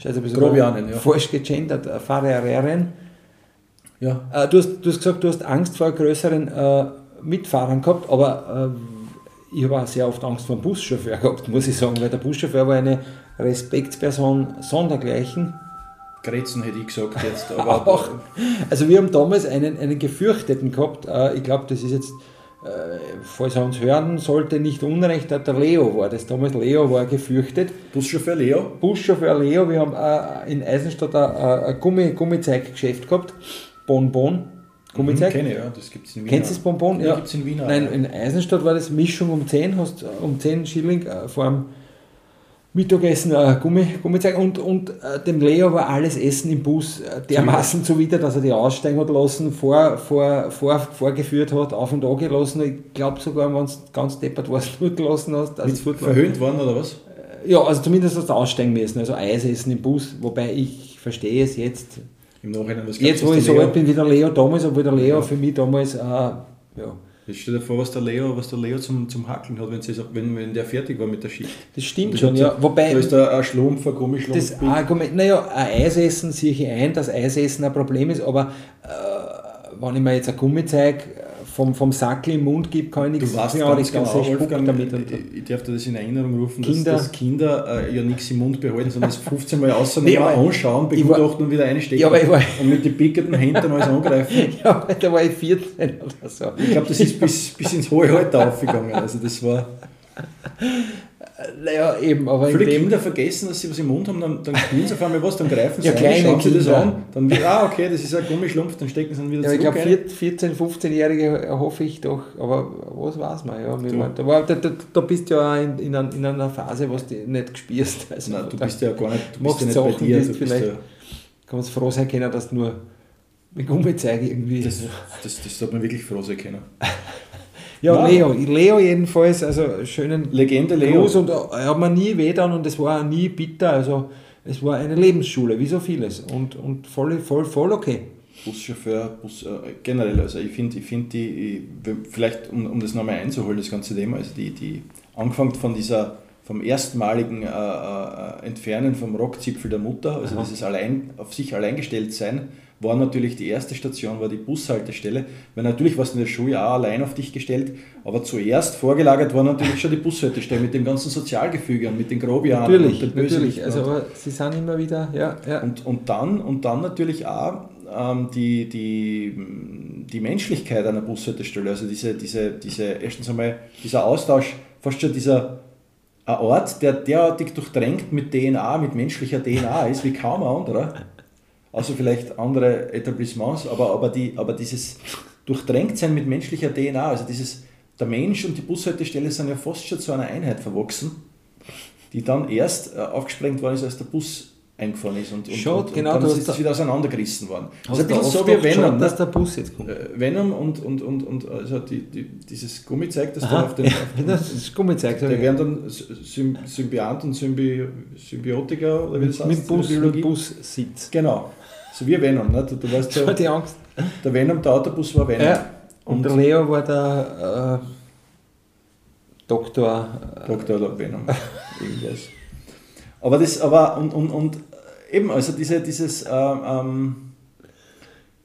Scheiße, 0.03 0.19
ein 0.19 0.23
bisschen 0.23 0.41
Grobianen, 0.41 0.89
ja. 0.89 0.97
falsch 0.97 1.31
gegendert, 1.31 1.87
äh, 1.87 2.01
Fahrerrennen. 2.01 2.95
Ja. 4.01 4.23
Äh, 4.33 4.49
du, 4.49 4.59
hast, 4.59 4.81
du 4.83 4.91
hast 4.91 4.99
gesagt, 4.99 5.23
du 5.23 5.29
hast 5.29 5.45
Angst 5.45 5.77
vor 5.77 5.93
größeren 5.93 6.51
Mitfahrern 7.23 7.81
gehabt, 7.81 8.11
aber 8.11 8.73
ich 9.55 9.65
habe 9.65 9.81
auch 9.81 9.87
sehr 9.87 10.09
oft 10.09 10.23
Angst 10.25 10.47
vor 10.47 10.57
dem 10.57 10.63
Buschauffeur 10.63 11.17
gehabt, 11.17 11.49
muss 11.49 11.69
ich 11.69 11.77
sagen, 11.77 12.01
weil 12.01 12.11
der 12.11 12.19
Buschauffeur 12.19 12.67
war 12.67 12.77
eine 12.77 12.99
Respektsperson 13.39 14.57
sondergleichen. 14.61 15.55
Grätzen 16.25 16.63
hätte 16.63 16.79
ich 16.79 16.87
gesagt 16.87 17.23
jetzt. 17.23 17.53
Aber 17.57 17.87
Auch, 17.87 18.09
also 18.71 18.89
wir 18.89 18.99
haben 18.99 19.13
damals 19.13 19.47
einen, 19.47 19.79
einen 19.79 19.99
gefürchteten 19.99 20.73
gehabt, 20.73 21.07
äh, 21.07 21.35
ich 21.35 21.43
glaube, 21.45 21.67
das 21.69 21.83
ist 21.83 21.93
jetzt, 21.93 22.11
äh, 22.65 22.99
falls 23.23 23.55
er 23.55 23.65
uns 23.65 23.81
hören 23.81 24.19
sollte, 24.19 24.59
nicht 24.59 24.83
unrecht, 24.83 25.31
der 25.31 25.39
der 25.39 25.55
Leo 25.55 25.97
war 25.97 26.09
das 26.09 26.27
damals, 26.27 26.55
Leo 26.55 26.91
war 26.91 27.05
gefürchtet. 27.05 27.71
Buschauffeur 27.93 28.35
Leo. 28.35 28.73
Buschauffeur 28.81 29.39
Leo, 29.39 29.69
wir 29.69 29.81
haben 29.81 29.95
äh, 29.95 30.51
in 30.51 30.63
Eisenstadt 30.63 31.15
ein, 31.15 31.79
Gummi, 31.79 32.13
Gummizeiggeschäft 32.13 33.09
gehabt, 33.09 33.35
Bonbon, 33.87 34.49
Gummizeig. 34.95 35.33
Kenne 35.33 35.51
ich, 35.51 35.59
ja, 35.59 35.71
das 35.75 35.91
gibt 35.91 36.07
es 36.07 36.17
in 36.17 36.25
Wien. 36.25 36.31
Kennst 36.31 36.51
du 36.51 36.55
das 36.55 36.63
Bonbon? 36.63 37.01
Ja, 37.01 37.17
gibt's 37.17 37.35
in 37.35 37.45
Wien 37.45 37.59
Nein, 37.59 37.85
ja. 37.85 37.91
in 37.91 38.07
Eisenstadt 38.07 38.65
war 38.65 38.75
das 38.75 38.91
Mischung 38.91 39.31
um 39.31 39.47
10, 39.47 39.77
hast 39.77 40.05
um 40.23 40.41
10 40.41 40.67
Schilling 40.67 41.07
vor 41.27 41.45
dem 41.45 41.65
Mittagessen 42.77 43.31
äh, 43.33 43.57
Gummi, 43.63 43.87
Gummizeig 44.03 44.37
und, 44.37 44.59
und 44.59 44.91
äh, 44.91 45.23
dem 45.25 45.41
Leo 45.41 45.73
war 45.73 45.89
alles 45.89 46.17
Essen 46.17 46.51
im 46.51 46.63
Bus 46.63 47.01
äh, 47.01 47.21
dermaßen 47.31 47.85
zuwider, 47.85 48.19
dass 48.19 48.35
er 48.35 48.43
die 48.43 48.53
aussteigen 48.53 48.99
hat 48.99 49.09
lassen, 49.11 49.53
vor, 49.53 49.97
vor, 49.97 50.51
vor, 50.51 50.81
vorgeführt 50.81 51.53
hat, 51.53 51.73
auf 51.73 51.93
und 51.93 52.05
an 52.05 52.17
gelassen. 52.17 52.61
Ich 52.63 52.93
glaube 52.93 53.21
sogar, 53.21 53.47
wenn 53.55 53.65
du 53.65 53.73
ganz 53.93 54.19
deppert 54.19 54.51
warst, 54.51 54.71
nur 54.81 54.91
gelassen 54.91 55.37
hast. 55.37 55.61
Also 55.61 55.71
Mit 55.71 55.79
es 55.79 55.87
war- 55.87 55.95
verhöhnt 55.95 56.41
worden 56.41 56.61
oder 56.61 56.75
was? 56.77 56.97
ja, 57.47 57.61
also 57.63 57.81
zumindest 57.83 58.17
hast 58.17 58.29
du 58.29 58.33
aussteigen 58.33 58.73
müssen, 58.73 58.99
also 58.99 59.15
Eis 59.15 59.45
essen 59.45 59.71
im 59.71 59.81
Bus, 59.81 60.17
wobei 60.21 60.53
ich 60.53 60.99
verstehe 60.99 61.45
es 61.45 61.57
jetzt, 61.57 61.99
Im 62.43 62.51
Nachhinein, 62.53 62.83
was 62.89 62.99
jetzt 62.99 63.25
wo 63.25 63.35
ich 63.35 63.45
so 63.45 63.57
alt 63.59 63.73
bin 63.73 63.87
wie 63.87 63.93
der 63.95 64.05
Leo 64.07 64.31
damals, 64.31 64.65
obwohl 64.65 64.83
der 64.83 64.93
Leo 64.93 65.17
Ja. 65.17 65.23
für 65.23 65.37
mich 65.37 65.55
damals, 65.55 65.95
äh, 65.95 65.99
ja, 66.01 66.37
Jetzt 67.27 67.41
stell 67.41 67.55
dir 67.55 67.61
vor, 67.61 67.79
was 67.79 67.91
der 67.91 68.03
Leo, 68.03 68.37
was 68.37 68.51
der 68.51 68.59
Leo 68.59 68.79
zum, 68.79 69.09
zum 69.09 69.27
Hackeln 69.27 69.59
hat, 69.59 69.71
wenn, 69.71 69.81
wenn, 70.13 70.37
wenn 70.37 70.53
der 70.53 70.65
fertig 70.67 70.99
war 70.99 71.07
mit 71.07 71.25
der 71.25 71.31
Schicht. 71.31 71.51
das 71.75 71.85
stimmt 71.85 72.19
schon, 72.19 72.37
ja, 72.37 72.55
wobei... 72.61 72.93
Da 72.93 72.99
ist 72.99 73.13
da 73.13 73.39
ein 73.39 73.45
Schlumpf, 73.45 73.87
ein 73.87 73.95
Gummischlumpf. 73.95 74.39
Das 74.39 74.61
Argument, 74.61 75.17
naja, 75.17 75.49
ein 75.49 75.85
Eisessen 75.85 76.33
sehe 76.33 76.53
ich 76.53 76.67
ein, 76.67 76.93
dass 76.93 77.09
Eisessen 77.09 77.65
ein 77.65 77.73
Problem 77.73 78.11
ist, 78.11 78.21
aber 78.21 78.53
äh, 78.83 79.81
wenn 79.81 79.97
ich 79.97 80.03
mir 80.03 80.15
jetzt 80.15 80.29
ein 80.29 80.37
Gummizeig 80.37 81.14
vom, 81.55 81.73
vom 81.73 81.93
Sackel 81.93 82.35
im 82.35 82.45
Mund 82.45 82.69
gebe, 82.69 82.91
kann 82.91 83.15
ich 83.15 83.21
nichts 83.21 83.33
ja, 83.37 83.43
ganz 83.43 83.55
ich 83.55 83.61
kann 83.95 84.03
genau, 84.05 84.27
Wolfgang, 84.27 84.67
damit. 84.67 84.93
Und, 84.93 85.09
ich, 85.09 85.39
ich 85.39 85.45
darf 85.45 85.63
dir 85.63 85.73
das 85.73 85.87
in 85.87 85.95
Erinnerung 85.95 86.37
rufen, 86.41 86.63
Kinder- 86.65 86.93
dass, 86.93 87.03
dass 87.03 87.13
Kinder 87.13 87.87
äh, 87.89 87.95
ja 87.95 88.03
nichts 88.03 88.29
im 88.33 88.39
Mund 88.39 88.61
behalten, 88.61 88.91
sondern 88.91 89.11
das 89.11 89.19
15 89.19 89.61
Mal 89.61 89.71
rausnehmen, 89.71 90.11
Nee, 90.11 90.19
aber- 90.19 90.37
anschauen, 90.37 90.83
war- 90.83 90.89
begutachten 90.89 91.47
und 91.47 91.53
wieder 91.53 91.65
einstecken 91.65 92.01
Ja, 92.01 92.09
aber 92.09 92.21
ich 92.21 92.29
war- 92.29 92.43
und 92.61 92.69
mit 92.71 92.85
den 92.85 92.97
pickenden 92.97 93.35
Händen 93.35 93.71
alles 93.71 93.87
angreifen. 93.87 94.37
ja, 94.65 94.87
da 94.99 95.13
war 95.13 95.23
ich 95.23 95.31
14 95.33 96.01
oder 96.01 96.29
so. 96.29 96.47
Ich 96.59 96.71
glaube, 96.73 96.89
das 96.89 96.99
ist 96.99 97.21
bis, 97.21 97.51
bis 97.51 97.73
ins 97.73 97.89
hohe 97.91 98.11
Alter 98.11 98.49
aufgegangen. 98.49 98.93
Also 98.93 99.19
das 99.23 99.41
war... 99.43 99.69
Naja, 101.61 101.99
eben, 101.99 102.29
aber 102.29 102.47
Viele 102.47 102.65
dem, 102.65 102.83
Kinder 102.83 102.99
vergessen, 103.01 103.49
dass 103.49 103.61
sie 103.61 103.69
was 103.69 103.77
im 103.81 103.89
Mund 103.89 104.07
haben, 104.07 104.21
dann, 104.21 104.45
dann 104.45 104.55
spielen 104.55 104.87
sie 104.87 104.95
auf 104.95 105.03
einmal 105.03 105.21
was, 105.21 105.37
dann 105.37 105.49
greifen 105.49 105.83
sie 105.83 105.89
Ja, 105.89 105.95
ein, 105.95 106.23
schauen 106.23 106.41
sie 106.41 106.53
das 106.55 106.69
an, 106.69 107.03
dann 107.13 107.29
wird, 107.29 107.43
ah, 107.45 107.67
okay, 107.67 107.89
das 107.91 108.03
ist 108.05 108.15
ein 108.15 108.25
Gummischlumpf, 108.29 108.77
dann 108.77 108.89
stecken 108.89 109.13
sie 109.17 109.21
ihn 109.23 109.33
wieder 109.33 109.43
ja, 109.43 109.53
ich 109.53 109.61
zurück. 109.61 109.75
glaube, 109.75 109.91
ein. 109.91 110.09
14, 110.09 110.55
15-Jährige 110.55 111.49
hoffe 111.59 111.83
ich 111.83 112.01
doch, 112.01 112.23
aber 112.39 112.71
was 112.95 113.19
weiß 113.19 113.45
man, 113.47 113.61
ja. 113.61 113.77
Du. 113.77 113.99
waren- 114.27 114.47
Da, 114.47 114.55
da, 114.55 114.71
da, 114.93 115.01
bist 115.01 115.29
du 115.29 115.35
ja 115.35 115.57
in, 115.57 115.77
in, 115.81 115.97
einer- 115.97 116.15
in 116.15 116.25
einer 116.25 116.49
Phase, 116.51 116.89
was 116.89 117.05
du 117.09 117.15
nicht 117.17 117.53
gespürst. 117.53 118.07
Also, 118.13 118.31
Nein, 118.33 118.45
du 118.49 118.57
bist 118.57 118.81
ja 118.81 118.93
gar 118.93 119.11
nicht, 119.11 119.25
du 119.35 119.41
bist 119.41 119.43
machst 119.43 119.61
ja 119.61 119.67
nicht 119.67 119.75
bei 119.75 119.91
Sachen, 119.93 120.07
dir. 120.07 120.21
die 120.21 120.27
Du 120.29 120.35
vielleicht- 120.35 120.67
ja, 120.67 120.73
kannst 121.47 121.71
froh 121.71 121.91
sein 121.91 122.07
können, 122.07 122.31
dass 122.31 122.49
du 122.51 122.55
nur 122.55 122.75
mit 123.55 123.67
Gummizeig 123.67 124.23
irgendwie... 124.23 124.63
das, 124.63 124.83
das, 125.23 125.43
das 125.43 125.59
sollte 125.59 125.75
man 125.75 125.83
wirklich 125.83 126.05
froh 126.05 126.23
sein 126.23 126.37
können. 126.37 126.59
Ja, 127.85 127.97
Nein. 127.97 128.13
Leo. 128.13 128.33
Leo 128.33 128.79
jedenfalls, 128.79 129.43
also 129.43 129.85
schönen 129.85 130.33
Legende 130.33 130.75
Leo. 130.75 131.03
Gruß 131.03 131.17
und 131.17 131.29
er 131.29 131.67
hat 131.67 131.79
mir 131.79 131.91
nie 131.91 132.17
wehtan 132.17 132.51
und 132.53 132.65
es 132.65 132.79
war 132.79 133.01
auch 133.01 133.05
nie 133.05 133.29
bitter, 133.29 133.75
also 133.75 134.09
es 134.43 134.63
war 134.63 134.79
eine 134.79 134.95
Lebensschule, 134.95 135.59
wie 135.59 135.67
so 135.67 135.81
vieles 135.81 136.21
und, 136.21 136.57
und 136.57 136.87
voll, 136.87 137.19
voll, 137.19 137.45
voll 137.45 137.73
okay. 137.73 138.01
Buschauffeur, 138.47 139.19
Bus, 139.21 139.43
äh, 139.43 139.49
generell, 139.83 140.19
also 140.19 140.39
ich 140.39 140.53
finde, 140.53 140.79
ich 140.79 140.85
find 140.87 141.13
die, 141.13 141.29
ich, 141.29 141.61
vielleicht 142.11 142.51
um, 142.51 142.65
um 142.65 142.81
das 142.81 142.95
nochmal 142.95 143.17
einzuholen, 143.17 143.59
das 143.59 143.71
ganze 143.71 143.95
Thema, 143.95 144.17
also 144.17 144.31
die, 144.35 144.51
die 144.51 144.83
angefangen 145.15 145.53
von 145.53 145.75
dieser, 145.75 146.17
vom 146.43 146.65
erstmaligen 146.65 147.43
äh, 147.43 147.47
äh, 147.47 148.47
Entfernen 148.47 148.95
vom 148.95 149.15
Rockzipfel 149.15 149.69
der 149.69 149.79
Mutter, 149.79 150.17
also 150.17 150.37
Aha. 150.37 150.43
dieses 150.43 150.63
allein, 150.63 151.11
auf 151.19 151.35
sich 151.35 151.55
allein 151.55 151.77
gestellt 151.77 152.15
sein, 152.15 152.49
war 152.85 152.97
natürlich 152.97 153.37
die 153.37 153.49
erste 153.49 153.75
Station, 153.75 154.21
war 154.21 154.29
die 154.29 154.37
Bushaltestelle, 154.37 155.25
weil 155.55 155.65
natürlich 155.65 155.97
warst 155.99 156.15
du 156.15 156.19
in 156.19 156.25
der 156.25 156.31
Schule 156.31 156.65
auch 156.65 156.75
allein 156.75 157.03
auf 157.03 157.15
dich 157.15 157.33
gestellt, 157.33 157.73
aber 158.05 158.23
zuerst 158.23 158.77
vorgelagert 158.77 159.35
war 159.35 159.43
natürlich 159.43 159.81
schon 159.81 159.91
die 159.91 159.97
Bushaltestelle 159.97 160.61
mit 160.61 160.75
dem 160.75 160.85
ganzen 160.85 161.11
Sozialgefüge 161.11 161.89
und 161.89 161.99
mit 161.99 162.11
den 162.11 162.21
Grobianen 162.21 162.71
Natürlich, 162.71 163.03
und 163.03 163.17
den 163.17 163.23
natürlich, 163.25 163.65
also 163.65 163.81
aber 163.81 164.07
sie 164.15 164.31
sind 164.31 164.55
immer 164.55 164.79
wieder, 164.79 165.09
ja, 165.13 165.37
ja. 165.49 165.63
und, 165.63 165.85
und, 165.87 166.09
dann, 166.09 166.41
und 166.41 166.65
dann 166.65 166.83
natürlich 166.83 167.27
auch 167.27 167.69
ähm, 167.93 168.29
die, 168.35 168.69
die, 168.69 169.35
die 170.13 170.21
Menschlichkeit 170.21 170.87
einer 170.87 171.01
Bushaltestelle, 171.01 171.71
also 171.71 171.87
diese, 171.87 172.15
diese, 172.15 172.51
diese, 172.53 172.85
erstens 172.85 173.29
einmal 173.29 173.59
dieser 173.83 174.05
Austausch, 174.05 174.55
fast 174.81 175.01
schon 175.01 175.13
dieser 175.13 175.61
ein 176.27 176.39
Ort, 176.39 176.81
der 176.81 176.93
derartig 176.93 177.53
durchdrängt 177.53 178.13
mit 178.13 178.33
DNA, 178.33 178.79
mit 178.79 178.95
menschlicher 178.95 179.43
DNA 179.43 179.89
ist, 179.89 180.05
wie 180.05 180.13
kaum 180.13 180.43
ein 180.43 180.57
anderer. 180.57 180.95
Außer 181.75 181.95
vielleicht 181.95 182.39
andere 182.39 182.93
Etablissements, 182.93 183.67
aber, 183.67 183.91
aber, 183.93 184.09
die, 184.09 184.33
aber 184.37 184.53
dieses 184.53 184.97
Durchdrängtsein 185.45 186.15
mit 186.15 186.27
menschlicher 186.27 186.73
DNA, 186.73 187.03
also 187.09 187.25
dieses, 187.25 187.65
der 187.99 188.07
Mensch 188.07 188.45
und 188.45 188.57
die 188.57 188.63
Bushaltestelle 188.63 189.29
sind 189.31 189.49
ja 189.49 189.57
fast 189.57 189.85
schon 189.87 189.99
zu 189.99 190.13
einer 190.13 190.23
Einheit 190.23 190.61
verwachsen, 190.61 191.11
die 192.13 192.23
dann 192.23 192.49
erst 192.49 192.95
äh, 192.95 193.01
aufgesprengt 193.01 193.61
worden 193.61 193.75
ist, 193.75 193.83
als 193.83 193.99
der 193.99 194.05
Bus 194.05 194.51
eingefahren 194.77 195.17
ist 195.17 195.33
und, 195.33 195.49
und, 195.49 195.57
Schon, 195.57 195.85
und, 195.85 195.95
genau, 195.95 196.15
und 196.17 196.23
dann 196.25 196.31
ist 196.39 196.49
da- 196.49 196.59
wieder 196.59 196.71
auseinandergerissen 196.73 197.49
worden. 197.49 197.69
Das 197.87 197.99
ist 197.99 198.05
ein 198.05 198.09
du 198.09 198.19
bisschen 198.19 198.31
so 198.33 198.47
wie 198.47 198.63
Venom, 198.63 198.99
dass 198.99 199.13
ne? 199.13 199.19
der 199.19 199.27
Bus 199.27 199.57
jetzt 199.57 199.77
kommt. 199.77 199.89
Äh, 199.89 200.09
Venom 200.17 200.53
und, 200.53 200.85
und, 200.85 201.03
und, 201.03 201.23
und 201.25 201.49
also 201.49 201.79
die, 201.81 202.03
die, 202.03 202.25
dieses 202.25 202.85
Gummizeug, 202.85 203.35
das 203.35 203.49
da 203.49 203.65
auf 203.65 203.75
den, 203.75 203.87
auf 203.87 203.93
den 204.17 204.27
das 204.27 204.53
ist 204.53 204.77
da 204.77 205.11
ich. 205.11 205.21
werden 205.21 205.57
dann 205.57 205.91
Sym 205.91 206.59
Symbiont 206.65 207.25
und 207.25 207.35
Symbi 207.35 207.87
Symbiotika 208.17 209.01
oder 209.01 209.21
wie 209.21 209.27
das 209.27 209.39
mit, 209.41 209.49
heißt 209.49 209.59
mit 209.59 209.67
Bus, 209.69 209.89
mit 209.91 210.01
Biologie. 210.01 210.21
Bussitz. 210.23 211.11
Genau, 211.11 211.51
so 211.97 212.07
wie 212.07 212.21
Venom. 212.21 212.51
Ne? 212.51 212.65
Du, 212.69 212.77
du 212.77 212.91
weißt 212.93 213.15
ja, 213.17 213.33
die 213.33 213.49
Angst. 213.49 213.77
der 214.25 214.33
Venom, 214.33 214.61
der 214.63 214.73
Autobus 214.73 215.15
war 215.17 215.27
Venom. 215.29 215.47
Ja. 215.47 215.71
Und, 216.05 216.17
Und- 216.17 216.23
der 216.25 216.37
Leo 216.37 216.69
war 216.69 216.83
der 216.83 217.81
äh, 217.83 217.87
Doktor. 219.47 220.09
Äh, 220.43 220.47
Doktor 220.49 220.77
oder 220.77 220.99
Venom. 220.99 221.27
Irgendwas. 221.81 222.21
Aber 223.21 223.39
das, 223.39 223.61
aber 223.61 223.97
und, 223.99 224.13
und, 224.13 224.31
und 224.31 224.57
eben, 225.11 225.31
also 225.31 225.53
diese, 225.53 225.81
dieses, 225.81 226.25
ähm, 226.31 226.61
ähm, 226.67 227.17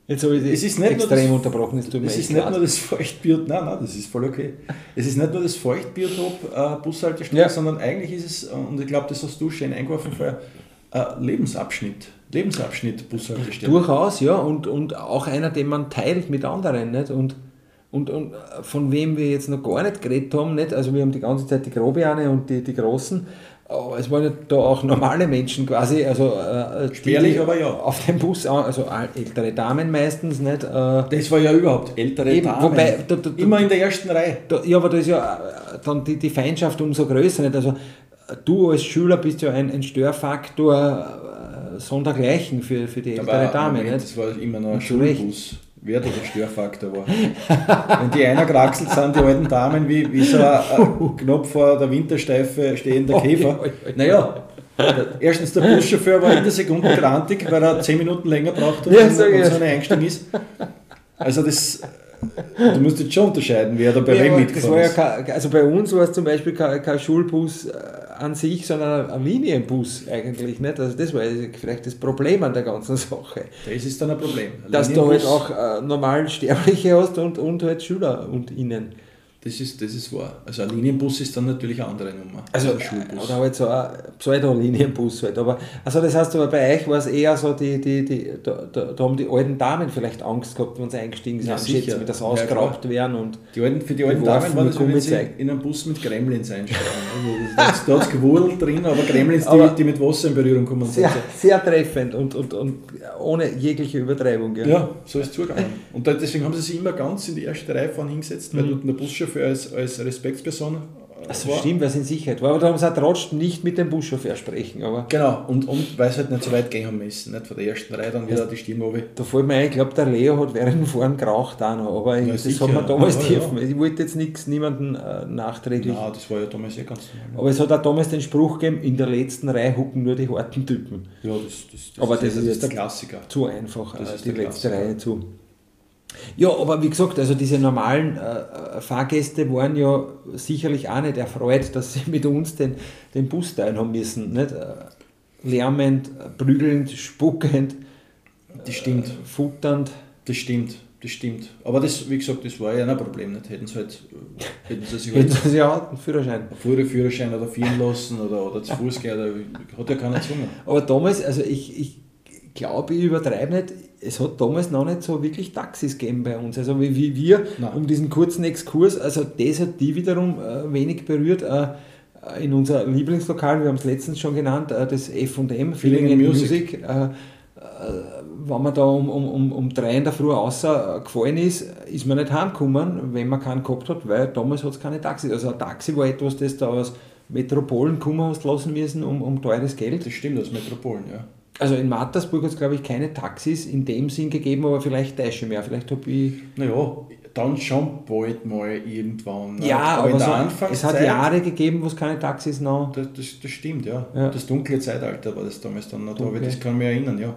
jetzt 0.07 0.23
habe 0.23 0.37
ich 0.37 0.43
Es 0.53 0.63
ist 0.63 0.79
nicht 0.79 0.91
nur 0.91 0.99
extrem 1.01 1.27
das- 1.27 1.31
unterbrochen, 1.37 1.79
es 1.79 1.89
tut 1.89 2.01
mir 2.01 2.07
es 2.07 2.13
echt 2.13 2.21
ist 2.25 2.29
nicht 2.31 2.41
leid. 2.43 2.51
nur 2.51 2.61
das 2.61 2.77
Feuchtbiotop, 2.77 3.47
nein, 3.47 3.65
nein, 3.65 3.77
das 3.81 3.95
ist 3.95 4.07
voll 4.07 4.25
okay. 4.25 4.53
Es 4.95 5.05
ist 5.05 5.17
nicht 5.17 5.33
nur 5.33 5.43
das 5.43 5.55
Feuchtbiotop 5.55 6.55
äh, 6.55 6.75
Bushaltestelle, 6.83 7.41
Ja. 7.41 7.49
sondern 7.49 7.77
eigentlich 7.77 8.11
ist 8.13 8.25
es, 8.25 8.43
äh, 8.51 8.53
und 8.53 8.79
ich 8.79 8.87
glaube, 8.87 9.07
das 9.09 9.21
hast 9.23 9.39
du 9.41 9.49
schön 9.49 9.73
eingeworfen 9.73 10.11
vorher, 10.13 10.39
äh, 10.91 11.03
Lebensabschnitt. 11.19 12.07
Lebensabschnitt 12.31 13.09
Bushaltestelle. 13.09 13.71
Durchaus, 13.71 14.19
ja, 14.19 14.35
und, 14.35 14.67
und 14.67 14.95
auch 14.95 15.27
einer, 15.27 15.49
den 15.49 15.67
man 15.67 15.89
teilt 15.89 16.29
mit 16.29 16.45
anderen. 16.45 16.91
Nicht? 16.91 17.09
Und 17.11 17.35
Und, 17.91 18.09
und 18.11 18.33
von 18.61 18.91
wem 18.91 19.17
wir 19.17 19.29
jetzt 19.31 19.49
noch 19.49 19.63
gar 19.63 19.81
nicht 19.81 19.99
geredet 20.01 20.31
haben, 20.35 20.53
nicht? 20.53 20.71
also 20.73 20.93
wir 20.93 21.01
haben 21.01 21.11
die 21.11 21.19
ganze 21.19 21.47
Zeit 21.47 21.65
die 21.65 21.71
Grobiane 21.71 22.29
und 22.29 22.47
die, 22.47 22.63
die 22.63 22.75
Großen, 22.75 23.25
es 23.99 24.09
waren 24.11 24.23
ja 24.25 24.31
da 24.47 24.55
auch 24.57 24.83
normale 24.83 25.27
Menschen 25.27 25.65
quasi, 25.65 26.05
also 26.05 26.33
äh, 26.33 26.93
Spärlich, 26.93 27.33
die 27.33 27.39
aber 27.39 27.59
ja. 27.59 27.67
auf 27.67 28.05
dem 28.05 28.19
Bus, 28.19 28.45
also 28.45 28.85
ältere 29.15 29.53
Damen 29.53 29.89
meistens, 29.91 30.39
nicht? 30.39 30.63
Äh, 30.63 30.67
Das 30.67 31.31
war 31.31 31.39
ja 31.39 31.51
überhaupt 31.51 31.97
ältere 31.97 32.31
Eben, 32.31 32.45
Damen. 32.47 32.61
wobei, 32.63 32.97
da- 33.07 33.15
da- 33.15 33.31
Immer 33.37 33.59
in 33.59 33.69
der 33.69 33.79
ersten 33.81 34.09
Reihe. 34.11 34.37
da, 34.47 34.61
ja, 34.63 34.77
aber 34.77 34.89
da 34.89 34.97
ist 34.97 35.07
ja 35.07 35.35
äh, 35.35 35.77
dann 35.83 36.03
die, 36.03 36.17
die 36.17 36.29
Feindschaft 36.29 36.79
umso 36.81 37.07
größer. 37.07 37.41
Nicht? 37.43 37.55
Also 37.55 37.73
du 38.45 38.71
als 38.71 38.83
Schüler 38.83 39.17
bist 39.17 39.41
ja 39.41 39.51
ein, 39.51 39.71
ein 39.71 39.83
Störfaktor 39.83 41.75
äh, 41.75 41.79
sondergleichen 41.79 42.61
für, 42.61 42.87
für 42.87 43.01
die 43.01 43.17
ältere 43.17 43.35
Aber 43.43 43.51
Dame. 43.51 43.77
Moment, 43.79 43.93
Nicht? 43.93 44.05
das 44.05 44.17
war 44.17 44.37
immer 44.41 44.59
noch 44.59 44.73
ein. 44.73 44.81
Schulbus. 44.81 45.55
Wer 45.81 46.01
da 46.01 46.07
der 46.09 46.25
Störfaktor 46.27 46.91
war. 46.91 47.05
Wenn 48.01 48.11
die 48.11 48.25
einer 48.25 48.45
kraxelt, 48.45 48.89
sind 48.91 49.15
die 49.15 49.19
alten 49.21 49.47
Damen 49.47 49.87
wie, 49.87 50.11
wie 50.11 50.23
so 50.23 50.37
ein, 50.37 51.15
Knopf 51.17 51.51
vor 51.53 51.79
der 51.79 51.89
Wintersteife 51.89 52.75
stehender 52.75 53.21
Käfer. 53.21 53.59
Naja, 53.95 54.43
erstens 55.21 55.53
der 55.53 55.61
Buschauffeur 55.61 56.21
war 56.21 56.35
in 56.35 56.43
der 56.43 56.51
Sekunde 56.51 56.93
grantig, 56.97 57.49
weil 57.49 57.63
er 57.63 57.79
zehn 57.81 57.97
Minuten 57.97 58.27
länger 58.27 58.51
braucht, 58.51 58.85
Ja, 58.87 58.91
ich 58.91 58.97
wenn 58.99 59.13
so 59.15 59.23
ja. 59.23 59.45
eine 59.55 59.65
eingestiegen 59.65 60.01
ist. 60.05 60.25
Also 61.17 61.43
das, 61.43 61.81
du 62.57 62.79
musst 62.81 62.99
jetzt 62.99 63.13
schon 63.13 63.27
unterscheiden, 63.27 63.73
wer 63.77 63.93
da 63.93 64.01
bei 64.01 64.15
Ja, 64.15 64.23
wem 64.25 64.35
mitgefahren 64.35 64.75
ja 64.79 64.81
ist. 64.83 64.95
kein, 64.95 65.31
also 65.31 65.49
bei 65.49 65.63
uns 65.63 65.93
war 65.95 66.03
es 66.03 66.11
zum 66.11 66.25
Beispiel 66.25 66.53
kein, 66.53 66.81
kein 66.81 66.99
Schulbus 66.99 67.67
äh, 67.67 67.71
an 68.21 68.35
sich, 68.35 68.65
sondern 68.65 69.09
ein 69.09 69.23
Linienbus 69.23 70.07
eigentlich. 70.07 70.59
Nicht? 70.59 70.79
Also 70.79 70.97
das 70.97 71.13
war 71.13 71.21
vielleicht 71.59 71.85
das 71.85 71.95
Problem 71.95 72.43
an 72.43 72.53
der 72.53 72.63
ganzen 72.63 72.97
Sache. 72.97 73.45
Das 73.65 73.85
ist 73.85 74.01
dann 74.01 74.11
ein 74.11 74.17
Problem. 74.17 74.51
Dass 74.69 74.91
du 74.91 75.07
halt 75.07 75.25
auch 75.25 75.49
äh, 75.49 75.81
normal 75.81 76.27
Sterbliche 76.29 76.95
hast 76.95 77.17
und, 77.17 77.37
und 77.37 77.63
halt 77.63 77.81
Schüler 77.83 78.27
und 78.29 78.51
innen. 78.51 78.93
Das 79.41 79.57
ist, 79.61 79.81
das 79.81 79.93
ist 79.93 80.11
wahr. 80.11 80.41
Also 80.45 80.63
ein 80.63 80.69
Linienbus 80.71 81.21
ist 81.21 81.35
dann 81.37 81.45
natürlich 81.45 81.81
eine 81.81 81.91
andere 81.91 82.09
Nummer. 82.09 82.43
Also, 82.51 82.73
als 82.73 82.81
ein 82.81 82.87
Schulbus. 83.07 83.23
oder 83.23 83.35
halt 83.37 83.55
so 83.55 83.67
ein 83.69 83.89
Pseudo-Linienbus 84.19 85.23
halt. 85.23 85.37
Aber, 85.37 85.57
also 85.85 86.01
das 86.01 86.13
heißt 86.15 86.35
aber 86.35 86.47
bei 86.47 86.75
euch 86.75 86.87
war 86.87 86.97
es 86.97 87.07
eher 87.07 87.37
so, 87.37 87.53
die, 87.53 87.79
die, 87.79 88.03
die, 88.03 88.31
da, 88.43 88.67
da, 88.71 88.85
da 88.91 89.03
haben 89.03 89.15
die 89.15 89.27
alten 89.29 89.57
Damen 89.57 89.89
vielleicht 89.89 90.21
Angst 90.23 90.55
gehabt, 90.57 90.77
wenn 90.79 90.89
sie 90.89 90.97
eingestiegen 90.97 91.39
sind, 91.39 91.49
Ja, 91.49 91.57
sicher. 91.57 91.97
ich, 91.99 92.05
dass 92.05 92.17
sie 92.17 92.23
Ja, 92.25 92.29
ausgeraubt 92.29 92.89
werden 92.89 93.15
und 93.15 93.39
Die 93.55 93.61
alten, 93.61 93.81
für 93.81 93.93
die 93.93 94.03
alten 94.03 94.23
Damen 94.23 94.55
war 94.55 94.65
das, 94.65 94.79
wenn 94.79 94.99
sie 94.99 95.15
in 95.37 95.49
einem 95.49 95.59
Bus 95.61 95.85
mit 95.85 96.01
Gremlins 96.01 96.51
einsteigen. 96.51 96.85
Also, 97.15 97.55
da 97.87 97.97
hat 97.97 98.03
es 98.03 98.09
gewurdelt 98.11 98.61
drin, 98.61 98.85
aber 98.85 99.03
Gremlins, 99.03 99.43
die, 99.45 99.49
Aber- 99.49 99.69
die 99.69 99.83
mit 99.85 99.99
Wasser 100.01 100.27
in 100.29 100.35
Berührung 100.35 100.65
kommen. 100.65 100.85
sehr, 100.89 101.11
sehr 101.37 101.63
treffend 101.63 102.13
und, 102.13 102.35
und, 102.35 102.53
und 102.53 102.75
ohne 103.19 103.49
jegliche 103.55 103.99
Übertreibung. 103.99 104.53
Ja. 104.57 104.67
Ja, 104.67 104.89
so 105.05 105.19
ist 105.19 105.27
es 105.27 105.31
zugegangen. 105.33 105.65
Und 105.93 106.05
deswegen 106.05 106.43
haben 106.43 106.53
sie 106.53 106.61
sich 106.61 106.77
immer 106.79 106.91
ganz 106.91 107.29
in 107.29 107.35
die 107.35 107.43
erste 107.45 107.73
Reihe 107.73 107.87
vorne 107.89 108.11
hingesetzt, 108.11 108.55
weil 108.55 108.67
dort 108.67 108.83
der 108.85 108.93
Buschauffeur 109.29 109.47
als, 109.47 109.73
als 109.73 109.99
Respektsperson 110.05 110.75
äh, 110.75 111.27
Also 111.27 111.49
war. 111.49 111.57
stimmt, 111.57 111.81
weil 111.81 111.87
es 111.87 111.95
in 111.95 112.03
Sicherheit 112.05 112.41
war. 112.41 112.51
Aber 112.51 112.59
da 112.59 112.67
haben 112.69 112.77
sie 112.77 112.89
auch 112.89 112.93
trotzdem 112.93 113.39
nicht 113.39 113.63
mit 113.63 113.77
dem 113.77 113.89
Buschauffeur 113.89 114.35
sprechen. 114.35 114.83
Aber 114.83 115.05
Genau, 115.09 115.43
und, 115.47 115.67
und 115.67 115.97
weil 115.97 116.09
sie 116.11 116.17
halt 116.17 116.31
nicht 116.31 116.43
so 116.43 116.51
weit 116.51 116.71
gehen 116.71 116.87
haben 116.87 116.97
müssen. 116.97 117.33
Nicht 117.33 117.45
von 117.47 117.57
der 117.57 117.67
ersten 117.67 117.93
Reihe 117.93 118.11
dann 118.11 118.27
wieder 118.27 118.45
die 118.45 118.55
Stimme 118.57 118.85
runter. 118.85 119.03
da 119.15 119.23
fällt 119.23 119.45
mir 119.45 119.55
ein, 119.55 119.65
ich 119.65 119.71
glaube, 119.71 119.93
der 119.93 120.05
Leo 120.05 120.37
hat 120.39 120.53
während 120.53 120.75
dem 120.75 120.85
Fahren 120.85 121.17
geraucht 121.17 121.61
auch 121.61 121.75
noch. 121.75 121.97
Aber 121.99 122.17
Ja, 122.19 122.31
das 122.33 122.43
sicher. 122.43 122.67
hat 122.67 122.73
man 122.73 122.87
damals 122.87 123.15
Ja, 123.15 123.29
dürfen. 123.35 123.57
Ich 123.57 123.77
wollte 123.77 124.03
jetzt 124.03 124.15
nichts, 124.15 124.47
niemanden 124.47 124.95
äh, 124.95 125.25
nachträglich. 125.25 125.93
Nein, 125.93 126.11
das 126.13 126.29
war 126.31 126.39
ja 126.39 126.45
damals 126.45 126.77
eh 126.77 126.83
ganz 126.83 127.01
normal. 127.13 127.39
Aber 127.41 127.49
es 127.49 127.59
hat 127.59 127.71
auch 127.71 127.81
damals 127.81 128.09
den 128.09 128.21
Spruch 128.21 128.57
gegeben, 128.59 128.81
in 128.81 128.95
der 128.97 129.07
letzten 129.07 129.49
Reihe 129.49 129.75
hucken 129.75 130.03
nur 130.03 130.15
die 130.15 130.27
harten 130.29 130.65
Typen. 130.65 131.07
Ja, 131.23 131.33
das, 131.33 131.53
das, 131.71 131.91
das, 131.95 132.03
Aber 132.03 132.15
ist, 132.21 132.37
das 132.37 132.43
ist 132.43 132.63
der 132.63 132.69
Klassiker. 132.69 133.19
zu 133.27 133.45
einfach, 133.45 133.95
Das 133.97 134.11
äh, 134.11 134.15
ist 134.15 134.25
die 134.25 134.29
letzte 134.31 134.69
Klassiker. 134.69 134.75
Reihe 134.87 134.97
zu. 134.97 135.23
Ja, 136.37 136.49
aber 136.49 136.81
wie 136.83 136.89
gesagt, 136.89 137.19
also 137.19 137.33
diese 137.33 137.57
normalen 137.59 138.17
äh, 138.17 138.81
Fahrgäste 138.81 139.51
waren 139.53 139.75
ja 139.75 140.05
sicherlich 140.35 140.89
auch 140.89 141.01
nicht 141.01 141.17
erfreut, 141.17 141.75
dass 141.75 141.93
sie 141.93 142.01
mit 142.07 142.25
uns 142.25 142.55
den, 142.55 142.75
den 143.13 143.27
Bus 143.29 143.55
teilen 143.55 143.77
haben 143.77 143.91
müssen. 143.91 144.33
Nicht? 144.33 144.51
Äh, 144.51 144.65
Lärmend, 145.43 146.09
äh, 146.19 146.29
prügelnd, 146.37 146.91
spuckend, 146.91 147.75
Das 148.65 148.75
stimmt. 148.75 149.07
äh, 149.07 149.11
futternd. 149.23 149.91
Das 150.25 150.35
stimmt, 150.35 150.75
das 151.01 151.11
stimmt. 151.11 151.49
Aber 151.63 151.79
das, 151.79 152.09
wie 152.09 152.17
gesagt, 152.17 152.43
das 152.45 152.59
war 152.59 152.73
ja 152.75 152.85
ein 152.85 152.97
Problem 152.97 153.31
nicht. 153.33 153.49
Hätten 153.49 153.65
sie 153.65 153.75
halt, 153.75 154.03
äh, 154.11 154.43
hätten 154.69 154.85
sie 154.85 154.99
sich 154.99 155.15
Hätten 155.15 155.33
halt 155.33 155.43
sie 155.43 155.57
ja 155.57 155.73
auch 155.73 155.89
einen 155.89 155.97
Führerschein. 155.97 156.41
den 156.63 156.85
Führerschein 156.85 157.33
oder 157.33 157.47
fahren 157.47 157.79
lassen 157.79 158.19
oder, 158.19 158.51
oder 158.51 158.61
zu 158.61 158.75
Fuß 158.75 159.01
gehen, 159.01 159.55
hat 159.77 159.89
ja 159.89 159.95
keiner 159.95 160.15
gezwungen. 160.19 160.49
Aber 160.65 160.81
damals, 160.81 161.23
also 161.23 161.41
ich, 161.41 161.79
ich 161.79 161.99
glaube, 162.53 162.93
ich 162.95 163.03
übertreibe 163.03 163.55
nicht, 163.55 163.73
es 164.01 164.19
hat 164.19 164.39
damals 164.39 164.71
noch 164.71 164.85
nicht 164.85 165.03
so 165.03 165.21
wirklich 165.21 165.51
Taxis 165.51 165.97
gegeben 165.97 166.23
bei 166.23 166.37
uns. 166.37 166.57
Also 166.57 166.79
wie, 166.79 166.95
wie 166.95 167.15
wir, 167.15 167.45
Nein. 167.57 167.73
um 167.75 167.87
diesen 167.87 168.09
kurzen 168.09 168.43
Exkurs, 168.43 168.99
also 168.99 169.23
das 169.23 169.59
hat 169.59 169.79
die 169.79 169.95
wiederum 169.95 170.39
äh, 170.39 170.71
wenig 170.71 171.05
berührt. 171.05 171.41
Äh, 171.41 171.67
in 172.41 172.53
unser 172.53 172.85
Lieblingslokal, 172.85 173.61
wir 173.61 173.69
haben 173.69 173.75
es 173.75 173.85
letztens 173.85 174.19
schon 174.19 174.35
genannt, 174.35 174.71
äh, 174.71 174.85
das 174.87 175.09
F&M, 175.09 175.73
Feeling 175.73 176.11
and 176.11 176.21
Music, 176.21 176.73
äh, 176.73 177.05
äh, 177.05 177.09
wenn 178.45 178.61
man 178.61 178.73
da 178.73 178.83
um, 178.83 179.09
um, 179.09 179.27
um, 179.27 179.51
um 179.51 179.69
drei 179.69 179.97
in 179.97 180.03
der 180.03 180.13
Früh 180.13 180.31
außer 180.31 180.97
äh, 180.97 180.99
gefallen 181.01 181.37
ist, 181.37 181.61
ist 181.91 182.05
man 182.05 182.17
nicht 182.17 182.31
heimgekommen, 182.31 183.13
wenn 183.13 183.27
man 183.27 183.39
keinen 183.39 183.63
gehabt 183.63 183.89
hat, 183.89 184.07
weil 184.07 184.27
damals 184.27 184.63
hat 184.63 184.71
es 184.71 184.79
keine 184.79 184.99
Taxis. 185.01 185.31
Also 185.31 185.51
ein 185.51 185.59
Taxi 185.59 185.95
war 185.95 186.05
etwas, 186.07 186.37
das 186.37 186.57
da 186.57 186.67
aus 186.67 186.93
Metropolen 187.29 187.99
kommen 187.99 188.21
hast 188.21 188.43
lassen 188.43 188.73
müssen, 188.73 189.03
um, 189.03 189.21
um 189.21 189.41
teures 189.41 189.75
Geld. 189.75 190.05
Das 190.05 190.13
stimmt, 190.13 190.39
aus 190.39 190.51
Metropolen, 190.51 191.03
ja. 191.11 191.25
Also 191.59 191.75
in 191.75 191.89
Mattersburg 191.89 192.43
hat 192.43 192.51
es, 192.51 192.57
glaube 192.57 192.75
ich, 192.75 192.83
keine 192.83 193.13
Taxis 193.13 193.65
in 193.65 193.85
dem 193.85 194.09
Sinn 194.09 194.29
gegeben, 194.29 194.65
aber 194.65 194.79
vielleicht 194.81 195.17
täusche 195.17 195.45
ich 195.45 195.49
mehr. 195.49 195.61
Vielleicht 195.61 195.91
habe 195.91 196.09
ich. 196.09 196.33
Naja, 196.55 196.97
dann 197.33 197.57
schon 197.57 198.05
bald 198.05 198.45
mal 198.45 198.69
irgendwann. 198.69 199.61
Ja, 199.61 199.97
aber, 199.97 200.09
der 200.09 200.19
so, 200.19 200.31
Anfangszeit, 200.31 200.71
es 200.71 200.83
hat 200.83 201.01
Jahre 201.05 201.41
gegeben, 201.41 201.81
wo 201.81 201.87
es 201.87 201.95
keine 201.95 202.17
Taxis 202.17 202.59
noch. 202.59 202.91
Das, 202.93 203.07
das, 203.15 203.39
das 203.41 203.51
stimmt, 203.51 203.85
ja. 203.85 204.07
Ja. 204.15 204.29
Das 204.29 204.45
dunkle 204.45 204.79
Zeitalter 204.79 205.35
war 205.35 205.43
das 205.43 205.61
damals 205.61 205.89
dann 205.89 206.05
noch 206.05 206.15
da, 206.15 206.25
aber 206.25 206.39
das 206.39 206.59
kann 206.59 206.77
mich 206.77 206.87
erinnern, 206.87 207.19
ja. 207.19 207.35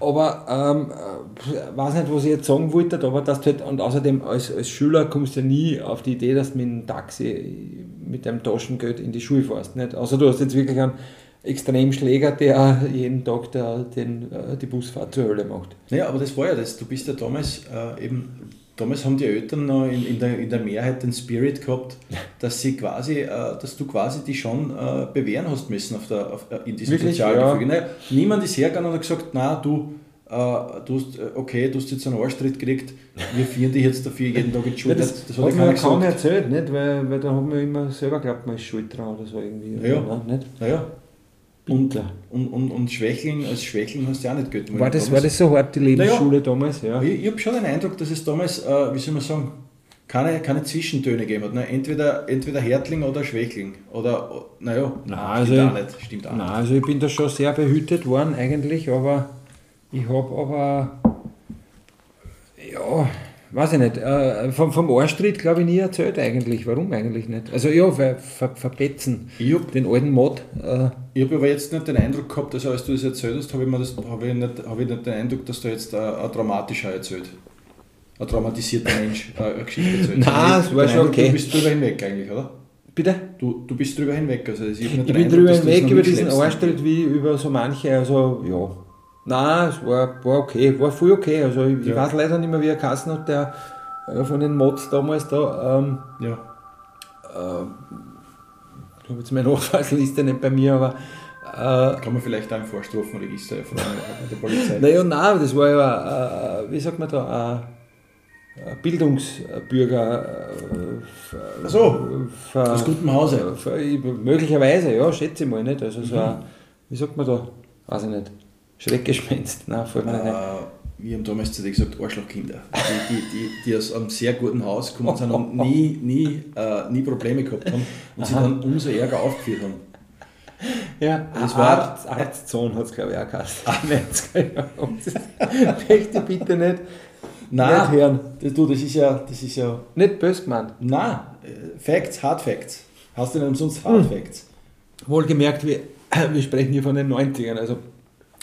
Aber 0.00 0.46
ähm, 0.48 0.90
äh, 0.90 1.76
weiß 1.76 1.94
nicht, 1.94 2.12
was 2.12 2.24
ich 2.24 2.30
jetzt 2.30 2.46
sagen 2.46 2.72
wollte, 2.72 2.98
aber 3.06 3.20
dass 3.20 3.40
du 3.40 3.52
halt, 3.52 3.62
und 3.62 3.80
außerdem 3.80 4.22
als, 4.22 4.54
als 4.54 4.68
Schüler 4.68 5.04
kommst 5.04 5.36
du 5.36 5.40
ja 5.40 5.46
nie 5.46 5.80
auf 5.80 6.02
die 6.02 6.12
Idee, 6.12 6.34
dass 6.34 6.52
du 6.52 6.58
mit 6.58 6.66
dem 6.66 6.86
Taxi 6.86 7.86
mit 8.04 8.26
deinem 8.26 8.42
Taschengeld 8.42 8.98
in 8.98 9.12
die 9.12 9.20
Schule 9.20 9.42
fährst. 9.42 9.76
Nicht? 9.76 9.94
Also 9.94 10.16
du 10.16 10.28
hast 10.28 10.40
jetzt 10.40 10.56
wirklich 10.56 10.80
einen 10.80 10.92
Extremschläger, 11.42 12.32
der 12.32 12.82
jeden 12.92 13.24
Tag 13.24 13.52
der, 13.52 13.78
den, 13.78 14.30
äh, 14.30 14.56
die 14.60 14.66
Busfahrt 14.66 15.14
zur 15.14 15.24
Hölle 15.24 15.44
macht. 15.44 15.74
Naja, 15.90 16.08
aber 16.08 16.18
das 16.18 16.36
war 16.36 16.48
ja 16.48 16.54
das. 16.54 16.76
Du 16.76 16.84
bist 16.84 17.08
ja 17.08 17.14
damals 17.14 17.62
äh, 17.72 18.04
eben, 18.04 18.50
damals 18.76 19.04
haben 19.06 19.16
die 19.16 19.24
Eltern 19.24 19.64
noch 19.64 19.86
in, 19.86 20.06
in, 20.06 20.18
der, 20.18 20.38
in 20.38 20.50
der 20.50 20.60
Mehrheit 20.60 21.02
den 21.02 21.14
Spirit 21.14 21.64
gehabt, 21.64 21.96
dass 22.40 22.60
sie 22.60 22.76
quasi, 22.76 23.20
äh, 23.20 23.26
dass 23.26 23.74
du 23.76 23.86
quasi 23.86 24.20
die 24.26 24.34
schon 24.34 24.70
äh, 24.70 25.06
bewähren 25.14 25.46
hast 25.50 25.70
müssen 25.70 25.96
auf 25.96 26.08
der, 26.08 26.30
auf, 26.30 26.46
äh, 26.50 26.68
in 26.68 26.76
diesem 26.76 26.92
Wirklich? 26.92 27.16
Sozialgefüge. 27.16 27.66
Naja, 27.66 27.86
niemand 28.10 28.44
ist 28.44 28.58
hergegangen 28.58 28.90
und 28.90 28.94
hat 28.96 29.00
gesagt, 29.00 29.26
na 29.32 29.54
du, 29.54 29.94
äh, 30.28 30.30
du 30.84 30.94
hast, 30.94 31.18
okay, 31.36 31.70
du 31.70 31.78
hast 31.78 31.90
jetzt 31.90 32.06
einen 32.06 32.20
Arschtritt 32.20 32.58
gekriegt, 32.58 32.92
wir 33.34 33.46
führen 33.46 33.72
dich 33.72 33.84
jetzt 33.84 34.04
dafür 34.04 34.26
jeden 34.26 34.52
Tag 34.52 34.66
in 34.66 34.74
die 34.74 34.88
Ja, 34.88 34.94
das, 34.94 35.26
das 35.26 35.38
hat 35.38 35.46
hat 35.46 35.54
ja 35.54 35.64
mir 35.64 35.74
kaum 35.74 36.02
erzählt, 36.02 36.50
nicht? 36.50 36.70
Weil, 36.70 37.10
weil 37.10 37.18
da 37.18 37.30
haben 37.30 37.50
wir 37.50 37.62
immer 37.62 37.90
selber 37.90 38.18
geglaubt, 38.18 38.46
man 38.46 38.56
ist 38.56 38.62
schuld 38.64 38.94
dran 38.94 39.16
oder 39.16 39.26
so 39.26 39.40
irgendwie. 39.40 39.88
Ja. 39.88 40.02
Oder, 40.02 40.22
nicht? 40.26 40.46
Naja, 40.60 40.84
und, 41.70 41.88
Bitter. 41.90 42.12
und, 42.30 42.48
und, 42.48 42.70
und 42.70 42.90
Schwächling, 42.90 43.44
als 43.46 43.62
Schwächling 43.64 44.06
hast 44.08 44.22
du 44.22 44.28
ja 44.28 44.34
auch 44.34 44.38
nicht 44.38 44.50
Geld 44.50 44.78
War 44.78 44.90
das, 44.90 45.10
war 45.10 45.20
das 45.20 45.36
so 45.36 45.50
hart, 45.56 45.74
die 45.74 45.80
Lebensschule 45.80 46.40
damals? 46.40 46.82
Ja. 46.82 47.00
Ich, 47.02 47.20
ich 47.22 47.26
habe 47.26 47.38
schon 47.38 47.54
den 47.54 47.64
Eindruck, 47.64 47.96
dass 47.96 48.10
es 48.10 48.24
damals, 48.24 48.64
äh, 48.64 48.94
wie 48.94 48.98
soll 48.98 49.14
man 49.14 49.22
sagen, 49.22 49.52
keine, 50.08 50.40
keine 50.40 50.64
Zwischentöne 50.64 51.18
gegeben 51.18 51.44
hat. 51.44 51.54
Ne? 51.54 51.68
Entweder, 51.68 52.28
entweder 52.28 52.60
Härtling 52.60 53.04
oder 53.04 53.22
Schwächling. 53.22 53.74
Oder, 53.92 54.46
naja, 54.58 54.92
Nein, 55.06 55.46
stimmt 55.46 55.58
also- 55.60 55.68
auch 55.68 55.72
nicht. 55.74 56.02
Stimmt 56.04 56.26
auch 56.26 56.36
Nein, 56.36 56.48
also 56.48 56.74
ich 56.74 56.82
bin 56.82 56.98
da 56.98 57.08
schon 57.08 57.28
sehr 57.28 57.52
behütet 57.52 58.06
worden 58.06 58.34
eigentlich, 58.34 58.90
aber 58.90 59.30
ich 59.92 60.08
habe 60.08 60.36
aber, 60.36 61.00
ja, 62.72 63.08
weiß 63.52 63.72
ich 63.74 63.78
nicht, 63.78 63.96
äh, 63.96 64.50
vom, 64.52 64.72
vom 64.72 64.90
Arschtritt 64.90 65.38
glaube 65.38 65.60
ich 65.60 65.66
nie 65.66 65.78
erzählt 65.78 66.18
eigentlich. 66.18 66.66
Warum 66.66 66.92
eigentlich 66.92 67.28
nicht? 67.28 67.52
Also 67.52 67.68
ja, 67.68 67.96
weil 67.98 68.16
ver, 68.16 68.50
verpetzen, 68.54 69.30
habe 69.38 69.72
den 69.72 69.86
alten 69.86 70.10
Mod. 70.10 70.42
Äh, 70.62 70.90
ich 71.14 71.24
hab 71.24 71.32
aber 71.32 71.48
jetzt 71.48 71.72
nicht 71.72 71.88
den 71.88 71.96
Eindruck 71.96 72.28
gehabt, 72.28 72.54
dass 72.54 72.66
als 72.66 72.84
du 72.84 72.92
das 72.92 73.04
erzählt 73.04 73.36
hast, 73.36 73.52
habe 73.52 73.64
ich, 73.64 73.68
mir 73.68 73.78
das- 73.78 73.96
hab 73.96 74.22
ich, 74.22 74.34
nicht, 74.34 74.66
hab 74.66 74.78
ich 74.80 74.88
nicht 74.88 75.06
den 75.06 75.12
Eindruck, 75.14 75.44
dass 75.46 75.60
du 75.60 75.68
jetzt 75.68 75.92
äh, 75.92 75.96
ein 75.98 76.30
dramatischer 76.32 76.92
erzählt. 76.92 77.28
Ein 78.18 78.26
traumatisierter 78.28 78.92
Mensch 79.00 79.32
äh, 79.38 79.42
eine 79.42 79.64
Geschichte 79.64 79.98
erzählt. 80.00 80.18
Nein, 80.18 80.60
es 80.60 80.66
ich- 80.68 80.74
war 80.76 80.88
schon 80.88 80.98
Eindruck, 80.98 81.08
okay. 81.14 81.26
Du 81.26 81.32
bist 81.32 81.54
drüber 81.54 81.68
hinweg 81.70 82.02
eigentlich, 82.02 82.30
oder? 82.30 82.50
bitte? 82.94 83.14
Du, 83.38 83.64
du 83.66 83.76
bist 83.76 83.98
drüber 83.98 84.12
hinweg. 84.14 84.46
Also 84.48 84.64
ich 84.66 84.84
hab 84.84 84.98
Ich 84.98 85.06
bin 85.06 85.16
Eindruck, 85.16 85.30
drüber 85.38 85.52
hinweg 85.54 85.90
über 85.90 86.02
diesen. 86.02 86.28
Arschtritt 86.28 86.84
wie 86.84 87.02
über 87.02 87.38
so 87.38 87.48
manche, 87.48 87.96
also 87.96 88.44
ja. 88.46 88.76
Nein, 89.30 89.68
es 89.70 89.86
war, 89.86 90.24
war 90.24 90.38
okay, 90.40 90.78
war 90.80 90.90
voll 90.90 91.12
okay. 91.12 91.44
Also 91.44 91.64
ich, 91.64 91.78
ich 91.80 91.86
Ja. 91.86 91.96
weiß 91.96 92.12
leider 92.14 92.36
nicht 92.38 92.50
mehr, 92.50 92.60
wie 92.60 92.68
er 92.68 92.76
geheißen 92.76 93.12
hat, 93.12 93.28
der 93.28 93.54
äh, 94.08 94.24
von 94.24 94.40
den 94.40 94.56
Mods 94.56 94.90
damals 94.90 95.26
da. 95.28 95.78
Ähm, 95.78 95.98
Ja. 96.20 96.32
äh, 96.32 97.64
ich 99.04 99.08
habe 99.08 99.18
jetzt 99.20 99.32
meine 99.32 99.48
Notfallsliste 99.50 100.22
nicht 100.24 100.40
bei 100.40 100.50
mir, 100.50 100.74
aber 100.74 100.94
äh, 101.52 102.00
Kann 102.00 102.12
man 102.12 102.22
vielleicht 102.22 102.52
auch 102.52 102.58
im 102.58 102.64
Vorstrafenregister 102.64 103.56
erfragen 103.58 103.98
mit 104.22 104.30
der 104.32 104.36
Polizei. 104.36 104.78
naja, 104.80 105.02
nein, 105.04 105.38
das 105.40 105.54
war 105.56 105.68
ja, 105.68 106.60
äh, 106.62 106.70
wie 106.70 106.80
sagt 106.80 106.98
man 106.98 107.08
da, 107.08 107.62
Bildungsbürger 108.82 110.26
Ach 111.64 111.68
so, 111.68 112.08
ver, 112.52 112.72
aus 112.74 112.84
gutem 112.84 113.12
Hause. 113.12 113.54
ver, 113.56 113.76
möglicherweise, 114.22 114.94
ja, 114.94 115.10
schätze 115.12 115.44
ich 115.44 115.50
mal 115.50 115.62
nicht. 115.62 115.82
Also 115.82 116.02
so 116.02 116.16
ein, 116.16 116.42
wie 116.88 116.96
sagt 116.96 117.16
man 117.16 117.26
da? 117.26 117.48
Weiß 117.86 118.02
ich 118.04 118.10
nicht. 118.10 118.30
Schreckgespenst. 118.80 119.68
Nein, 119.68 119.86
fällt 119.86 120.06
mir 120.06 120.12
nicht 120.12 120.22
ein. 120.24 120.28
Äh, 120.34 120.58
wir 121.02 121.16
haben 121.16 121.24
damals 121.24 121.52
zu 121.52 121.62
dir 121.62 121.70
gesagt, 121.70 122.00
Arschlochkinder. 122.00 122.60
Die, 122.74 123.14
die, 123.14 123.20
die, 123.32 123.48
die 123.66 123.76
aus 123.76 123.92
einem 123.92 124.08
sehr 124.10 124.32
guten 124.34 124.64
Haus 124.64 124.94
gekommen 124.96 125.16
sind 125.16 125.30
und 125.30 125.54
nie, 125.56 125.98
nie, 126.02 126.42
äh, 126.56 126.90
nie 126.90 127.02
Probleme 127.02 127.44
gehabt 127.44 127.70
haben 127.70 127.86
und 128.16 128.26
sie 128.26 128.34
dann 128.34 128.60
umso 128.60 128.88
ärger 128.90 129.20
aufgeführt 129.20 129.62
haben. 129.62 129.74
Ja, 130.98 131.26
Das 131.32 131.42
das 131.42 131.52
war- 131.56 131.58
war 131.58 131.78
Arzt, 131.90 132.06
Arztzone 132.08 132.74
hat 132.74 132.84
es 132.84 132.92
glaube 132.92 133.12
ich 133.12 133.18
auch 133.18 133.30
geheißen. 133.30 133.72
Möchte 135.88 136.20
bitte 136.20 136.56
nicht, 136.56 136.78
Nein, 137.50 137.80
nicht 137.80 137.90
hören. 137.92 138.20
das, 138.40 138.52
du, 138.52 138.66
das 138.66 138.80
ist 138.80 138.94
ja, 138.94 139.24
das 139.26 139.42
ist 139.42 139.56
ja, 139.56 139.80
Nicht 139.94 140.18
böse 140.18 140.42
gemeint. 140.42 140.72
nein, 140.80 141.18
äh, 141.42 141.78
Facts, 141.78 142.22
Hard 142.22 142.42
Facts. 142.42 142.84
Hast 143.14 143.34
du 143.34 143.38
nicht 143.38 143.48
umsonst 143.48 143.84
Hard 143.84 144.06
Facts? 144.06 144.46
Wohlgemerkt, 145.06 145.66
wir, 145.66 145.80
wir 146.32 146.42
sprechen 146.42 146.72
hier 146.72 146.82
von 146.82 146.94
den 146.94 147.08
90ern. 147.12 147.56
Also, 147.56 147.78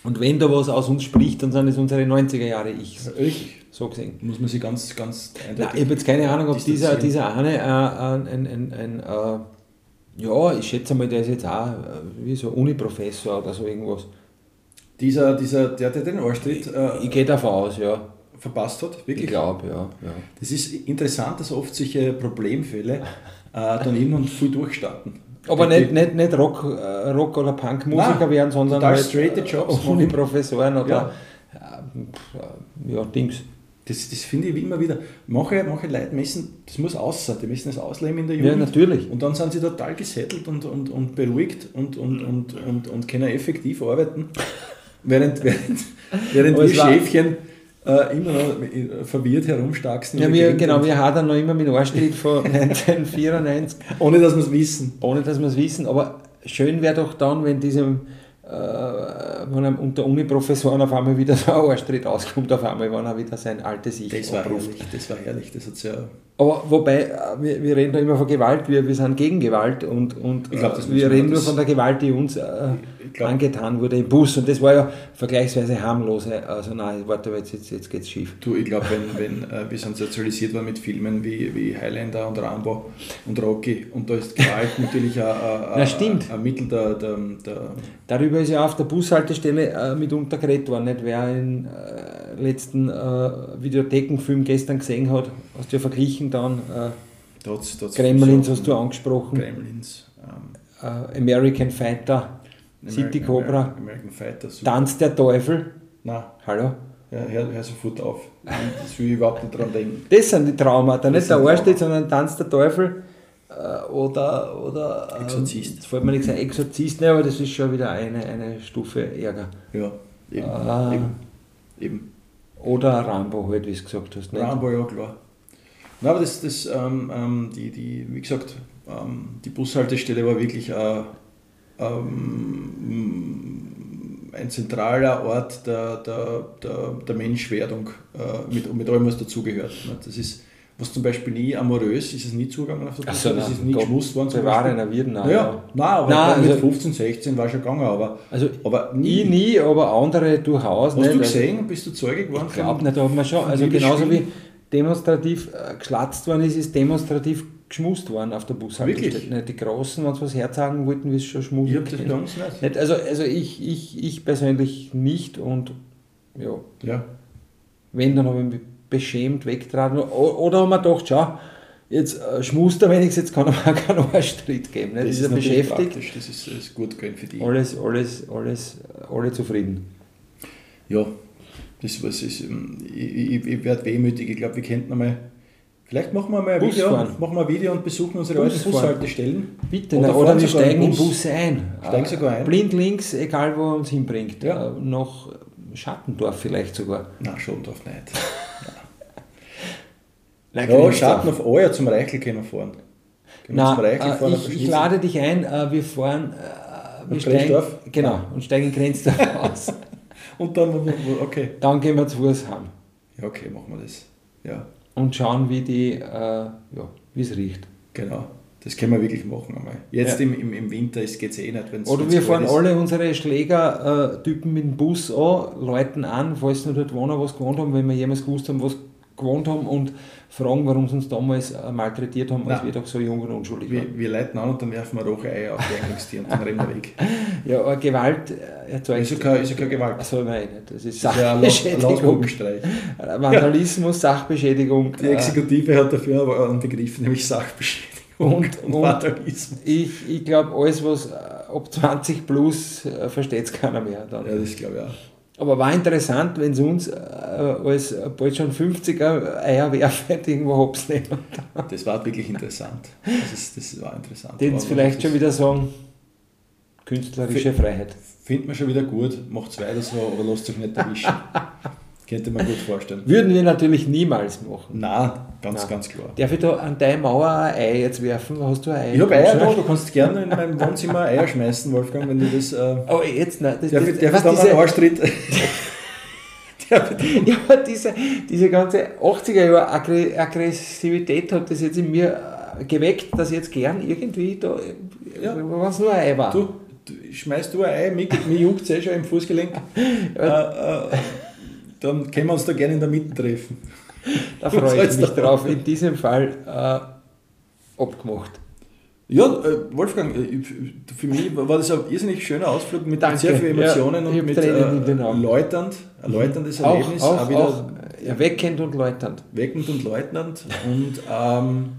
und 0.07 0.21
wenn 0.21 0.39
da 0.39 0.49
was 0.49 0.69
aus 0.69 0.87
uns 0.87 1.03
spricht, 1.03 1.43
dann 1.43 1.51
sind 1.51 1.67
es 1.67 1.77
unsere 1.77 2.03
90er 2.03 2.45
Jahre 2.45 2.71
Ichs. 2.71 3.11
Richtig. 3.19 3.57
So 3.71 3.89
gesehen. 3.89 4.13
Muss 4.21 4.39
man 4.39 4.47
sich 4.47 4.61
ganz, 4.61 4.95
ganz 4.95 5.33
eindeutig 5.45 5.73
ich 5.73 5.81
habe 5.81 5.93
jetzt 5.95 6.05
keine 6.05 6.29
Ahnung, 6.29 6.47
ob 6.47 6.63
dieser, 6.63 6.95
dieser 6.95 7.35
eine 7.35 7.57
äh, 7.57 7.59
ein, 7.59 8.47
ein, 8.47 8.73
ein, 8.73 8.99
äh, 9.01 10.23
ja, 10.23 10.57
ich 10.57 10.65
schätze 10.65 10.95
mal, 10.95 11.09
der 11.09 11.19
ist 11.19 11.27
jetzt 11.27 11.45
auch 11.45 11.67
äh, 11.67 12.23
wie 12.23 12.37
so 12.37 12.47
Uni-Professor 12.51 13.39
oder 13.39 13.53
so 13.53 13.67
irgendwas. 13.67 14.05
Dieser, 14.97 15.35
dieser, 15.35 15.67
der, 15.75 15.89
der 15.89 16.03
den 16.03 16.19
Arschtritt 16.19 16.73
äh, 16.73 16.99
Ich 17.03 17.11
gehe 17.11 17.25
davon 17.25 17.49
aus, 17.49 17.77
ja. 17.77 17.99
verpasst 18.39 18.81
hat, 18.83 18.99
Ich 19.01 19.07
wirklich. 19.07 19.27
glaube, 19.27 19.67
ja, 19.67 19.89
ja. 20.03 20.13
Das 20.39 20.51
ist 20.51 20.73
interessant, 20.87 21.41
dass 21.41 21.51
oft 21.51 21.75
solche 21.75 22.13
Problemfälle 22.13 22.93
äh, 22.93 23.01
dann 23.51 23.93
irgendwann 23.93 24.23
viel 24.23 24.51
durchstarten. 24.51 25.26
Aber 25.49 25.67
nicht, 25.67 25.91
nicht, 25.91 26.15
nicht 26.15 26.37
Rock, 26.37 26.63
äh, 26.63 27.09
Rock- 27.11 27.37
oder 27.37 27.53
Punk-Musiker 27.53 28.29
werden, 28.29 28.51
sondern 28.51 28.83
halt, 28.83 28.99
straighte 28.99 29.41
äh, 29.41 29.45
Jobs 29.45 29.75
machen. 29.77 29.89
Uni-Professoren 29.91 30.77
oder 30.77 30.89
Ja. 30.89 31.11
äh, 32.85 32.93
ja, 32.93 33.03
Dings. 33.05 33.41
Das, 33.85 34.09
das 34.09 34.19
finde 34.19 34.49
ich 34.49 34.55
wie 34.55 34.61
immer 34.63 34.77
wieder. 34.79 34.97
Manche, 35.27 35.63
manche 35.63 35.87
Leute 35.87 36.13
messen, 36.13 36.61
das 36.65 36.77
muss 36.77 36.95
aussehen, 36.95 37.37
die 37.41 37.47
müssen 37.47 37.69
das 37.69 37.77
ausleben 37.77 38.17
in 38.19 38.27
der 38.27 38.35
Ja, 38.35 38.43
Jugend. 38.43 38.59
natürlich. 38.59 39.09
Und 39.09 39.21
dann 39.21 39.33
sind 39.33 39.53
sie 39.53 39.61
total 39.61 39.95
gesettelt 39.95 40.45
und, 40.47 40.65
und, 40.65 40.89
und 40.89 41.15
beruhigt 41.15 41.67
und, 41.73 41.95
und, 41.95 42.21
und, 42.21 42.53
und, 42.67 42.87
und 42.89 43.07
können 43.07 43.29
effektiv 43.29 43.81
arbeiten. 43.81 44.29
Während, 45.03 45.41
während, 45.43 45.79
während 46.33 46.57
wir 46.57 46.67
Schäfchen 46.67 47.37
äh, 47.87 48.17
immer 48.17 48.31
noch 48.31 49.05
verwirrt 49.05 49.47
herumstarksen. 49.47 50.19
in 50.19 50.25
Ja, 50.25 50.33
wir, 50.33 50.53
genau, 50.53 50.83
wir 50.83 50.97
hadern 50.97 51.27
noch 51.27 51.35
immer 51.35 51.53
mit 51.53 51.67
Arschtritt 51.69 52.13
von 52.15 52.45
1994, 52.45 53.79
Ohne 53.99 54.19
dass 54.19 54.35
wir 54.35 54.43
es 54.43 54.51
wissen. 54.51 54.93
ohne 55.01 55.21
dass 55.21 55.39
wir 55.39 55.47
es 55.47 55.55
wissen. 55.57 55.85
Aber 55.87 56.15
schön 56.45 56.81
wäre 56.81 56.95
doch 56.95 57.13
dann, 57.13 57.43
wenn 57.43 57.59
diesem 57.59 58.01
äh, 58.43 58.49
wenn 58.49 59.65
einem 59.65 59.75
unter 59.75 60.05
Uni-Professoren 60.05 60.81
auf 60.81 60.93
einmal 60.93 61.17
wieder 61.17 61.35
so 61.35 61.51
ein 61.51 61.69
Arschtritt 61.69 62.05
auskommt, 62.05 62.51
auf 62.53 62.63
einmal, 62.63 62.91
wenn 62.91 63.05
er 63.05 63.17
wieder 63.17 63.35
sein 63.35 63.61
altes 63.63 63.99
Ich 63.99 64.09
Das 64.09 64.31
war 64.31 64.43
herrlich, 64.43 64.83
das 64.91 65.09
war 65.09 65.17
herrlich. 65.23 65.51
Das 65.51 65.67
hat's 65.67 65.83
ja, 65.83 65.91
Aber 66.37 66.63
wobei, 66.69 67.03
äh, 67.03 67.11
wir, 67.41 67.61
wir 67.61 67.75
reden 67.75 67.93
da 67.93 67.99
immer 67.99 68.15
von 68.15 68.27
Gewalt, 68.27 68.69
wir, 68.69 68.87
wir 68.87 68.95
sind 68.95 69.17
gegen 69.17 69.39
Gewalt 69.39 69.83
und, 69.83 70.17
und 70.17 70.49
glaub, 70.51 70.77
äh, 70.77 70.81
wir 70.89 71.11
reden 71.11 71.29
nur 71.29 71.41
von 71.41 71.55
der 71.57 71.65
Gewalt, 71.65 72.01
die 72.01 72.11
uns 72.11 72.37
äh, 72.37 72.43
glaub- 73.13 73.29
angetan 73.29 73.79
wurde 73.79 73.97
im 73.97 74.09
Bus 74.09 74.37
und 74.37 74.47
das 74.47 74.61
war 74.61 74.73
ja 74.73 74.91
vergleichsweise 75.13 75.81
harmlose, 75.81 76.47
also 76.47 76.73
nein, 76.73 77.03
warte, 77.05 77.29
jetzt, 77.31 77.53
jetzt, 77.53 77.71
jetzt 77.71 77.89
geht's 77.89 78.09
schief. 78.09 78.35
Du, 78.39 78.55
ich 78.55 78.65
glaube, 78.65 78.85
wenn, 78.89 79.43
wenn 79.43 79.49
äh, 79.51 79.69
wir 79.69 79.77
sind 79.77 79.97
sozialisiert 79.97 80.53
worden 80.53 80.65
mit 80.65 80.79
Filmen 80.79 81.23
wie, 81.23 81.53
wie 81.53 81.75
Highlander 81.75 82.27
und 82.27 82.37
Rambo 82.39 82.91
und 83.25 83.41
Rocky 83.41 83.87
und 83.91 84.09
da 84.09 84.15
ist 84.15 84.35
Gewalt 84.35 84.79
natürlich 84.79 85.21
ein, 85.21 86.43
Mittel 86.43 86.67
der, 86.67 86.93
der, 86.93 87.17
der 87.45 87.61
Darüber 88.07 88.39
ist 88.39 88.49
ja 88.49 88.63
auf 88.63 88.75
der 88.77 88.85
Bushaltestelle 88.85 89.69
äh, 89.71 89.95
mitunter 89.95 90.37
geredet 90.37 90.69
worden, 90.69 90.85
nicht? 90.85 90.99
Wer 91.03 91.27
den 91.27 91.65
äh, 91.65 92.41
letzten 92.41 92.89
äh, 92.89 93.29
Videothekenfilm 93.59 94.45
gestern 94.45 94.79
gesehen 94.79 95.11
hat, 95.11 95.29
hast 95.57 95.71
du 95.71 95.75
ja 95.75 95.81
verglichen 95.81 96.31
dann, 96.31 96.59
äh, 96.73 97.49
hat's 97.49 97.77
Gremlins 97.95 98.49
hast 98.49 98.65
du 98.65 98.73
angesprochen, 98.73 99.39
Gremlins. 99.39 100.05
Ähm, 100.23 100.53
äh, 100.81 101.17
American 101.17 101.69
Fighter, 101.69 102.36
City 102.87 103.21
Cobra, 103.21 103.75
American, 103.77 104.11
Fighter, 104.11 104.49
super. 104.49 104.71
Tanz 104.71 104.97
der 104.97 105.15
Teufel, 105.15 105.73
Nein, 106.03 106.23
hallo? 106.45 106.71
ja, 107.11 107.19
hör, 107.19 107.51
hör 107.51 107.63
sofort 107.63 108.01
auf. 108.01 108.21
Das 108.43 108.97
will 108.99 109.07
ich 109.07 109.13
überhaupt 109.13 109.43
nicht 109.43 109.57
dran 109.57 109.71
denken. 109.73 110.05
Das 110.09 110.29
sind 110.29 110.45
die 110.45 110.55
Traumata, 110.55 111.09
nicht 111.09 111.21
Das 111.21 111.27
der 111.27 111.37
Arschtritt, 111.37 111.79
sondern 111.79 112.07
Tanz 112.07 112.35
der 112.35 112.49
Teufel 112.49 113.03
äh, 113.49 113.91
oder, 113.91 114.61
oder 114.63 115.07
ähm, 115.15 115.23
Exorzist. 115.23 115.75
Jetzt 115.75 115.87
fällt 115.87 116.03
mir 116.03 116.11
nichts 116.11 116.29
ein, 116.29 116.37
Exorzist, 116.37 117.01
ne, 117.01 117.09
aber 117.09 117.23
das 117.23 117.39
ist 117.39 117.49
schon 117.51 117.71
wieder 117.71 117.89
eine, 117.89 118.23
eine 118.25 118.61
Stufe 118.61 119.15
ärger. 119.17 119.49
Ja, 119.73 119.91
eben. 120.31 120.49
Ah. 120.49 120.91
eben, 120.93 121.15
eben. 121.79 122.13
Oder 122.59 122.91
Rambo, 122.99 123.47
halt, 123.49 123.65
wie 123.65 123.73
du 123.73 123.83
gesagt 123.83 124.15
hast. 124.15 124.33
Nicht? 124.33 124.41
Rambo, 124.41 124.69
ja 124.69 124.83
klar. 124.83 125.15
Na, 126.01 126.11
aber 126.11 126.19
das, 126.19 126.41
das 126.41 126.65
ähm, 126.67 127.11
ähm, 127.13 127.49
die, 127.55 127.71
die, 127.71 128.05
wie 128.09 128.21
gesagt, 128.21 128.55
ähm, 128.87 129.39
die 129.43 129.49
Bushaltestelle 129.49 130.25
war 130.25 130.39
wirklich 130.39 130.69
äh, 130.69 131.01
ähm, 131.79 133.67
ein 134.33 134.49
zentraler 134.49 135.23
Ort 135.25 135.65
der, 135.65 135.97
der, 135.97 136.45
der, 136.61 136.95
der 137.07 137.15
Menschwerdung 137.15 137.89
äh, 138.13 138.53
mit, 138.53 138.71
mit 138.73 138.89
allem, 138.89 139.05
was 139.05 139.17
dazugehört. 139.17 139.71
ne. 139.87 139.95
Das 140.03 140.17
ist, 140.17 140.43
was 140.77 140.93
zum 140.93 141.01
Beispiel 141.01 141.33
nie 141.33 141.55
amorös 141.55 142.13
ist, 142.13 142.25
es 142.25 142.33
nie 142.33 142.47
zugegangen 142.47 142.87
auf 142.87 142.97
der 142.99 143.05
Ach 143.09 143.15
so, 143.15 143.33
das 143.33 143.49
ist 143.49 143.63
nie 143.63 143.71
Gott 143.71 143.81
geschmust 143.83 144.15
worden. 144.15 144.29
zum 144.29 144.41
Bewahre, 144.41 144.73
na 144.77 144.91
wird 144.91 145.07
nein. 145.07 145.25
Naja, 145.25 145.63
nein, 145.73 145.87
aber 145.87 146.09
Nein, 146.09 146.41
mit 146.41 146.49
also- 146.51 146.61
15, 146.61 146.93
16 146.93 147.35
war 147.37 147.49
schon 147.49 147.61
gegangen, 147.61 147.81
aber, 147.81 148.19
Also 148.29 148.47
aber 148.63 148.93
ich 149.01 149.25
nie, 149.27 149.59
aber 149.59 149.91
andere 149.91 150.37
durchaus 150.39 150.91
Hast 150.91 150.97
nicht. 150.97 151.07
du 151.07 151.19
Also, 151.19 151.19
gesehen? 151.33 151.65
Bist 151.67 151.87
du 151.87 151.91
Zeuge 151.93 152.27
geworden? 152.27 152.45
Ich 152.49 152.53
glaube 152.53 152.83
nicht, 152.83 152.95
da 152.95 153.03
hat 153.03 153.15
man 153.15 153.25
schon, 153.25 153.43
also 153.45 153.67
genauso 153.67 154.11
wie 154.11 154.27
demonstrativ 154.71 155.47
äh, 155.53 155.75
geschlatzt 155.79 156.27
worden 156.27 156.43
ist, 156.43 156.55
ist 156.57 156.75
demonstrativ 156.75 157.43
geschmust 157.69 158.09
worden 158.09 158.33
auf 158.33 158.45
der 158.45 158.53
Bushaltestelle. 158.53 159.35
Nicht 159.35 159.49
Die 159.49 159.55
Großen, 159.55 160.03
wenn 160.05 160.13
sie 160.15 160.21
was 160.21 160.33
herzagen 160.35 160.85
wollten, 160.85 161.11
wie 161.11 161.17
es 161.17 161.25
schon 161.25 161.43
schmusen. 161.43 161.71
Ich 161.73 161.75
habe 161.79 161.89
das 161.89 162.01
bei 162.07 162.13
uns 162.13 162.37
nicht. 162.37 162.61
Nicht, 162.61 162.77
also 162.77 162.93
also 162.95 163.23
ich, 163.23 163.61
ich, 163.65 164.03
ich 164.03 164.23
persönlich 164.25 164.93
nicht 164.93 165.37
und 165.37 165.71
ja, 166.39 166.59
Ja. 166.83 167.05
wenn, 167.91 168.15
dann 168.15 168.25
habe 168.27 168.39
ich 168.39 168.45
mich 168.45 168.59
beschämt 168.89 169.45
weggetragen. 169.45 169.97
Oder 169.99 170.59
haben 170.61 170.69
wir 170.69 170.77
gedacht, 170.79 171.05
schau, 171.09 171.37
jetzt 171.89 172.21
äh, 172.21 172.41
schmust 172.41 172.81
er 172.83 172.89
wenigstens, 172.89 173.23
jetzt 173.25 173.33
kann 173.33 173.47
er 173.47 173.51
mir 173.53 173.73
keinen 173.81 173.99
Arschtritt 174.13 174.71
geben. 174.71 174.93
Nicht? 174.93 175.07
ist 175.07 175.21
er 175.23 175.29
natürlich 175.29 175.57
beschäftigt, 175.67 175.89
praktisch, 175.91 176.11
Das 176.15 176.29
ist, 176.29 176.47
das 176.47 176.53
ist 176.53 176.73
gut 176.75 176.97
gehen 176.97 177.15
für 177.15 177.27
die. 177.27 177.41
alles, 177.41 177.77
alles, 177.77 178.29
alles, 178.29 178.77
alle 179.11 179.31
zufrieden. 179.33 179.87
Ja, 180.87 181.05
das 181.81 182.01
was 182.01 182.21
ist. 182.23 182.41
ähm, 182.41 182.77
Ich, 182.95 183.03
ich, 183.03 183.45
ich 183.45 183.63
werde 183.65 183.83
wehmütig. 183.83 184.29
Ich 184.29 184.37
glaube, 184.37 184.55
wir 184.55 184.63
könnten 184.63 184.91
einmal. 184.93 185.17
Vielleicht 185.87 186.13
machen 186.13 186.33
wir 186.33 186.41
mal 186.41 186.53
ein 186.55 186.61
Video, 186.61 186.91
machen 186.91 187.17
wir 187.17 187.41
ein 187.41 187.47
Video 187.47 187.71
und 187.71 187.83
besuchen 187.83 188.17
unsere 188.19 188.41
alten 188.41 188.53
Busfahren. 188.55 188.71
Bushaltestellen. 188.73 189.59
Bitte, 189.71 189.95
Oder 189.95 190.15
oder, 190.17 190.41
wir 190.41 190.47
steigen 190.47 190.81
im 190.81 190.89
Bus. 190.89 190.97
Bus 190.99 191.25
ein. 191.27 191.77
Steigen 191.81 192.05
sogar 192.05 192.35
ein. 192.35 192.43
Blind 192.43 192.73
links, 192.73 193.13
egal 193.13 193.55
wo 193.55 193.71
er 193.71 193.75
uns 193.75 193.89
hinbringt. 193.89 194.43
Ja. 194.43 194.67
Äh, 194.67 194.71
Nach 194.81 195.29
Schattendorf 195.73 196.39
vielleicht 196.41 196.75
sogar. 196.75 197.11
Nein, 197.21 197.39
Schotendorf 197.39 197.85
nicht. 197.85 197.95
Nein, 200.53 200.69
Ja. 200.69 200.91
Schatten 200.91 201.29
auf 201.29 201.45
Euer 201.45 201.71
zum 201.71 201.87
Reichel 201.87 202.19
können 202.19 202.39
wir 202.39 202.43
fahren. 202.43 202.71
Können 203.45 203.57
wir 203.57 203.63
Nein, 203.63 203.75
zum 203.75 203.85
Reichel 203.85 204.11
äh, 204.11 204.15
fahren 204.15 204.33
ich, 204.33 204.49
ich 204.63 204.67
lade 204.67 204.99
dich 204.99 205.17
ein, 205.19 205.45
äh, 205.45 205.71
wir 205.71 205.83
fahren. 205.83 206.33
Äh, 206.33 207.09
wir 207.11 207.19
steigen, 207.21 207.37
Grenzdorf? 207.37 207.77
Genau, 207.93 208.19
und 208.35 208.43
steigen 208.43 208.65
in 208.67 208.73
Grenzdorf 208.73 209.19
aus. 209.41 209.73
Und 210.37 210.57
dann, 210.57 210.93
okay. 211.21 211.51
Dann 211.61 211.79
gehen 211.79 211.95
wir 211.95 212.05
zu 212.07 212.17
Fuß 212.17 212.45
heim 212.49 212.65
Ja, 213.21 213.27
okay, 213.27 213.49
machen 213.49 213.67
wir 213.69 213.81
das. 213.83 214.05
Ja, 214.43 214.65
und 214.97 215.15
schauen, 215.15 215.49
wie 215.49 215.61
die, 215.61 215.93
äh, 215.93 215.99
ja, 216.01 216.89
wie 217.13 217.21
es 217.21 217.35
riecht. 217.37 217.67
genau. 217.93 218.25
Das 218.63 218.75
können 218.75 218.91
wir 218.91 219.01
wirklich 219.01 219.23
machen 219.23 219.55
einmal. 219.55 219.77
Jetzt 219.91 220.19
Ja. 220.19 220.25
im, 220.25 220.33
im, 220.41 220.51
im 220.51 220.69
Winter 220.71 220.99
geht 220.99 221.31
es 221.31 221.39
eh 221.39 221.51
nicht, 221.53 221.71
wenn 221.71 221.83
es 221.83 221.87
Oder 221.89 222.11
wir 222.11 222.21
fahren 222.21 222.45
alle 222.45 222.75
unsere 222.77 223.13
Schlägertypen 223.13 224.51
mit 224.51 224.63
dem 224.63 224.75
Bus 224.75 225.09
an, 225.09 225.61
läuten 225.61 226.03
an, 226.03 226.35
falls 226.35 226.63
sie 226.63 226.69
noch 226.69 226.75
dort 226.75 226.93
wohnen, 226.93 227.17
was 227.17 227.37
gewohnt 227.37 227.59
haben, 227.59 227.73
wenn 227.73 227.87
wir 227.87 227.95
jemals 227.95 228.25
gewusst 228.25 228.49
haben, 228.49 228.61
was 228.61 228.75
gewohnt 229.17 229.47
haben 229.47 229.67
und 229.67 229.91
fragen, 230.29 230.65
warum 230.65 230.87
sie 230.87 230.95
uns 230.95 231.09
damals 231.09 231.51
äh, 231.51 231.71
malträtiert 231.71 232.29
haben, 232.31 232.43
als 232.47 232.59
Nein. 232.61 232.73
wir 232.73 232.81
doch 232.81 232.85
so 232.87 232.99
jung 232.99 233.19
und 233.21 233.31
unschuldig 233.31 233.69
waren. 233.71 233.87
Wir, 233.93 233.97
wir 233.99 234.09
leiten 234.09 234.39
an 234.39 234.49
und 234.51 234.61
dann 234.61 234.71
werfen 234.71 234.97
wir 234.99 235.05
rohe 235.05 235.23
Eier 235.29 235.55
auf 235.55 235.61
die 235.67 235.83
Eingangstür 235.83 236.19
und 236.21 236.31
dann 236.31 236.43
rennen 236.43 236.59
wir 236.59 236.75
weg. 236.75 236.93
Ja, 237.45 237.61
aber 237.61 237.77
Gewalt 237.77 238.31
äh, 238.31 238.71
erzeugt. 238.73 239.01
Ist 239.01 239.11
ja 239.11 239.17
keine, 239.17 239.37
ist 239.39 239.49
ja 239.51 239.55
keine 239.55 239.69
Gewalt. 239.69 239.99
Achso, 239.99 240.21
nein, 240.23 240.47
das 240.65 240.83
ist 240.83 241.03
Das 241.03 241.15
ist 241.15 241.63
ja 241.63 241.79
Sachbeschädigung. 241.79 242.23
Vandalismus, 242.97 244.01
Sachbeschädigung. 244.01 244.93
Die 244.99 245.05
äh, 245.05 245.13
Exekutive 245.13 245.75
hat 245.77 245.93
dafür 245.93 246.21
aber 246.23 246.49
einen 246.49 246.59
Begriff, 246.59 246.99
nämlich 246.99 247.25
Sachbeschädigung 247.25 248.35
Und- 248.35 248.63
und- 248.63 248.81
Vandalismus. 248.81 249.59
Ich, 249.63 250.09
ich 250.09 250.25
glaube, 250.25 250.51
alles, 250.55 250.83
was 250.83 251.05
äh, 251.11 251.13
ab 251.13 251.71
20 251.73 252.25
plus, 252.27 252.85
äh, 252.85 253.07
versteht 253.07 253.45
es 253.45 253.53
keiner 253.53 253.79
mehr. 253.81 254.05
Dann. 254.09 254.25
Ja, 254.25 254.35
das 254.35 254.55
glaube 254.55 254.75
ich 254.75 254.81
auch. 254.81 255.16
Aber 255.39 255.57
war 255.57 255.71
interessant, 255.71 256.39
wenn 256.39 256.51
es 256.51 256.59
uns 256.59 256.87
äh, 256.87 256.95
als 256.95 257.95
bald 258.17 258.35
schon 258.35 258.51
50er 258.51 259.37
Eierwerfer 259.37 260.27
irgendwo 260.27 260.57
hops 260.57 260.89
nehmen. 260.89 261.05
Das 261.69 261.85
war 261.85 262.03
wirklich 262.03 262.27
interessant. 262.29 262.89
Das, 263.05 263.33
ist, 263.33 263.57
das 263.57 263.81
war 263.81 263.95
interessant. 263.95 264.41
Den 264.41 264.59
vielleicht 264.59 264.99
schon 265.01 265.13
wieder 265.13 265.31
sagen, 265.31 265.71
künstlerische 266.85 267.53
Freiheit. 267.53 267.95
Findet 268.23 268.47
man 268.47 268.55
schon 268.55 268.67
wieder 268.67 268.83
gut, 268.83 269.29
macht 269.29 269.59
weiter 269.61 269.81
so, 269.81 270.11
aber 270.13 270.23
lasst 270.23 270.49
euch 270.49 270.57
nicht 270.57 270.75
erwischen. 270.75 271.13
Könnte 272.09 272.31
man 272.31 272.45
gut 272.45 272.55
vorstellen. 272.55 273.01
Würden 273.05 273.33
wir 273.33 273.43
natürlich 273.43 273.85
niemals 273.87 274.39
machen. 274.41 274.79
Nein, 274.79 275.11
ganz, 275.41 275.61
Nein. 275.61 275.69
ganz 275.69 275.89
klar. 275.89 276.07
Darf 276.17 276.31
ich 276.31 276.39
da 276.39 276.51
an 276.53 276.77
deine 276.79 276.99
Mauer 277.01 277.29
ein 277.29 277.55
Ei 277.55 277.79
jetzt 277.81 278.01
werfen? 278.01 278.37
Hast 278.41 278.65
du 278.65 278.71
ein 278.71 278.77
Ei? 278.77 278.93
Ich 278.95 279.01
habe 279.01 279.13
Eier 279.13 279.35
da, 279.35 279.53
du 279.53 279.61
kannst 279.63 279.91
gerne 279.91 280.23
in 280.23 280.29
meinem 280.29 280.57
Wohnzimmer 280.59 280.99
Eier 281.01 281.27
schmeißen, 281.27 281.69
Wolfgang, 281.73 282.07
wenn 282.07 282.19
du 282.19 282.25
das. 282.27 282.53
Äh, 282.53 282.57
Aber 282.87 283.05
jetzt, 283.05 283.41
nein. 283.41 283.55
Das, 283.59 283.71
darf 283.71 283.85
das, 283.85 283.93
ich, 283.95 283.99
darf 283.99 284.15
ich 284.15 284.21
dann 284.21 284.35
diese, 284.35 284.49
einen 284.49 284.59
Arschtritt? 284.59 285.01
Ja, 286.69 286.81
aber 287.47 287.57
diese, 287.63 287.93
diese 288.29 288.49
ganze 288.49 288.87
80er 289.01 289.45
Jahre 289.45 289.71
Aggre- 289.73 290.17
Aggressivität 290.17 291.31
hat 291.31 291.49
das 291.49 291.61
jetzt 291.61 291.77
in 291.77 291.89
mir 291.91 292.19
äh, 292.59 292.65
geweckt, 292.65 293.07
dass 293.17 293.29
ich 293.31 293.37
jetzt 293.37 293.51
gern 293.53 293.87
irgendwie 293.87 294.35
da, 294.37 294.57
Ja. 295.21 295.33
was 295.39 295.79
nur 295.79 295.93
ein 295.93 295.99
Ei 296.13 296.17
war. 296.17 296.31
du, 296.31 296.49
du, 296.83 296.93
schmeißt 297.13 297.53
du 297.53 297.63
ein 297.63 297.69
Ei, 297.73 297.91
mir, 297.91 298.07
mir 298.27 298.37
juckt 298.37 298.63
es 298.63 298.69
eh 298.69 298.81
schon 298.81 298.93
im 298.95 299.05
Fußgelenk. 299.05 299.51
äh, 299.75 300.19
äh, 300.19 300.81
dann 301.79 302.09
können 302.11 302.27
wir 302.27 302.33
uns 302.33 302.45
da 302.45 302.53
gerne 302.53 302.75
in 302.75 302.79
der 302.79 302.89
Mitte 302.89 303.13
treffen. 303.13 303.57
da 304.39 304.49
freue 304.49 304.85
ich 304.87 304.97
mich 304.97 305.09
drauf. 305.09 305.45
In 305.47 305.63
diesem 305.63 305.95
Fall 305.95 306.37
äh, 306.45 307.81
abgemacht. 307.81 308.39
Ja, 309.09 309.25
äh, 309.25 309.75
Wolfgang, 309.75 310.15
äh, 310.15 310.41
für 310.95 311.07
mich 311.07 311.35
war 311.35 311.57
das 311.57 311.71
ein 311.71 311.79
irrsinnig 311.89 312.25
schöner 312.25 312.49
Ausflug 312.49 312.85
mit 312.85 313.01
Danke. 313.01 313.19
sehr 313.19 313.35
vielen 313.37 313.57
Emotionen 313.57 314.03
Ja, 314.03 314.19
und 314.19 314.25
mit 314.25 314.37
äh, 314.37 314.93
läuternd, 314.93 315.75
ein 316.01 316.11
läuterndes 316.11 316.61
Auch, 316.61 316.75
Erlebnis, 316.75 317.01
auch, 317.01 317.29
wieder 317.29 317.39
auch 317.47 317.63
erweckend 318.03 318.59
und 318.59 318.75
läuternd. 318.75 319.23
weckend 319.31 319.69
und 319.69 319.83
leutnant. 319.83 320.45
Und 320.65 321.01
ähm, 321.09 321.69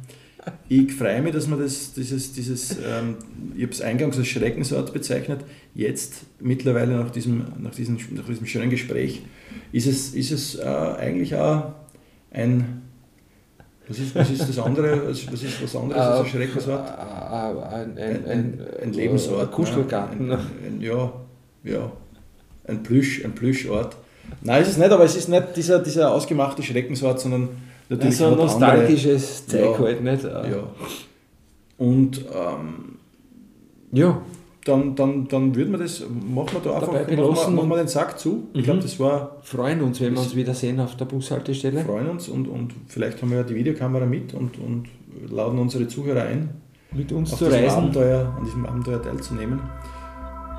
ich 0.68 0.92
freue 0.92 1.22
mich, 1.22 1.32
dass 1.32 1.46
man 1.46 1.58
das, 1.58 1.92
dieses, 1.94 2.32
dieses 2.32 2.72
ähm, 2.72 3.16
ich 3.56 3.62
habe 3.62 3.72
es 3.72 3.80
eingangs 3.80 4.18
als 4.18 4.28
Schreckensort 4.28 4.92
bezeichnet, 4.92 5.40
jetzt 5.74 6.26
mittlerweile 6.40 6.96
nach 6.96 7.10
diesem, 7.10 7.44
nach 7.58 7.74
diesem, 7.74 7.98
nach 8.12 8.26
diesem 8.26 8.46
schönen 8.46 8.70
Gespräch, 8.70 9.22
ist 9.72 9.86
es, 9.86 10.14
ist 10.14 10.30
es 10.30 10.54
äh, 10.56 10.62
eigentlich 10.64 11.34
auch 11.34 11.72
ein, 12.30 12.82
was 13.88 13.98
ist, 13.98 14.14
was 14.14 14.30
ist 14.30 14.48
das 14.48 14.58
andere, 14.58 15.08
was 15.08 15.42
ist 15.42 15.62
was 15.62 15.76
anderes 15.76 16.00
als 16.00 16.20
ein 16.20 16.26
Schreckensort? 16.26 16.88
Äh, 16.88 16.92
Ein, 16.92 17.98
ein, 17.98 17.98
Ein, 17.98 18.26
ein, 18.26 18.60
ein 18.82 18.92
Lebensort. 18.92 19.48
Ein 19.48 19.50
Kuschelgarten. 19.50 20.26
Ne? 20.28 20.34
Ein, 20.34 20.74
ein, 20.74 20.80
ja, 20.80 21.12
ja, 21.64 21.92
ein, 22.66 22.82
Plüsch, 22.82 23.24
ein 23.24 23.32
Plüschort. 23.32 23.96
Nein, 24.42 24.62
ist 24.62 24.68
es 24.68 24.76
nicht, 24.76 24.90
aber 24.90 25.04
es 25.04 25.16
ist 25.16 25.28
nicht 25.28 25.56
dieser, 25.56 25.78
dieser 25.78 26.12
ausgemachte 26.12 26.62
Schreckensort, 26.62 27.18
sondern 27.20 27.48
natürlich 27.88 28.16
so 28.16 28.26
ein 28.26 28.36
nostalgisches 28.36 29.46
Zeug 29.46 29.60
Ja. 29.60 29.78
halt, 29.78 30.02
nicht? 30.04 30.24
Andere, 30.24 30.50
ja. 30.50 30.62
Und 31.78 32.18
ähm, 32.18 32.96
ja. 33.92 34.20
dann, 34.64 34.94
dann, 34.96 35.28
dann 35.28 35.54
würden 35.54 35.70
wir 35.72 35.78
das, 35.78 36.00
machen 36.00 36.48
wir 36.52 36.60
da 36.64 36.74
einfach, 36.78 36.92
Dabei 36.92 37.16
machen 37.16 37.34
wir, 37.36 37.50
machen 37.50 37.68
wir 37.70 37.76
den 37.76 37.88
Sack 37.88 38.18
zu. 38.18 38.48
Ich 38.52 38.60
Mhm. 38.60 38.64
glaube, 38.64 38.80
das 38.80 38.98
war, 39.00 39.36
freuen 39.42 39.80
uns, 39.82 40.00
wenn 40.00 40.12
wir 40.14 40.20
uns 40.20 40.34
wiedersehen 40.34 40.80
auf 40.80 40.96
der 40.96 41.04
Bushaltestelle. 41.06 41.84
freuen 41.84 42.08
uns 42.08 42.28
und, 42.28 42.48
und 42.48 42.72
vielleicht 42.88 43.22
haben 43.22 43.30
wir 43.30 43.38
ja 43.38 43.44
die 43.44 43.54
Videokamera 43.54 44.06
mit 44.06 44.34
und, 44.34 44.58
und 44.58 44.88
laden 45.30 45.58
unsere 45.58 45.86
Zuhörer 45.88 46.22
ein, 46.22 46.50
Mit 46.92 47.12
uns 47.12 47.36
zu 47.36 47.46
reisen. 47.46 47.78
Abenteuer, 47.78 48.34
an 48.38 48.44
diesem 48.44 48.66
Abenteuer 48.66 49.00
teilzunehmen. 49.02 49.60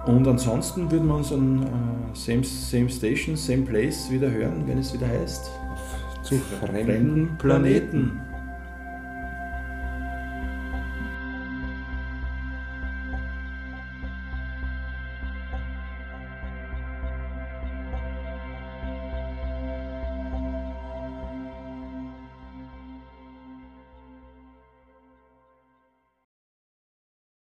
Und 0.05 0.27
ansonsten 0.27 0.89
würden 0.89 1.07
wir 1.07 1.15
uns 1.15 1.32
an 1.34 1.61
äh, 1.63 1.67
same, 2.15 2.43
same 2.43 2.89
Station, 2.89 3.36
Same 3.36 3.63
Place 3.63 4.09
wieder 4.09 4.32
hören, 4.32 4.63
wenn 4.65 4.77
es 4.77 4.93
wieder 4.93 5.07
heißt. 5.07 5.51
Zu 6.30 6.38
fremden. 6.38 7.39
Planeten. 7.39 8.28